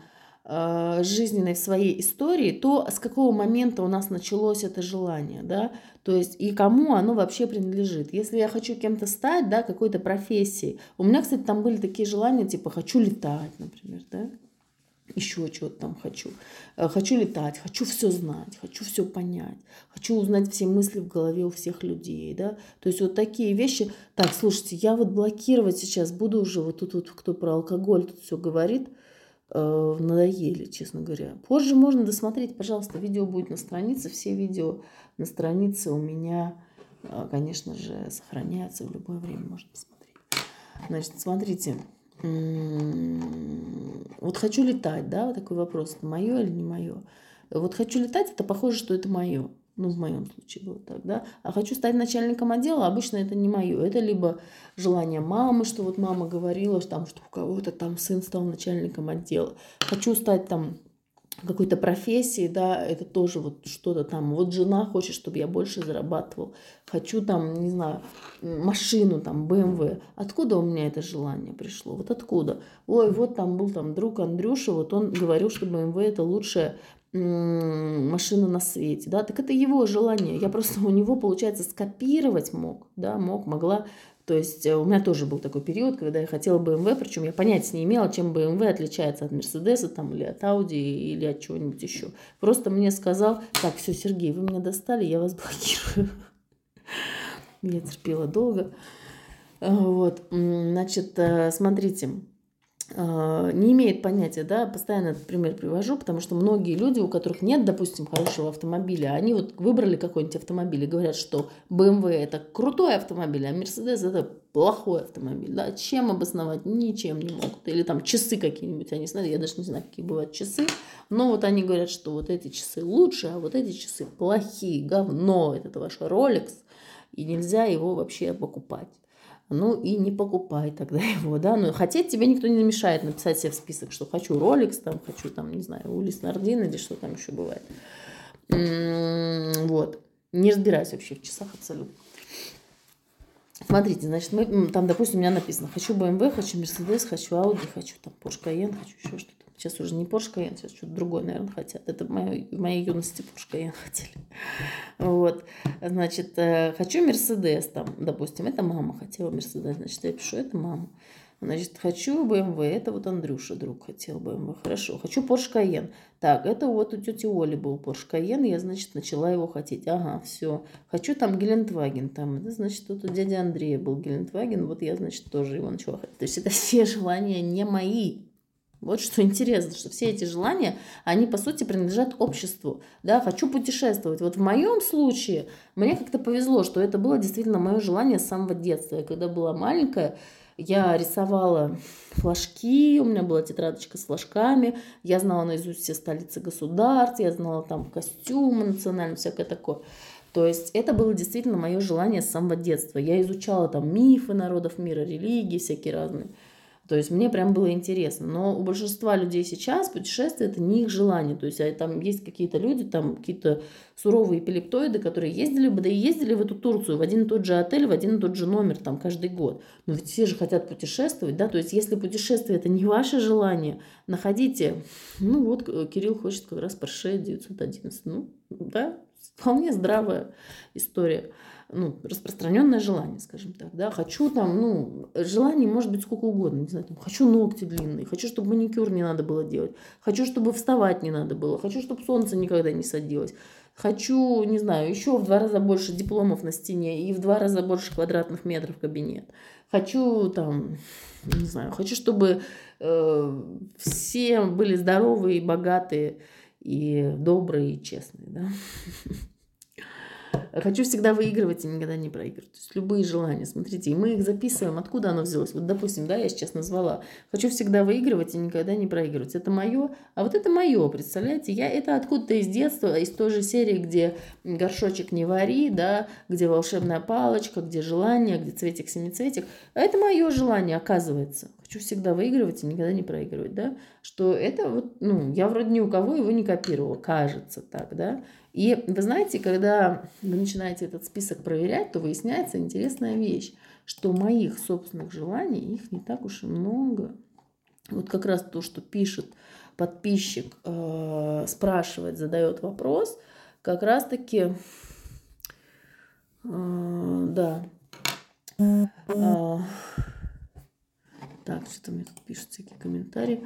жизненной 0.46 1.54
в 1.54 1.58
своей 1.58 1.98
истории, 2.00 2.52
то 2.52 2.86
с 2.90 2.98
какого 2.98 3.32
момента 3.32 3.82
у 3.82 3.88
нас 3.88 4.10
началось 4.10 4.62
это 4.62 4.82
желание, 4.82 5.42
да, 5.42 5.72
то 6.02 6.14
есть 6.14 6.36
и 6.38 6.52
кому 6.52 6.94
оно 6.94 7.14
вообще 7.14 7.46
принадлежит. 7.46 8.12
Если 8.12 8.36
я 8.36 8.48
хочу 8.48 8.74
кем-то 8.74 9.06
стать, 9.06 9.48
да, 9.48 9.62
какой-то 9.62 9.98
профессией, 9.98 10.80
у 10.98 11.04
меня, 11.04 11.22
кстати, 11.22 11.40
там 11.40 11.62
были 11.62 11.78
такие 11.78 12.06
желания, 12.06 12.46
типа 12.46 12.68
хочу 12.68 12.98
летать, 12.98 13.52
например, 13.58 14.02
да, 14.10 14.30
еще 15.14 15.48
чего-то 15.48 15.80
там 15.80 15.94
хочу. 16.02 16.30
Э, 16.76 16.88
хочу 16.88 17.18
летать, 17.18 17.58
хочу 17.58 17.86
все 17.86 18.10
знать, 18.10 18.58
хочу 18.60 18.84
все 18.84 19.06
понять, 19.06 19.56
хочу 19.88 20.14
узнать 20.14 20.52
все 20.52 20.66
мысли 20.66 20.98
в 20.98 21.08
голове 21.08 21.46
у 21.46 21.50
всех 21.50 21.82
людей, 21.82 22.34
да. 22.34 22.58
То 22.80 22.88
есть 22.88 23.00
вот 23.00 23.14
такие 23.14 23.54
вещи. 23.54 23.90
Так, 24.14 24.34
слушайте, 24.34 24.76
я 24.76 24.96
вот 24.96 25.08
блокировать 25.08 25.78
сейчас 25.78 26.12
буду 26.12 26.42
уже, 26.42 26.60
вот 26.60 26.80
тут 26.80 26.92
вот 26.92 27.10
кто 27.10 27.32
про 27.32 27.54
алкоголь 27.54 28.04
тут 28.04 28.20
все 28.20 28.36
говорит– 28.36 28.88
э, 28.98 29.03
надоели, 29.52 30.64
честно 30.64 31.00
говоря. 31.00 31.36
Позже 31.46 31.74
можно 31.74 32.04
досмотреть, 32.04 32.56
пожалуйста, 32.56 32.98
видео 32.98 33.26
будет 33.26 33.50
на 33.50 33.56
странице. 33.56 34.08
Все 34.08 34.34
видео 34.34 34.82
на 35.16 35.26
странице 35.26 35.90
у 35.90 35.98
меня, 35.98 36.56
э, 37.02 37.28
конечно 37.30 37.74
же, 37.74 38.10
сохраняются 38.10 38.84
в 38.84 38.92
любое 38.92 39.18
время, 39.18 39.46
можно 39.46 39.68
посмотреть. 39.70 40.14
Значит, 40.88 41.20
смотрите, 41.20 41.76
вот 44.20 44.36
хочу 44.36 44.64
летать, 44.64 45.08
да, 45.10 45.26
вот 45.26 45.34
такой 45.34 45.56
вопрос, 45.56 45.96
это 45.96 46.06
мое 46.06 46.40
или 46.40 46.50
не 46.50 46.62
мое. 46.62 47.02
Вот 47.50 47.74
хочу 47.74 48.00
летать, 48.00 48.30
это 48.30 48.44
похоже, 48.44 48.78
что 48.78 48.94
это 48.94 49.08
мое. 49.08 49.50
Ну, 49.76 49.88
в 49.88 49.98
моем 49.98 50.30
случае 50.30 50.64
было 50.64 50.78
так, 50.78 51.00
да. 51.02 51.24
А 51.42 51.50
хочу 51.50 51.74
стать 51.74 51.94
начальником 51.94 52.52
отдела, 52.52 52.86
обычно 52.86 53.16
это 53.16 53.34
не 53.34 53.48
мое. 53.48 53.84
Это 53.84 53.98
либо 53.98 54.38
желание 54.76 55.20
мамы, 55.20 55.64
что 55.64 55.82
вот 55.82 55.98
мама 55.98 56.28
говорила, 56.28 56.80
что, 56.80 56.90
там, 56.90 57.06
что 57.06 57.20
у 57.26 57.30
кого-то 57.30 57.72
там 57.72 57.98
сын 57.98 58.22
стал 58.22 58.42
начальником 58.44 59.08
отдела. 59.08 59.54
Хочу 59.80 60.14
стать 60.14 60.46
там 60.46 60.76
какой-то 61.44 61.76
профессии, 61.76 62.46
да, 62.46 62.84
это 62.84 63.04
тоже 63.04 63.40
вот 63.40 63.66
что-то 63.66 64.04
там. 64.04 64.34
Вот 64.34 64.52
жена 64.52 64.86
хочет, 64.86 65.14
чтобы 65.14 65.38
я 65.38 65.46
больше 65.46 65.84
зарабатывал. 65.84 66.54
Хочу 66.86 67.22
там, 67.22 67.54
не 67.54 67.70
знаю, 67.70 68.00
машину, 68.42 69.20
там, 69.20 69.48
BMW. 69.48 70.00
Откуда 70.14 70.58
у 70.58 70.62
меня 70.62 70.86
это 70.86 71.02
желание 71.02 71.52
пришло? 71.52 71.96
Вот 71.96 72.10
откуда? 72.10 72.60
Ой, 72.86 73.10
вот 73.10 73.34
там 73.34 73.56
был 73.56 73.70
там 73.70 73.94
друг 73.94 74.20
Андрюша, 74.20 74.72
вот 74.72 74.92
он 74.92 75.12
говорил, 75.12 75.50
что 75.50 75.66
BMW 75.66 76.02
это 76.02 76.22
лучшая 76.22 76.76
машина 77.14 78.48
на 78.48 78.60
свете, 78.60 79.08
да, 79.08 79.22
так 79.22 79.38
это 79.38 79.52
его 79.52 79.86
желание. 79.86 80.36
Я 80.36 80.48
просто 80.48 80.80
у 80.84 80.90
него, 80.90 81.16
получается, 81.16 81.62
скопировать 81.62 82.52
мог, 82.52 82.88
да, 82.96 83.18
мог, 83.18 83.46
могла. 83.46 83.86
То 84.26 84.34
есть 84.34 84.64
э, 84.64 84.74
у 84.74 84.84
меня 84.84 85.00
тоже 85.00 85.26
был 85.26 85.38
такой 85.38 85.60
период, 85.60 85.98
когда 85.98 86.18
я 86.18 86.26
хотела 86.26 86.58
BMW, 86.58 86.96
причем 86.96 87.24
я 87.24 87.32
понятия 87.32 87.76
не 87.76 87.84
имела, 87.84 88.10
чем 88.10 88.32
BMW 88.32 88.66
отличается 88.68 89.26
от 89.26 89.32
Мерседеса 89.32 89.88
там, 89.88 90.14
или 90.14 90.24
от 90.24 90.42
Audi 90.42 90.74
или 90.74 91.26
от 91.26 91.40
чего-нибудь 91.40 91.82
еще. 91.82 92.08
Просто 92.40 92.70
мне 92.70 92.90
сказал, 92.90 93.42
так, 93.60 93.76
все, 93.76 93.92
Сергей, 93.92 94.32
вы 94.32 94.42
меня 94.42 94.60
достали, 94.60 95.04
я 95.04 95.20
вас 95.20 95.34
блокирую. 95.34 96.10
Я 97.62 97.80
терпела 97.80 98.26
долго. 98.26 98.74
Вот, 99.60 100.22
значит, 100.30 101.18
э, 101.18 101.50
смотрите, 101.50 102.10
не 102.96 103.72
имеет 103.72 104.02
понятия, 104.02 104.44
да, 104.44 104.66
постоянно 104.66 105.08
этот 105.08 105.26
пример 105.26 105.54
привожу, 105.54 105.96
потому 105.96 106.20
что 106.20 106.34
многие 106.34 106.76
люди, 106.76 107.00
у 107.00 107.08
которых 107.08 107.42
нет, 107.42 107.64
допустим, 107.64 108.06
хорошего 108.06 108.50
автомобиля, 108.50 109.14
они 109.14 109.34
вот 109.34 109.54
выбрали 109.56 109.96
какой-нибудь 109.96 110.36
автомобиль 110.36 110.84
и 110.84 110.86
говорят, 110.86 111.16
что 111.16 111.50
BMW 111.70 112.10
это 112.10 112.38
крутой 112.52 112.94
автомобиль, 112.94 113.46
а 113.46 113.52
Mercedes 113.52 114.06
это 114.06 114.30
плохой 114.52 115.02
автомобиль, 115.02 115.52
да, 115.52 115.72
чем 115.72 116.12
обосновать? 116.12 116.64
Ничем 116.64 117.20
не 117.20 117.34
могут. 117.34 117.66
Или 117.66 117.82
там 117.82 118.02
часы 118.02 118.36
какие-нибудь, 118.36 118.92
они 118.92 119.06
знают, 119.06 119.30
я 119.30 119.38
даже 119.38 119.54
не 119.56 119.64
знаю, 119.64 119.82
какие 119.82 120.04
бывают 120.04 120.30
часы, 120.32 120.66
но 121.10 121.30
вот 121.30 121.42
они 121.42 121.64
говорят, 121.64 121.90
что 121.90 122.12
вот 122.12 122.30
эти 122.30 122.48
часы 122.48 122.84
лучше, 122.84 123.26
а 123.26 123.40
вот 123.40 123.56
эти 123.56 123.72
часы 123.72 124.06
плохие, 124.06 124.86
говно, 124.86 125.56
это 125.56 125.80
ваш 125.80 125.98
Rolex, 125.98 126.52
и 127.12 127.24
нельзя 127.24 127.64
его 127.64 127.96
вообще 127.96 128.32
покупать 128.32 128.88
ну 129.48 129.80
и 129.80 129.96
не 129.96 130.10
покупай 130.10 130.70
тогда 130.70 130.98
его, 131.20 131.38
да, 131.38 131.56
ну 131.56 131.72
хотеть 131.72 132.08
тебе 132.08 132.26
никто 132.26 132.46
не 132.46 132.62
мешает 132.62 133.02
написать 133.02 133.38
себе 133.38 133.50
в 133.50 133.54
список, 133.54 133.92
что 133.92 134.06
хочу 134.06 134.34
Rolex, 134.34 134.82
там, 134.82 135.00
хочу, 135.04 135.30
там, 135.30 135.52
не 135.52 135.62
знаю, 135.62 135.90
Улис 135.90 136.22
Нардин 136.22 136.62
или 136.62 136.76
что 136.76 136.94
там 136.94 137.14
еще 137.14 137.32
бывает. 137.32 137.62
Вот. 138.48 140.00
Не 140.32 140.50
разбираюсь 140.50 140.92
вообще 140.92 141.14
в 141.14 141.22
часах 141.22 141.48
абсолютно. 141.54 141.94
Смотрите, 143.62 144.08
значит, 144.08 144.32
мы, 144.32 144.66
там, 144.68 144.86
допустим, 144.86 145.16
у 145.16 145.20
меня 145.20 145.30
написано, 145.30 145.68
хочу 145.72 145.94
BMW, 145.94 146.30
хочу 146.30 146.58
Mercedes, 146.58 147.08
хочу 147.08 147.36
Audi, 147.36 147.68
хочу 147.72 147.94
там 148.02 148.12
Porsche 148.20 148.42
Cayenne, 148.42 148.76
хочу 148.76 148.96
еще 149.02 149.18
что-то. 149.18 149.44
Сейчас 149.56 149.78
уже 149.78 149.94
не 149.94 150.04
Porsche 150.04 150.34
Cayenne, 150.34 150.56
сейчас 150.56 150.72
что-то 150.72 150.92
другое, 150.92 151.22
наверное, 151.22 151.52
хотят. 151.52 151.82
Это 151.86 152.04
в 152.04 152.10
моей, 152.10 152.84
юности 152.84 153.22
Porsche 153.22 153.48
Cayenne 153.52 153.72
хотели. 153.84 154.14
Вот. 154.98 155.44
Значит, 155.80 156.36
э, 156.36 156.74
хочу 156.76 157.06
Мерседес 157.06 157.68
там, 157.68 157.86
допустим, 157.96 158.46
это 158.46 158.64
мама 158.64 158.98
хотела 158.98 159.30
Мерседес, 159.30 159.76
значит, 159.76 160.02
я 160.02 160.12
пишу, 160.12 160.36
это 160.36 160.56
мама. 160.56 160.88
Значит, 161.44 161.78
хочу 161.80 162.26
BMW, 162.26 162.64
это 162.64 162.92
вот 162.92 163.06
Андрюша, 163.06 163.54
друг, 163.54 163.86
хотел 163.86 164.18
BMW. 164.18 164.56
Хорошо, 164.62 164.98
хочу 164.98 165.22
Porsche 165.22 165.52
Cayenne. 165.52 165.90
Так, 166.20 166.46
это 166.46 166.66
вот 166.66 166.94
у 166.94 166.96
тети 166.96 167.26
Оли 167.26 167.54
был 167.54 167.76
Porsche 167.76 168.08
Cayenne, 168.10 168.48
я, 168.48 168.58
значит, 168.58 168.94
начала 168.94 169.30
его 169.30 169.46
хотеть. 169.46 169.86
Ага, 169.86 170.22
все. 170.24 170.64
Хочу 170.90 171.14
там 171.14 171.38
Гелендваген, 171.38 172.08
там, 172.08 172.36
это, 172.36 172.50
значит, 172.50 172.86
тут 172.86 173.04
у 173.04 173.08
дяди 173.08 173.34
Андрея 173.34 173.78
был 173.78 173.96
Гелендваген, 173.96 174.66
вот 174.66 174.82
я, 174.82 174.96
значит, 174.96 175.24
тоже 175.30 175.56
его 175.56 175.70
начала 175.70 175.98
хотеть. 175.98 176.18
То 176.18 176.24
есть 176.24 176.38
это 176.38 176.50
все 176.50 176.86
желания 176.86 177.42
не 177.42 177.64
мои, 177.64 178.22
вот 178.84 179.00
что 179.00 179.22
интересно, 179.22 179.74
что 179.74 179.88
все 179.88 180.10
эти 180.10 180.24
желания, 180.24 180.76
они 181.04 181.26
по 181.26 181.38
сути 181.38 181.64
принадлежат 181.64 182.16
обществу. 182.18 182.82
Да, 183.02 183.20
хочу 183.20 183.50
путешествовать. 183.50 184.20
Вот 184.20 184.36
в 184.36 184.40
моем 184.40 184.82
случае 184.82 185.46
мне 185.74 185.96
как-то 185.96 186.18
повезло, 186.18 186.64
что 186.64 186.80
это 186.80 186.98
было 186.98 187.16
действительно 187.16 187.58
мое 187.58 187.80
желание 187.80 188.18
с 188.18 188.26
самого 188.26 188.54
детства. 188.54 188.96
Я 188.96 189.02
когда 189.02 189.28
была 189.28 189.54
маленькая, 189.54 190.18
я 190.56 190.96
рисовала 190.96 191.76
флажки, 192.12 193.00
у 193.00 193.04
меня 193.04 193.22
была 193.22 193.42
тетрадочка 193.42 193.98
с 193.98 194.04
флажками, 194.04 194.78
я 195.02 195.18
знала 195.18 195.44
наизусть 195.44 195.82
все 195.82 195.94
столицы 195.94 196.40
государств, 196.40 197.20
я 197.20 197.32
знала 197.32 197.62
там 197.62 197.90
костюмы 197.90 198.64
национальные, 198.64 199.16
всякое 199.16 199.46
такое. 199.46 199.78
То 200.32 200.46
есть 200.46 200.70
это 200.74 200.92
было 200.92 201.14
действительно 201.14 201.56
мое 201.56 201.78
желание 201.78 202.20
с 202.20 202.30
самого 202.30 202.56
детства. 202.56 202.98
Я 202.98 203.20
изучала 203.20 203.68
там 203.68 203.92
мифы 203.94 204.34
народов 204.34 204.78
мира, 204.78 205.00
религии 205.00 205.58
всякие 205.58 205.94
разные. 205.94 206.26
То 206.88 206.96
есть 206.96 207.10
мне 207.10 207.30
прям 207.30 207.54
было 207.54 207.70
интересно. 207.70 208.26
Но 208.26 208.58
у 208.58 208.62
большинства 208.62 209.16
людей 209.16 209.42
сейчас 209.42 209.88
путешествие 209.88 210.50
это 210.50 210.60
не 210.60 210.82
их 210.82 210.90
желание. 210.90 211.34
То 211.34 211.46
есть 211.46 211.60
а 211.60 211.72
там 211.72 212.00
есть 212.00 212.24
какие-то 212.24 212.58
люди, 212.58 212.84
там 212.84 213.16
какие-то 213.16 213.62
суровые 213.96 214.40
эпилептоиды, 214.40 214.98
которые 214.98 215.32
ездили 215.32 215.68
бы, 215.68 215.80
да 215.80 215.88
и 215.88 215.94
ездили 215.94 216.34
в 216.34 216.42
эту 216.42 216.54
Турцию 216.54 216.98
в 216.98 217.00
один 217.00 217.22
и 217.22 217.28
тот 217.28 217.46
же 217.46 217.54
отель, 217.54 217.86
в 217.86 217.90
один 217.90 218.16
и 218.16 218.20
тот 218.20 218.36
же 218.36 218.46
номер 218.46 218.76
там 218.76 218.98
каждый 218.98 219.30
год. 219.30 219.62
Но 219.86 219.94
ведь 219.94 220.08
все 220.08 220.26
же 220.26 220.34
хотят 220.34 220.68
путешествовать, 220.68 221.36
да, 221.36 221.48
то 221.48 221.58
есть 221.58 221.72
если 221.72 221.94
путешествие 221.94 222.58
это 222.58 222.68
не 222.68 222.84
ваше 222.84 223.20
желание, 223.20 223.80
находите, 224.06 224.82
ну 225.20 225.44
вот 225.44 225.68
э, 225.68 225.86
Кирилл 225.86 226.16
хочет 226.16 226.46
как 226.46 226.60
раз 226.60 226.76
Porsche 226.78 227.18
911, 227.18 228.02
ну 228.04 228.30
да, 228.50 228.98
вполне 229.36 229.72
здравая 229.72 230.34
история 230.74 231.30
ну, 231.74 231.98
распространенное 232.02 232.80
желание, 232.80 233.18
скажем 233.18 233.52
так, 233.52 233.74
да, 233.74 233.90
хочу 233.90 234.30
там, 234.30 234.56
ну, 234.60 235.08
желание 235.14 235.68
может 235.68 235.90
быть 235.90 236.02
сколько 236.02 236.24
угодно, 236.24 236.60
не 236.60 236.68
знаю, 236.68 236.84
там, 236.86 236.96
хочу 236.96 237.28
ногти 237.28 237.64
длинные, 237.64 238.06
хочу, 238.06 238.28
чтобы 238.28 238.50
маникюр 238.50 238.90
не 238.90 239.02
надо 239.02 239.22
было 239.22 239.44
делать, 239.44 239.72
хочу, 240.00 240.24
чтобы 240.24 240.52
вставать 240.52 241.02
не 241.02 241.10
надо 241.10 241.34
было, 241.34 241.58
хочу, 241.58 241.82
чтобы 241.82 242.04
солнце 242.04 242.36
никогда 242.36 242.72
не 242.72 242.82
садилось, 242.82 243.34
хочу, 243.74 244.42
не 244.44 244.58
знаю, 244.58 244.88
еще 244.88 245.18
в 245.18 245.24
два 245.24 245.40
раза 245.40 245.60
больше 245.60 245.92
дипломов 245.92 246.42
на 246.42 246.52
стене 246.52 247.08
и 247.08 247.12
в 247.12 247.18
два 247.18 247.38
раза 247.38 247.62
больше 247.62 247.92
квадратных 247.92 248.44
метров 248.44 248.78
кабинет, 248.78 249.24
хочу 249.70 250.30
там, 250.30 250.78
не 251.24 251.44
знаю, 251.44 251.72
хочу, 251.72 251.96
чтобы 251.96 252.42
э, 252.80 253.42
все 253.76 254.44
были 254.44 254.76
здоровые, 254.76 255.40
богатые 255.40 256.18
и 256.60 257.14
добрые 257.18 257.74
и 257.74 257.82
честные, 257.82 258.28
да. 258.28 258.48
Хочу 260.62 260.84
всегда 260.84 261.14
выигрывать 261.14 261.64
и 261.64 261.68
никогда 261.68 261.96
не 261.96 262.08
проигрывать. 262.08 262.52
То 262.52 262.58
есть 262.58 262.76
любые 262.76 263.02
желания, 263.02 263.44
смотрите, 263.44 263.90
и 263.90 263.94
мы 263.94 264.14
их 264.14 264.22
записываем, 264.22 264.78
откуда 264.78 265.10
оно 265.10 265.22
взялось. 265.22 265.52
Вот, 265.52 265.66
допустим, 265.66 266.06
да, 266.06 266.16
я 266.16 266.28
сейчас 266.28 266.54
назвала, 266.54 267.02
хочу 267.32 267.50
всегда 267.50 267.82
выигрывать 267.82 268.34
и 268.34 268.38
никогда 268.38 268.76
не 268.76 268.86
проигрывать. 268.86 269.34
Это 269.34 269.50
мое, 269.50 269.90
а 270.14 270.22
вот 270.22 270.34
это 270.36 270.50
мое, 270.50 270.88
представляете, 270.88 271.52
я 271.52 271.68
это 271.68 271.96
откуда-то 271.96 272.34
из 272.34 272.46
детства, 272.46 272.96
из 272.96 273.10
той 273.10 273.30
же 273.30 273.42
серии, 273.42 273.78
где 273.78 274.16
горшочек 274.44 275.10
не 275.10 275.24
вари, 275.24 275.70
да, 275.70 276.06
где 276.28 276.46
волшебная 276.46 277.00
палочка, 277.00 277.60
где 277.60 277.82
желание, 277.82 278.38
где 278.38 278.52
цветик-семицветик. 278.52 279.46
А 279.74 279.80
это 279.80 279.98
мое 279.98 280.30
желание, 280.30 280.76
оказывается. 280.76 281.48
Хочу 281.62 281.80
всегда 281.80 282.14
выигрывать 282.14 282.62
и 282.62 282.66
никогда 282.66 282.92
не 282.92 283.02
проигрывать, 283.02 283.54
да, 283.54 283.76
что 284.02 284.34
это 284.34 284.68
вот, 284.68 285.00
ну, 285.00 285.32
я 285.32 285.48
вроде 285.48 285.70
ни 285.70 285.80
у 285.80 285.88
кого 285.88 286.14
его 286.14 286.30
не 286.30 286.44
копировала, 286.44 286.94
кажется 286.94 287.60
так, 287.62 287.96
да, 287.96 288.22
и 288.54 288.84
вы 288.86 289.02
знаете, 289.02 289.40
когда 289.40 290.04
вы 290.22 290.36
начинаете 290.36 290.84
этот 290.84 291.04
список 291.04 291.42
проверять, 291.42 291.90
то 291.90 291.98
выясняется 291.98 292.56
интересная 292.56 293.16
вещь, 293.16 293.52
что 293.84 294.12
моих 294.12 294.60
собственных 294.60 295.10
желаний, 295.12 295.58
их 295.58 295.90
не 295.90 295.98
так 295.98 296.24
уж 296.24 296.44
и 296.44 296.46
много. 296.46 297.16
Вот 297.90 298.08
как 298.08 298.24
раз 298.24 298.42
то, 298.44 298.62
что 298.62 298.80
пишет 298.80 299.26
подписчик, 299.76 300.54
э, 300.62 301.46
спрашивает, 301.48 302.16
задает 302.16 302.62
вопрос, 302.62 303.18
как 303.60 303.82
раз-таки, 303.82 304.54
э, 306.44 307.26
да. 307.30 307.66
Э, 308.58 308.86
так, 311.44 311.66
что-то 311.66 311.90
мне 311.90 312.04
тут 312.04 312.22
пишут 312.22 312.50
всякие 312.50 312.78
комментарии 312.78 313.44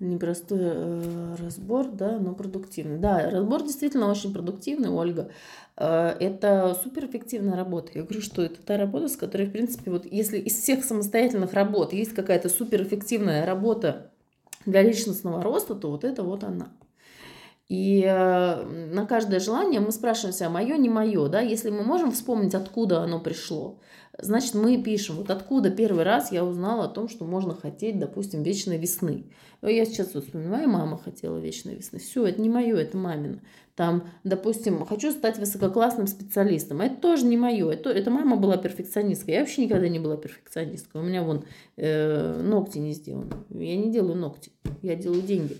непростой 0.00 0.60
э, 0.60 1.36
разбор, 1.38 1.88
да, 1.88 2.18
но 2.18 2.34
продуктивный. 2.34 2.98
Да, 2.98 3.30
разбор 3.30 3.62
действительно 3.62 4.10
очень 4.10 4.32
продуктивный, 4.32 4.90
Ольга. 4.90 5.30
Э, 5.76 6.14
это 6.20 6.78
суперэффективная 6.82 7.56
работа. 7.56 7.92
Я 7.94 8.02
говорю, 8.02 8.22
что 8.22 8.42
это 8.42 8.62
та 8.62 8.76
работа, 8.76 9.08
с 9.08 9.16
которой, 9.16 9.46
в 9.46 9.52
принципе, 9.52 9.90
вот 9.90 10.06
если 10.06 10.38
из 10.38 10.54
всех 10.54 10.84
самостоятельных 10.84 11.52
работ 11.52 11.92
есть 11.92 12.14
какая-то 12.14 12.48
суперэффективная 12.48 13.44
работа 13.44 14.10
для 14.66 14.82
личностного 14.82 15.42
роста, 15.42 15.74
то 15.74 15.90
вот 15.90 16.04
это 16.04 16.22
вот 16.22 16.44
она. 16.44 16.68
И 17.68 18.02
э, 18.02 18.64
на 18.64 19.04
каждое 19.04 19.40
желание 19.40 19.80
мы 19.80 19.92
спрашиваем 19.92 20.34
себя, 20.34 20.48
мое, 20.48 20.76
не 20.78 20.88
мое, 20.88 21.28
да, 21.28 21.40
если 21.40 21.68
мы 21.68 21.82
можем 21.82 22.12
вспомнить, 22.12 22.54
откуда 22.54 23.02
оно 23.02 23.20
пришло, 23.20 23.78
значит, 24.18 24.54
мы 24.54 24.82
пишем, 24.82 25.16
вот 25.16 25.30
откуда 25.30 25.70
первый 25.70 26.04
раз 26.04 26.32
я 26.32 26.44
узнала 26.44 26.86
о 26.86 26.88
том, 26.88 27.10
что 27.10 27.26
можно 27.26 27.54
хотеть, 27.54 27.98
допустим, 27.98 28.42
вечной 28.42 28.78
весны. 28.78 29.26
Я 29.60 29.84
сейчас 29.84 30.14
вот 30.14 30.24
вспоминаю, 30.24 30.68
мама 30.68 30.98
хотела 30.98 31.36
вечной 31.36 31.74
весны. 31.74 31.98
Все, 31.98 32.26
это 32.26 32.40
не 32.40 32.48
мое, 32.48 32.76
это 32.76 32.96
мамина. 32.96 33.40
Там, 33.74 34.08
допустим, 34.24 34.84
хочу 34.86 35.10
стать 35.10 35.38
высококлассным 35.38 36.06
специалистом. 36.06 36.80
Это 36.80 36.96
тоже 36.96 37.26
не 37.26 37.36
мое. 37.36 37.70
Это, 37.70 37.90
это 37.90 38.10
мама 38.10 38.36
была 38.36 38.56
перфекционисткой. 38.56 39.34
Я 39.34 39.40
вообще 39.40 39.64
никогда 39.64 39.88
не 39.88 39.98
была 39.98 40.16
перфекционисткой. 40.16 41.00
У 41.00 41.04
меня 41.04 41.22
вон 41.22 41.44
э, 41.76 42.40
ногти 42.42 42.78
не 42.78 42.92
сделаны. 42.92 43.30
Я 43.50 43.76
не 43.76 43.92
делаю 43.92 44.16
ногти, 44.16 44.50
я 44.82 44.94
делаю 44.94 45.22
деньги. 45.22 45.56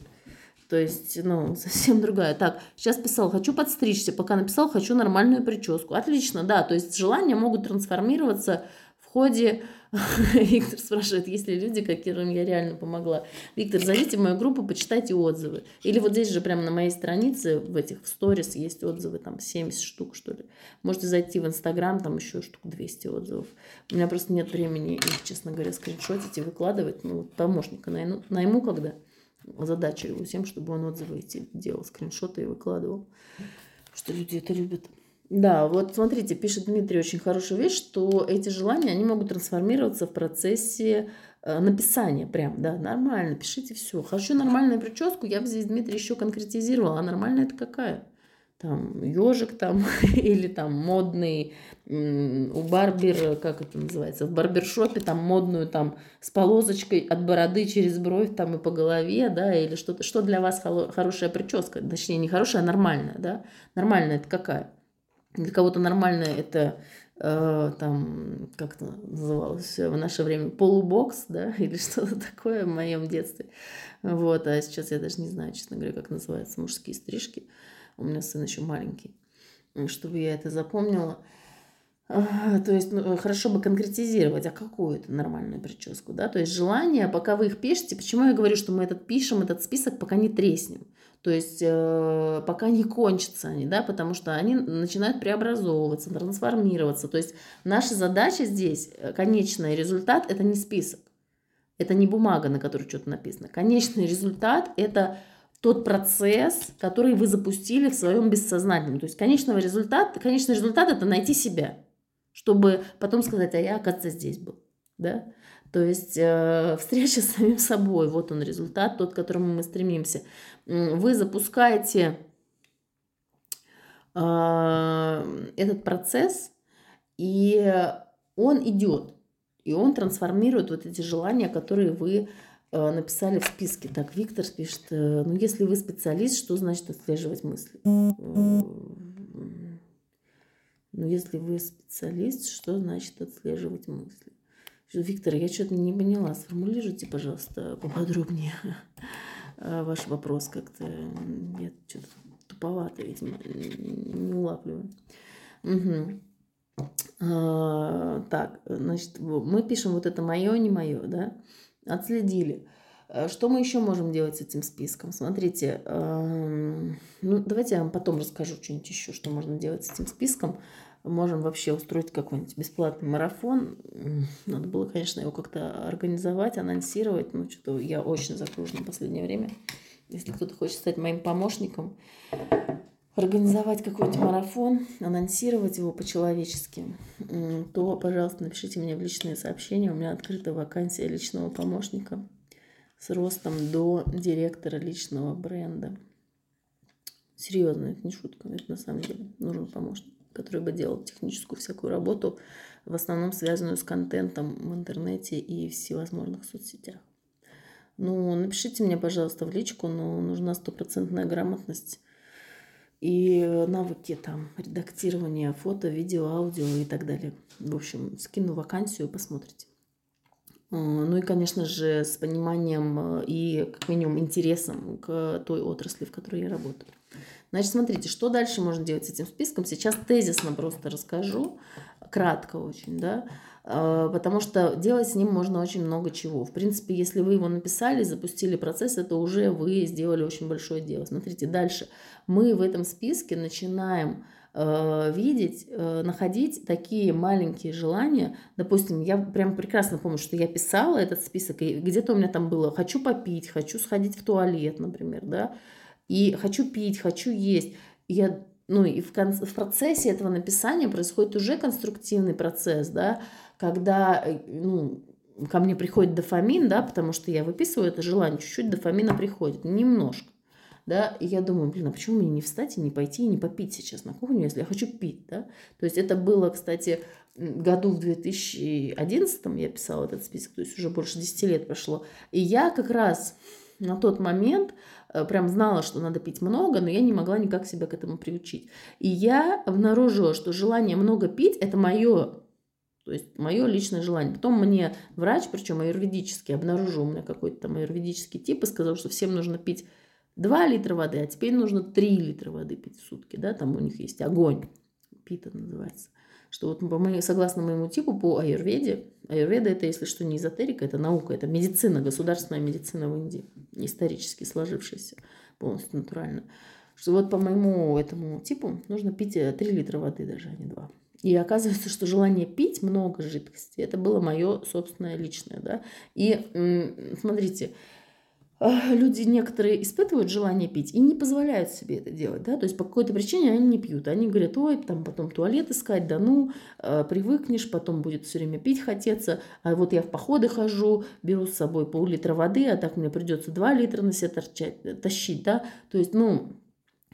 То 0.68 0.76
есть, 0.76 1.22
ну, 1.24 1.54
совсем 1.56 2.00
другая. 2.00 2.34
Так, 2.34 2.60
сейчас 2.76 2.96
писал, 2.96 3.30
хочу 3.30 3.52
подстричься. 3.52 4.12
Пока 4.12 4.36
написал, 4.36 4.68
хочу 4.68 4.94
нормальную 4.94 5.42
прическу. 5.42 5.94
Отлично, 5.94 6.44
да. 6.44 6.62
То 6.62 6.74
есть 6.74 6.96
желания 6.96 7.34
могут 7.34 7.64
трансформироваться 7.66 8.64
в 9.00 9.06
ходе... 9.06 9.62
Виктор 10.34 10.78
спрашивает, 10.78 11.28
есть 11.28 11.48
ли 11.48 11.58
люди, 11.58 11.80
которым 11.80 12.28
я 12.28 12.44
реально 12.44 12.76
помогла. 12.76 13.24
Виктор, 13.56 13.82
зайдите 13.82 14.18
в 14.18 14.20
мою 14.20 14.36
группу, 14.36 14.62
почитайте 14.62 15.14
отзывы. 15.14 15.64
Или 15.82 15.98
вот 15.98 16.12
здесь 16.12 16.28
же 16.28 16.42
прямо 16.42 16.60
на 16.60 16.70
моей 16.70 16.90
странице, 16.90 17.58
в 17.58 17.74
этих 17.74 18.02
в 18.02 18.06
сторис 18.06 18.54
есть 18.54 18.84
отзывы, 18.84 19.18
там 19.18 19.40
70 19.40 19.80
штук, 19.80 20.14
что 20.14 20.32
ли. 20.32 20.44
Можете 20.82 21.06
зайти 21.06 21.40
в 21.40 21.46
Инстаграм, 21.46 22.00
там 22.00 22.18
еще 22.18 22.42
штук 22.42 22.60
200 22.64 23.08
отзывов. 23.08 23.46
У 23.90 23.94
меня 23.94 24.08
просто 24.08 24.34
нет 24.34 24.52
времени 24.52 24.96
их, 24.96 25.24
честно 25.24 25.52
говоря, 25.52 25.72
скриншотить 25.72 26.36
и 26.36 26.42
выкладывать. 26.42 27.02
Ну, 27.02 27.22
помощника 27.24 27.90
найму, 27.90 28.22
найму 28.28 28.60
когда 28.60 28.92
задача 29.59 30.09
его 30.09 30.24
всем, 30.24 30.44
чтобы 30.44 30.74
он 30.74 30.84
отзывы 30.84 31.18
эти 31.18 31.49
делал, 31.53 31.84
скриншоты 31.84 32.42
и 32.42 32.46
выкладывал. 32.46 33.07
Что 33.94 34.12
люди 34.12 34.36
это 34.36 34.53
любят. 34.53 34.84
Да, 35.30 35.68
вот 35.68 35.94
смотрите, 35.94 36.34
пишет 36.34 36.64
Дмитрий 36.64 36.99
очень 36.99 37.18
хорошую 37.18 37.61
вещь, 37.61 37.76
что 37.76 38.24
эти 38.26 38.49
желания, 38.49 38.92
они 38.92 39.05
могут 39.05 39.28
трансформироваться 39.28 40.07
в 40.07 40.12
процессе 40.12 41.11
э, 41.42 41.59
написания 41.59 42.26
прям, 42.26 42.62
да, 42.62 42.76
нормально, 42.78 43.34
пишите 43.36 43.74
все. 43.74 44.03
Хочу 44.03 44.34
нормальную 44.34 44.80
прическу, 44.80 45.26
я 45.26 45.42
бы 45.42 45.46
здесь, 45.46 45.66
Дмитрий, 45.66 45.94
еще 45.94 46.14
конкретизировала, 46.14 47.01
а 47.01 47.03
нормальная 47.03 47.44
это 47.44 47.57
какая? 47.57 48.07
Там 48.59 49.04
ежик 49.04 49.56
там 49.56 49.84
или 50.14 50.48
там 50.48 50.72
модный 50.72 51.54
у 51.86 52.62
барбера, 52.62 53.34
как 53.36 53.62
это 53.62 53.78
называется, 53.78 54.26
в 54.26 54.32
барбершопе 54.32 55.00
там 55.00 55.18
модную 55.18 55.66
там 55.66 55.96
с 56.20 56.30
полосочкой 56.30 57.06
от 57.09 57.24
бороды 57.24 57.66
через 57.66 57.98
бровь 57.98 58.34
там 58.34 58.56
и 58.56 58.59
по 58.59 58.70
голове, 58.70 59.30
да, 59.30 59.54
или 59.54 59.74
что-то, 59.74 60.02
что 60.02 60.20
для 60.20 60.40
вас 60.40 60.61
хорошая 60.61 61.30
прическа, 61.30 61.80
точнее 61.80 62.18
не 62.18 62.28
хорошая, 62.28 62.62
а 62.62 62.66
нормальная, 62.66 63.16
да, 63.16 63.44
нормальная 63.74 64.16
это 64.16 64.28
какая? 64.28 64.70
Для 65.34 65.50
кого-то 65.50 65.78
нормальная 65.78 66.34
это 66.34 66.80
э, 67.20 67.72
там, 67.78 68.50
как 68.56 68.76
это 68.76 68.92
называлось 69.02 69.78
в 69.78 69.96
наше 69.96 70.24
время, 70.24 70.50
полубокс, 70.50 71.26
да, 71.28 71.54
или 71.59 71.76
что-то 71.76 72.16
такое 72.16 72.64
в 72.64 72.68
моем 72.68 73.09
детстве. 73.09 73.46
Вот, 74.02 74.46
а 74.46 74.61
сейчас 74.61 74.90
я 74.90 74.98
даже 74.98 75.20
не 75.20 75.28
знаю, 75.28 75.52
честно 75.52 75.76
говоря, 75.76 75.94
как 75.94 76.11
называются 76.11 76.61
мужские 76.61 76.94
стрижки. 76.94 77.46
У 77.99 78.05
меня 78.05 78.22
сын 78.22 78.42
еще 78.42 78.62
маленький, 78.62 79.14
чтобы 79.86 80.18
я 80.18 80.34
это 80.34 80.49
запомнила. 80.49 81.18
То 82.09 82.72
есть 82.72 82.90
ну, 82.90 83.18
хорошо 83.18 83.51
бы 83.51 83.61
конкретизировать, 83.61 84.46
а 84.46 84.51
какую 84.51 84.96
это 84.96 85.12
нормальную 85.12 85.61
прическу, 85.61 86.14
да? 86.14 86.28
То 86.28 86.38
есть 86.38 86.53
желание, 86.53 87.07
пока 87.07 87.36
вы 87.36 87.46
их 87.46 87.59
пишете, 87.59 87.96
почему 87.96 88.24
я 88.24 88.32
говорю, 88.32 88.57
что 88.57 88.72
мы 88.72 88.84
этот 88.84 89.07
пишем, 89.07 89.42
этот 89.42 89.62
список, 89.62 89.99
пока 89.99 90.16
не 90.16 90.30
треснем. 90.30 90.86
То 91.20 91.30
есть 91.30 91.59
э, 91.61 92.42
пока 92.46 92.70
не 92.70 92.84
кончатся 92.84 93.49
они, 93.49 93.66
да, 93.66 93.82
потому 93.82 94.14
что 94.14 94.34
они 94.34 94.55
начинают 94.55 95.20
преобразовываться, 95.20 96.11
трансформироваться. 96.14 97.09
То 97.09 97.18
есть 97.18 97.34
наша 97.64 97.94
задача 97.94 98.44
здесь, 98.44 98.90
э, 98.96 99.12
конечный 99.12 99.74
результат, 99.74 100.30
это 100.30 100.44
не 100.44 100.55
список, 100.55 101.01
это 101.76 101.92
не 101.92 102.07
бумага, 102.07 102.49
на 102.49 102.61
которой 102.61 102.88
что-то 102.88 103.11
написано. 103.11 103.49
Конечный 103.49 104.07
результат– 104.07 104.70
это 104.76 105.18
тот 105.61 105.84
процесс, 105.84 106.72
который 106.78 107.14
вы 107.14 107.26
запустили 107.26 107.88
в 107.88 107.94
своем 107.94 108.30
бессознательном. 108.30 109.00
То 109.00 109.06
есть 109.06 109.18
конечного 109.18 109.59
результата, 109.59 110.20
конечный 110.20 110.54
результат– 110.54 110.88
это 110.90 111.04
найти 111.04 111.34
себя, 111.34 111.78
чтобы 112.32 112.84
потом 112.98 113.22
сказать, 113.22 113.54
а 113.54 113.61
я, 113.61 113.76
оказывается, 113.76 114.11
здесь 114.11 114.38
был. 114.38 114.62
Да? 114.98 115.24
То 115.72 115.80
есть 115.80 116.16
э, 116.16 116.76
встреча 116.80 117.20
с 117.20 117.32
самим 117.32 117.59
собой, 117.59 118.09
вот 118.09 118.30
он 118.30 118.42
результат, 118.42 118.98
тот, 118.98 119.12
к 119.12 119.16
которому 119.16 119.52
мы 119.52 119.62
стремимся. 119.62 120.22
Вы 120.66 121.14
запускаете 121.14 122.18
э, 124.14 125.50
этот 125.56 125.82
процесс, 125.82 126.52
и 127.16 127.74
он 128.36 128.62
идет, 128.62 129.14
и 129.64 129.72
он 129.72 129.92
трансформирует 129.92 130.70
вот 130.70 130.86
эти 130.86 131.00
желания, 131.00 131.48
которые 131.48 131.90
вы 131.90 132.28
написали 132.72 133.38
в 133.38 133.44
списке. 133.44 133.88
Так, 133.88 134.14
Виктор 134.16 134.44
пишет, 134.44 134.86
э, 134.90 135.22
ну 135.24 135.34
если 135.34 135.64
вы 135.64 135.76
специалист, 135.76 136.36
что 136.36 136.56
значит 136.56 136.90
отслеживать 136.90 137.44
мысли? 137.44 137.80
Ну, 140.92 141.06
если 141.06 141.38
вы 141.38 141.60
специалист, 141.60 142.48
что 142.48 142.78
значит 142.78 143.20
отслеживать 143.22 143.86
мысли? 143.86 144.32
Виктор, 144.92 145.34
я 145.34 145.46
что-то 145.48 145.74
не 145.74 145.92
поняла. 145.92 146.34
Сформулируйте, 146.34 147.06
пожалуйста, 147.06 147.76
поподробнее 147.76 148.52
ваш 149.56 150.08
вопрос 150.08 150.48
как-то. 150.48 150.84
Я 151.60 151.70
что-то 151.86 152.06
туповато, 152.48 153.02
видимо, 153.02 153.38
не 153.44 154.32
улавливаю. 154.32 154.90
Угу. 155.62 156.20
А, 157.20 158.20
так, 158.30 158.60
значит, 158.66 159.18
мы 159.18 159.62
пишем 159.62 159.92
вот 159.92 160.06
это 160.06 160.22
мое, 160.22 160.56
не 160.56 160.70
мое, 160.70 161.00
да? 161.02 161.36
Отследили. 161.89 162.66
А, 163.09 163.28
что 163.28 163.49
мы 163.49 163.61
еще 163.61 163.80
можем 163.80 164.12
делать 164.12 164.36
с 164.36 164.41
этим 164.41 164.62
списком? 164.62 165.12
Смотрите, 165.12 165.82
ну 165.86 167.43
давайте 167.45 167.76
я 167.76 167.82
вам 167.82 167.91
потом 167.91 168.18
расскажу 168.18 168.55
что-нибудь 168.62 168.89
еще, 168.89 169.12
что 169.12 169.30
можно 169.30 169.57
делать 169.57 169.84
с 169.84 169.93
этим 169.93 170.07
списком 170.07 170.59
можем 171.05 171.41
вообще 171.41 171.72
устроить 171.72 172.12
какой-нибудь 172.12 172.57
бесплатный 172.57 173.09
марафон. 173.09 173.78
Надо 174.47 174.68
было, 174.68 174.86
конечно, 174.86 175.20
его 175.20 175.32
как-то 175.32 175.86
организовать, 175.86 176.59
анонсировать. 176.59 177.32
Ну, 177.34 177.49
что-то 177.49 177.78
я 177.78 178.03
очень 178.03 178.36
загружена 178.36 178.80
в 178.80 178.86
последнее 178.86 179.24
время. 179.24 179.51
Если 180.09 180.32
кто-то 180.32 180.55
хочет 180.55 180.76
стать 180.76 180.97
моим 180.97 181.20
помощником, 181.20 181.97
организовать 183.18 183.82
какой-нибудь 183.82 184.20
марафон, 184.20 184.86
анонсировать 185.00 185.78
его 185.78 185.92
по-человечески, 185.92 186.84
то, 187.74 187.96
пожалуйста, 187.96 188.44
напишите 188.44 188.80
мне 188.80 188.96
в 188.96 189.02
личные 189.02 189.36
сообщения. 189.36 189.90
У 189.90 189.94
меня 189.94 190.12
открыта 190.12 190.52
вакансия 190.52 191.08
личного 191.08 191.50
помощника 191.50 192.26
с 192.98 193.10
ростом 193.10 193.70
до 193.70 194.04
директора 194.06 194.76
личного 194.76 195.34
бренда. 195.34 195.96
Серьезно, 197.36 197.86
это 197.86 198.00
не 198.04 198.10
шутка, 198.10 198.48
это 198.48 198.64
на 198.68 198.76
самом 198.76 199.00
деле 199.02 199.26
нужен 199.38 199.66
помощник 199.66 200.14
который 200.38 200.60
бы 200.60 200.70
делал 200.70 201.02
техническую 201.02 201.58
всякую 201.58 201.90
работу, 201.90 202.38
в 202.84 202.94
основном 202.94 203.32
связанную 203.32 203.76
с 203.76 203.82
контентом 203.82 204.54
в 204.54 204.72
интернете 204.72 205.36
и 205.36 205.68
всевозможных 205.68 206.44
соцсетях. 206.44 206.96
Ну, 207.96 208.36
напишите 208.36 208.84
мне, 208.84 208.96
пожалуйста, 208.96 209.46
в 209.46 209.52
личку, 209.52 209.88
но 209.88 210.20
нужна 210.20 210.54
стопроцентная 210.54 211.24
грамотность 211.24 211.98
и 213.01 213.44
навыки 213.68 214.16
там 214.16 214.49
редактирования 214.57 215.53
фото, 215.53 215.88
видео, 215.88 216.26
аудио 216.26 216.66
и 216.66 216.84
так 216.84 217.07
далее. 217.07 217.32
В 217.61 217.74
общем, 217.74 218.18
скину 218.18 218.55
вакансию, 218.55 219.09
посмотрите. 219.09 219.66
А, 220.70 220.76
ну 220.76 221.16
и, 221.16 221.22
конечно 221.22 221.64
же, 221.64 222.05
с 222.05 222.16
пониманием 222.16 223.20
и, 223.20 223.70
как 223.72 223.88
минимум, 223.88 224.18
интересом 224.18 224.99
к 224.99 225.42
той 225.46 225.61
отрасли, 225.61 226.05
в 226.05 226.11
которой 226.11 226.42
я 226.42 226.49
работаю. 226.49 226.90
Значит, 227.51 227.72
смотрите, 227.72 228.09
что 228.09 228.28
дальше 228.28 228.61
можно 228.61 228.84
делать 228.84 229.07
с 229.07 229.11
этим 229.11 229.26
списком. 229.26 229.64
Сейчас 229.64 229.96
тезисно 230.07 230.53
просто 230.53 230.90
расскажу, 230.90 231.59
кратко 232.11 232.57
очень, 232.57 232.99
да, 232.99 233.26
потому 233.68 234.40
что 234.40 234.76
делать 234.76 235.08
с 235.08 235.14
ним 235.14 235.28
можно 235.28 235.60
очень 235.60 235.84
много 235.84 236.10
чего. 236.10 236.44
В 236.44 236.52
принципе, 236.52 236.94
если 236.94 237.20
вы 237.20 237.34
его 237.34 237.48
написали, 237.48 238.02
запустили 238.02 238.56
процесс, 238.56 238.96
это 238.96 239.16
уже 239.16 239.50
вы 239.50 239.84
сделали 239.84 240.22
очень 240.22 240.48
большое 240.48 240.80
дело. 240.80 241.04
Смотрите, 241.04 241.46
дальше 241.46 241.86
мы 242.26 242.54
в 242.54 242.62
этом 242.62 242.84
списке 242.84 243.36
начинаем 243.36 244.24
э, 244.54 245.12
видеть, 245.14 245.66
э, 245.68 246.02
находить 246.02 246.64
такие 246.66 247.12
маленькие 247.12 247.74
желания. 247.74 248.38
Допустим, 248.56 249.02
я 249.02 249.18
прям 249.18 249.54
прекрасно 249.54 249.98
помню, 249.98 250.16
что 250.16 250.34
я 250.36 250.46
писала 250.46 250.96
этот 250.96 251.22
список, 251.22 251.60
и 251.60 251.74
где-то 251.74 252.14
у 252.14 252.16
меня 252.16 252.28
там 252.28 252.48
было 252.48 252.74
«хочу 252.74 253.02
попить», 253.02 253.48
«хочу 253.48 253.78
сходить 253.78 254.16
в 254.16 254.24
туалет», 254.24 254.78
например, 254.78 255.20
да, 255.24 255.54
и 256.08 256.32
хочу 256.32 256.70
пить, 256.70 256.98
хочу 256.98 257.30
есть. 257.30 257.74
Я, 258.08 258.46
ну 258.66 258.84
и 258.84 259.02
в, 259.02 259.12
кон- 259.12 259.32
в 259.32 259.54
процессе 259.54 260.08
этого 260.08 260.30
написания 260.30 260.88
происходит 260.88 261.36
уже 261.36 261.58
конструктивный 261.58 262.32
процесс, 262.32 262.88
да, 262.88 263.20
когда, 263.59 264.22
э, 264.24 264.40
ну, 264.46 265.04
ко 265.50 265.59
мне 265.61 265.76
приходит 265.76 266.14
дофамин, 266.14 266.68
да, 266.68 266.82
потому 266.82 267.12
что 267.12 267.30
я 267.30 267.44
выписываю 267.44 267.88
это 267.88 268.00
желание, 268.00 268.40
чуть-чуть 268.40 268.70
дофамина 268.70 269.14
приходит, 269.14 269.64
немножко, 269.64 270.32
да, 270.86 271.16
и 271.20 271.26
я 271.26 271.42
думаю, 271.42 271.70
блин, 271.70 271.88
а 271.88 271.90
почему 271.90 272.20
мне 272.20 272.30
не 272.30 272.40
встать 272.40 272.78
и 272.78 272.80
не 272.80 272.90
пойти 272.90 273.24
и 273.24 273.28
не 273.28 273.36
попить 273.36 273.74
сейчас 273.74 274.04
на 274.04 274.14
кухню, 274.14 274.44
если 274.44 274.61
я 274.61 274.64
хочу 274.64 274.86
пить, 274.86 275.26
да, 275.28 275.46
то 275.78 275.84
есть 275.84 275.98
это 275.98 276.16
было, 276.16 276.48
кстати, 276.48 277.00
году 277.36 277.90
в 277.90 278.00
2011 278.00 279.40
я 279.56 279.68
писала 279.68 280.06
этот 280.06 280.24
список, 280.24 280.54
то 280.54 280.62
есть 280.62 280.78
уже 280.78 280.88
больше 280.88 281.18
10 281.18 281.42
лет 281.44 281.66
прошло, 281.66 282.04
и 282.32 282.40
я 282.40 282.70
как 282.70 282.90
раз 282.90 283.36
на 283.78 283.96
тот 283.96 284.18
момент 284.18 284.74
Э, 285.12 285.24
прям 285.24 285.48
знала, 285.48 285.82
что 285.82 286.00
надо 286.00 286.20
пить 286.20 286.40
много, 286.40 286.80
но 286.80 286.88
я 286.88 287.00
не 287.00 287.12
могла 287.12 287.38
никак 287.38 287.66
себя 287.66 287.86
к 287.86 287.94
этому 287.94 288.18
приучить. 288.18 288.68
И 288.98 289.09
я 289.09 289.62
обнаружила, 289.64 290.34
что 290.34 290.52
желание 290.52 290.96
много 290.96 291.28
пить– 291.28 291.56
это 291.61 291.76
мое 291.76 292.40
то 293.09 293.14
есть 293.14 293.38
мое 293.38 293.64
личное 293.64 294.02
желание. 294.02 294.34
Потом 294.34 294.61
мне 294.61 294.94
врач, 295.16 295.44
причем 295.50 295.80
аюрведический, 295.80 296.54
обнаружил 296.54 297.04
у 297.04 297.11
меня 297.11 297.22
какой-то 297.22 297.62
там 297.62 297.78
аюрведический 297.78 298.38
тип 298.38 298.62
и 298.62 298.66
сказал, 298.66 298.96
что 298.96 299.09
всем 299.09 299.34
нужно 299.34 299.56
пить 299.56 299.86
2 300.36 300.66
литра 300.66 300.94
воды, 300.94 301.18
а 301.18 301.26
теперь 301.26 301.54
нужно 301.54 301.82
3 301.82 302.16
литра 302.18 302.50
воды 302.50 302.76
пить 302.76 303.00
в 303.00 303.09
сутки. 303.09 303.36
Да? 303.36 303.54
Там 303.54 303.74
у 303.76 303.80
них 303.80 303.98
есть 303.98 304.20
огонь, 304.20 304.68
пита 305.24 305.50
называется 305.56 306.11
что 306.50 306.68
вот 306.68 306.82
мы, 306.82 307.22
согласно 307.22 307.62
моему 307.62 307.88
типу 307.88 308.18
по 308.18 308.38
аюрведе, 308.38 309.04
аюрведа 309.28 309.70
это, 309.70 309.86
если 309.86 310.04
что, 310.04 310.24
не 310.24 310.36
эзотерика, 310.36 310.84
это 310.84 310.96
наука, 310.96 311.34
это 311.34 311.46
медицина, 311.46 312.00
государственная 312.00 312.61
медицина 312.61 313.09
в 313.09 313.16
Индии, 313.18 313.44
исторически 313.72 314.44
сложившаяся, 314.44 315.16
полностью 315.59 316.00
натурально, 316.00 316.44
что 316.94 317.12
вот 317.12 317.30
по 317.30 317.38
моему 317.38 317.98
этому 317.98 318.40
типу 318.40 318.82
нужно 318.88 319.12
пить 319.12 319.34
3 319.34 319.42
э, 319.42 319.70
литра 319.70 319.98
воды 319.98 320.26
даже, 320.26 320.48
а 320.48 320.56
не 320.56 320.68
2. 320.68 320.90
И 321.22 321.34
оказывается, 321.34 321.88
что 321.88 322.06
желание 322.06 322.46
пить 322.46 322.82
много 322.82 323.22
жидкости, 323.22 323.80
это 323.80 323.96
было 323.96 324.20
мое 324.20 324.62
собственное 324.70 325.16
личное, 325.16 325.60
да. 325.60 325.82
И 326.14 327.14
смотрите, 327.20 327.72
люди 328.60 329.22
некоторые 329.22 329.82
испытывают 329.82 330.30
желание 330.30 330.68
пить 330.68 330.92
и 330.92 330.98
не 330.98 331.14
позволяют 331.14 331.70
себе 331.70 331.98
это 331.98 332.10
делать, 332.10 332.42
да, 332.42 332.56
то 332.56 332.64
есть 332.64 332.76
по 332.76 332.84
какой-то 332.84 333.12
причине 333.12 333.52
они 333.52 333.66
не 333.66 333.78
пьют, 333.78 334.08
они 334.08 334.26
говорят, 334.26 334.56
ой, 334.56 334.76
там 334.78 335.04
потом 335.04 335.30
туалет 335.30 335.70
искать, 335.70 336.08
да 336.08 336.18
ну, 336.18 336.50
э, 336.82 337.04
привыкнешь, 337.08 337.70
потом 337.70 338.02
будет 338.02 338.26
все 338.26 338.38
время 338.38 338.58
пить 338.58 338.80
хотеться, 338.80 339.40
а 339.62 339.76
вот 339.76 339.92
я 339.92 340.02
в 340.02 340.10
походы 340.10 340.48
хожу, 340.48 341.04
беру 341.22 341.46
с 341.46 341.54
собой 341.54 341.88
пол-литра 341.88 342.34
воды, 342.34 342.66
а 342.66 342.76
так 342.76 342.96
мне 342.96 343.10
придется 343.10 343.52
2 343.52 343.74
литра 343.74 344.02
на 344.02 344.12
себя 344.12 344.30
торчать, 344.30 344.78
э, 344.82 344.94
тащить, 344.94 345.44
да, 345.44 345.64
то 345.90 345.98
есть, 345.98 346.12
ну, 346.12 346.48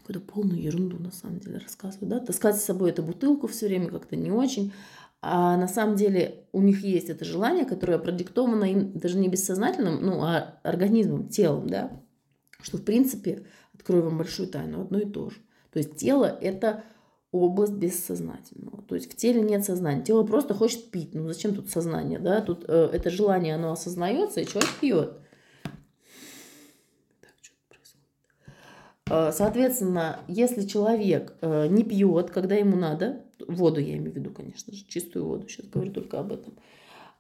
какую-то 0.05 0.33
полную 0.33 0.61
ерунду 0.61 0.99
на 0.99 1.11
самом 1.11 1.41
деле 1.41 1.59
рассказываю, 1.59 2.09
да, 2.09 2.21
таскать 2.21 2.57
с 2.57 2.65
собой 2.65 2.91
эту 2.91 3.03
бутылку 3.03 3.47
все 3.47 3.67
время 3.67 3.89
как-то 3.89 4.17
не 4.17 4.31
очень, 4.31 4.73
а 5.23 5.57
на 5.57 5.67
самом 5.67 5.97
деле 5.97 6.45
у 6.53 6.61
них 6.61 6.85
есть 6.85 7.09
это 7.09 7.25
желание, 7.25 7.65
которое 7.65 7.99
продиктовано 7.99 8.65
им 8.65 8.93
даже 8.93 9.19
не 9.19 9.29
бессознательным, 9.29 10.05
ну, 10.05 10.23
а 10.23 10.61
организмом, 10.63 11.29
телом, 11.29 11.67
да, 11.67 11.91
что, 12.61 12.77
в 12.77 12.85
принципе, 12.85 13.47
открою 13.73 14.05
вам 14.05 14.19
большую 14.19 14.49
тайну, 14.49 14.83
одно 14.83 14.99
и 14.99 15.07
то 15.07 15.31
же. 15.31 15.39
То 15.73 15.79
есть 15.79 15.97
тело– 15.97 16.27
это 16.41 16.85
область 17.33 17.73
бессознательного. 17.73 18.83
То 18.83 18.95
есть 18.95 19.11
в 19.13 19.17
теле 19.17 19.41
нет 19.41 19.65
сознания. 19.65 20.05
Тело 20.05 20.23
просто 20.23 20.55
хочет 20.55 20.91
пить. 20.91 21.15
Ну 21.15 21.27
зачем 21.27 21.55
тут 21.55 21.69
сознание, 21.69 22.19
да? 22.21 22.41
Тут 22.41 22.65
э, 22.69 22.91
это 22.93 23.11
желание, 23.11 23.57
оно 23.57 23.73
осознается, 23.73 24.41
и 24.41 24.47
человек 24.47 24.71
пьет. 24.81 25.19
Так, 27.21 27.33
что 27.43 27.55
происходит? 27.69 28.07
Э, 28.47 28.51
соответственно, 29.33 30.21
если 30.29 30.67
человек 30.67 31.35
э, 31.41 31.67
не 31.67 31.85
пьет, 31.85 32.31
когда 32.31 32.55
ему 32.55 32.77
надо, 32.77 33.23
воду 33.47 33.81
я 33.81 33.97
имею 33.97 34.13
в 34.13 34.17
виду, 34.17 34.31
конечно 34.31 34.73
же, 34.73 34.85
чистую 34.87 35.27
воду, 35.27 35.49
сейчас 35.49 35.67
говорю 35.67 35.93
только 35.93 36.21
об 36.21 36.33
этом, 36.33 36.55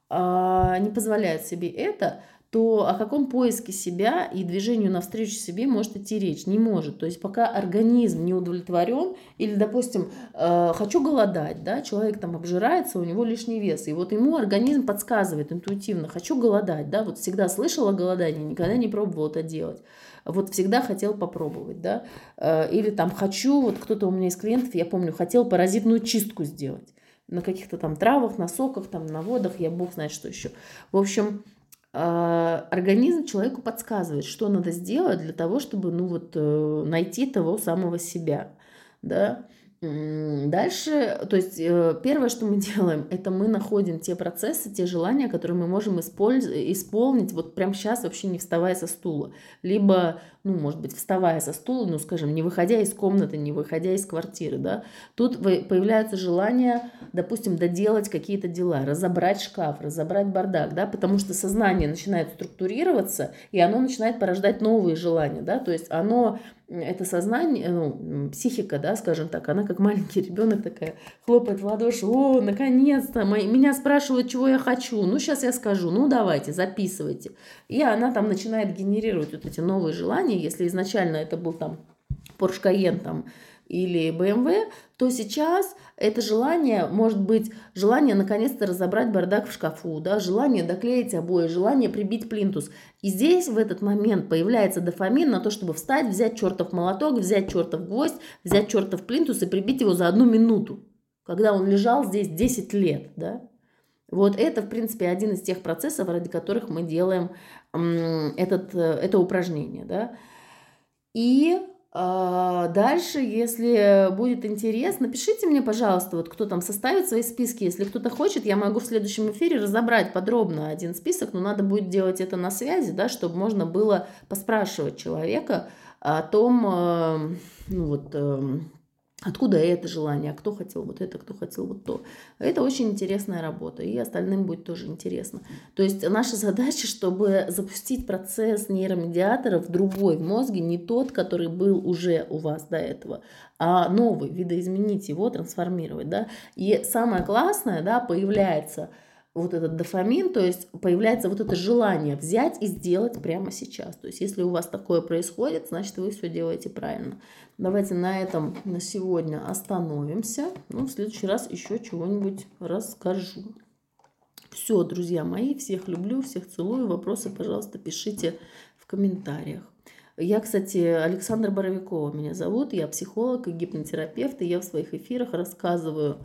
а, 0.08 0.78
не 0.78 0.90
позволяет 0.90 1.44
себе 1.44 1.68
это, 1.68 2.22
то 2.50 2.86
о 2.86 2.94
каком 2.94 3.26
поиске 3.26 3.72
себя 3.72 4.26
и 4.26 4.44
движению 4.44 4.92
навстречу 4.92 5.32
себе 5.32 5.66
может 5.66 5.96
идти 5.96 6.20
речь? 6.20 6.46
Не 6.46 6.60
может. 6.60 7.00
То 7.00 7.06
есть 7.06 7.20
пока 7.20 7.48
организм 7.48 8.24
не 8.24 8.32
удовлетворен, 8.32 9.16
или, 9.38 9.56
допустим, 9.56 10.12
э, 10.34 10.72
хочу 10.72 11.02
голодать, 11.02 11.64
да, 11.64 11.82
человек 11.82 12.20
там 12.20 12.36
обжирается, 12.36 13.00
у 13.00 13.04
него 13.04 13.24
лишний 13.24 13.58
вес, 13.58 13.88
и 13.88 13.92
вот 13.92 14.12
ему 14.12 14.36
организм 14.36 14.86
подсказывает 14.86 15.52
интуитивно, 15.52 16.06
хочу 16.06 16.40
голодать, 16.40 16.90
да, 16.90 17.02
вот 17.02 17.18
всегда 17.18 17.48
слышала 17.48 17.90
голодание, 17.90 18.44
никогда 18.44 18.76
не 18.76 18.86
пробовала 18.86 19.30
это 19.30 19.42
делать 19.42 19.82
вот 20.24 20.52
всегда 20.52 20.80
хотел 20.80 21.14
попробовать, 21.14 21.80
да, 21.80 22.04
э, 22.36 22.70
или 22.72 22.90
там 22.90 23.10
хочу, 23.10 23.60
вот 23.60 23.78
кто-то 23.78 24.06
у 24.06 24.10
меня 24.10 24.28
из 24.28 24.36
клиентов, 24.36 24.74
я 24.74 24.84
помню, 24.84 25.12
хотел 25.12 25.44
паразитную 25.44 26.00
чистку 26.00 26.44
сделать. 26.44 26.94
На 27.28 27.40
каких-то 27.40 27.78
там 27.78 27.96
травах, 27.96 28.38
на 28.38 28.48
соках, 28.48 28.86
там 28.86 29.06
на 29.06 29.22
водах, 29.22 29.58
я 29.58 29.70
бог 29.70 29.94
знает 29.94 30.12
что 30.12 30.28
еще. 30.28 30.50
В 30.92 30.98
общем, 30.98 31.42
э, 31.92 32.62
организм 32.70 33.24
человеку 33.24 33.62
подсказывает, 33.62 34.24
что 34.24 34.48
надо 34.48 34.70
сделать 34.70 35.20
для 35.20 35.32
того, 35.32 35.60
чтобы, 35.60 35.90
ну 35.90 36.06
вот, 36.06 36.32
э, 36.34 36.84
найти 36.86 37.26
того 37.26 37.58
самого 37.58 37.98
себя, 37.98 38.52
да, 39.02 39.46
Дальше, 40.46 41.26
то 41.28 41.36
есть 41.36 41.58
э, 41.58 41.98
первое, 42.02 42.28
что 42.28 42.46
мы 42.46 42.56
делаем, 42.74 43.06
это 43.10 43.30
мы 43.30 43.48
находим 43.48 43.98
те 43.98 44.16
процессы, 44.16 44.70
те 44.70 44.86
желания, 44.86 45.28
которые 45.28 45.56
мы 45.56 45.66
можем 45.66 46.00
исполнить 46.00 47.32
вот 47.32 47.54
прямо 47.54 47.74
сейчас, 47.74 48.04
вообще 48.04 48.28
не 48.28 48.38
вставая 48.38 48.74
со 48.74 48.86
стула. 48.86 49.32
Либо, 49.62 50.20
ну, 50.42 50.54
может 50.54 50.80
быть, 50.80 50.96
вставая 50.96 51.40
со 51.40 51.52
стула, 51.52 51.86
ну, 51.86 51.98
скажем, 51.98 52.34
не 52.34 52.42
выходя 52.42 52.80
из 52.80 52.94
комнаты, 52.94 53.36
не 53.36 53.52
выходя 53.52 53.92
из 53.94 54.06
квартиры, 54.06 54.58
да. 54.58 54.84
Тут 55.14 55.42
появляется 55.42 56.16
желание, 56.16 56.90
допустим, 57.12 57.56
доделать 57.56 58.08
какие-то 58.08 58.48
дела, 58.48 58.84
разобрать 58.84 59.40
шкаф, 59.40 59.80
разобрать 59.80 60.26
бардак, 60.28 60.74
да, 60.74 60.86
потому 60.86 61.18
что 61.18 61.34
сознание 61.34 61.88
начинает 61.88 62.30
структурироваться, 62.30 63.32
и 63.52 63.60
оно 63.60 63.80
начинает 63.80 64.18
порождать 64.18 64.60
новые 64.60 64.96
желания, 64.96 65.42
да, 65.42 65.58
то 65.58 65.72
есть 65.72 65.86
оно 65.90 66.38
это 66.68 67.04
сознание, 67.04 67.68
ну, 67.68 68.30
психика, 68.30 68.78
да, 68.78 68.96
скажем 68.96 69.28
так, 69.28 69.48
она 69.48 69.64
как 69.64 69.78
маленький 69.78 70.22
ребенок 70.22 70.62
такая 70.62 70.94
хлопает 71.26 71.60
в 71.60 71.66
ладоши, 71.66 72.06
о, 72.06 72.40
наконец-то, 72.40 73.24
меня 73.24 73.74
спрашивают, 73.74 74.28
чего 74.28 74.48
я 74.48 74.58
хочу, 74.58 75.02
ну, 75.02 75.18
сейчас 75.18 75.42
я 75.42 75.52
скажу, 75.52 75.90
ну, 75.90 76.08
давайте, 76.08 76.52
записывайте. 76.52 77.32
И 77.68 77.82
она 77.82 78.12
там 78.12 78.28
начинает 78.28 78.76
генерировать 78.76 79.32
вот 79.32 79.44
эти 79.44 79.60
новые 79.60 79.92
желания, 79.92 80.38
если 80.38 80.66
изначально 80.66 81.16
это 81.16 81.36
был 81.36 81.52
там 81.52 81.80
Porsche 82.38 82.62
Cayenne, 82.62 82.98
там, 82.98 83.26
или 83.74 84.10
BMW, 84.10 84.70
то 84.96 85.10
сейчас 85.10 85.74
это 85.96 86.20
желание 86.20 86.86
может 86.86 87.20
быть 87.20 87.52
желание 87.74 88.14
наконец-то 88.14 88.66
разобрать 88.66 89.10
бардак 89.10 89.48
в 89.48 89.52
шкафу, 89.52 89.98
да, 89.98 90.20
желание 90.20 90.62
доклеить 90.62 91.12
обои, 91.12 91.48
желание 91.48 91.90
прибить 91.90 92.28
плинтус. 92.28 92.70
И 93.02 93.08
здесь 93.08 93.48
в 93.48 93.58
этот 93.58 93.82
момент 93.82 94.28
появляется 94.28 94.80
дофамин 94.80 95.28
на 95.30 95.40
то, 95.40 95.50
чтобы 95.50 95.74
встать, 95.74 96.08
взять 96.08 96.38
чертов 96.38 96.72
молоток, 96.72 97.18
взять 97.18 97.50
чертов 97.50 97.88
гвоздь, 97.88 98.14
взять 98.44 98.68
чертов 98.68 99.02
плинтус 99.02 99.42
и 99.42 99.46
прибить 99.46 99.80
его 99.80 99.92
за 99.92 100.06
одну 100.06 100.24
минуту, 100.24 100.84
когда 101.24 101.52
он 101.52 101.66
лежал 101.66 102.04
здесь 102.04 102.28
10 102.28 102.72
лет, 102.74 103.10
да. 103.16 103.42
Вот 104.08 104.38
это, 104.38 104.62
в 104.62 104.68
принципе, 104.68 105.08
один 105.08 105.32
из 105.32 105.42
тех 105.42 105.62
процессов, 105.62 106.08
ради 106.08 106.28
которых 106.30 106.68
мы 106.68 106.84
делаем 106.84 107.30
этот, 107.72 108.72
э, 108.72 108.78
это 108.78 109.18
упражнение, 109.18 109.84
да. 109.84 110.16
И 111.14 111.58
дальше, 111.94 113.20
если 113.20 114.12
будет 114.12 114.44
интерес, 114.44 114.98
напишите 114.98 115.46
мне, 115.46 115.62
пожалуйста, 115.62 116.16
вот 116.16 116.28
кто 116.28 116.44
там 116.44 116.60
составит 116.60 117.08
свои 117.08 117.22
списки. 117.22 117.62
Если 117.62 117.84
кто-то 117.84 118.10
хочет, 118.10 118.44
я 118.44 118.56
могу 118.56 118.80
в 118.80 118.84
следующем 118.84 119.30
эфире 119.30 119.60
разобрать 119.60 120.12
подробно 120.12 120.68
один 120.68 120.94
список, 120.94 121.32
но 121.32 121.40
надо 121.40 121.62
будет 121.62 121.90
делать 121.90 122.20
это 122.20 122.36
на 122.36 122.50
связи, 122.50 122.90
да, 122.90 123.08
чтобы 123.08 123.36
можно 123.36 123.64
было 123.64 124.08
поспрашивать 124.28 124.96
человека 124.96 125.68
о 126.00 126.22
том, 126.22 126.66
э, 126.66 127.36
ну 127.68 127.84
вот, 127.86 128.14
эм, 128.14 128.72
Откуда 129.24 129.56
это 129.56 129.88
желание, 129.88 130.32
а 130.32 130.34
кто 130.34 130.54
хотел 130.54 130.82
вот 130.82 131.00
это, 131.00 131.18
кто 131.18 131.32
хотел 131.34 131.66
вот 131.66 131.84
то. 131.84 132.02
Это 132.38 132.62
очень 132.62 132.90
интересная 132.90 133.40
работа, 133.40 133.82
и 133.82 133.96
остальным 133.96 134.44
будет 134.44 134.64
тоже 134.64 134.86
интересно. 134.86 135.40
То 135.74 135.82
есть 135.82 136.06
наша 136.08 136.36
задача, 136.36 136.86
чтобы 136.86 137.46
запустить 137.48 138.06
процесс 138.06 138.68
нейромедиаторов 138.68 139.68
другой 139.68 140.18
в 140.18 140.22
мозге, 140.22 140.60
не 140.60 140.76
тот, 140.78 141.10
который 141.10 141.48
был 141.48 141.86
уже 141.86 142.26
у 142.28 142.36
вас 142.36 142.64
до 142.68 142.76
этого, 142.76 143.22
а 143.58 143.88
новый, 143.88 144.30
видоизменить 144.30 145.08
его, 145.08 145.30
трансформировать. 145.30 146.10
Да? 146.10 146.28
И 146.54 146.82
самое 146.84 147.24
классное, 147.24 147.82
да, 147.82 148.00
появляется– 148.00 148.90
вот 149.34 149.52
этот 149.52 149.74
дофамин, 149.76 150.32
то 150.32 150.40
есть 150.40 150.68
появляется 150.80 151.28
вот 151.28 151.40
это 151.40 151.56
желание 151.56 152.16
взять 152.16 152.62
и 152.62 152.66
сделать 152.66 153.20
прямо 153.20 153.50
сейчас. 153.50 153.96
То 153.96 154.06
есть 154.06 154.20
если 154.20 154.42
у 154.42 154.50
вас 154.50 154.68
такое 154.68 155.00
происходит, 155.00 155.68
значит 155.68 155.96
вы 155.96 156.10
все 156.10 156.28
делаете 156.28 156.70
правильно. 156.70 157.20
Давайте 157.58 157.94
на 157.94 158.20
этом 158.20 158.56
на 158.64 158.80
сегодня 158.80 159.44
остановимся. 159.44 160.50
Ну, 160.68 160.86
в 160.86 160.90
следующий 160.90 161.26
раз 161.26 161.50
еще 161.50 161.80
чего-нибудь 161.80 162.46
расскажу. 162.60 163.42
Все, 164.50 164.84
друзья 164.84 165.24
мои, 165.24 165.54
всех 165.56 165.88
люблю, 165.88 166.22
всех 166.22 166.48
целую. 166.48 166.86
Вопросы, 166.86 167.28
пожалуйста, 167.28 167.78
пишите 167.78 168.38
в 168.78 168.86
комментариях. 168.86 169.62
Я, 170.16 170.38
кстати, 170.38 170.78
Александра 170.78 171.50
Боровикова 171.50 172.12
меня 172.12 172.34
зовут, 172.34 172.72
я 172.72 172.86
психолог 172.86 173.48
и 173.48 173.50
гипнотерапевт, 173.50 174.40
и 174.42 174.46
я 174.46 174.60
в 174.60 174.64
своих 174.64 174.94
эфирах 174.94 175.32
рассказываю 175.32 176.18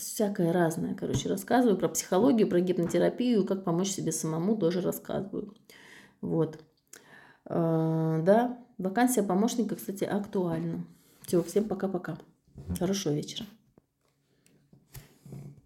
всякое 0.00 0.52
разное, 0.52 0.94
короче, 0.94 1.28
рассказываю 1.28 1.76
про 1.76 1.88
психологию, 1.88 2.48
про 2.48 2.60
гипнотерапию, 2.60 3.46
как 3.46 3.64
помочь 3.64 3.90
себе 3.90 4.12
самому 4.12 4.56
тоже 4.56 4.80
рассказываю. 4.80 5.54
Вот. 6.20 6.58
А, 7.44 8.20
да, 8.22 8.58
вакансия 8.78 9.22
помощника, 9.22 9.76
кстати, 9.76 10.04
актуальна. 10.04 10.84
Все, 11.22 11.42
всем 11.42 11.68
пока-пока. 11.68 12.18
Хорошего 12.78 13.12
вечера. 13.12 13.46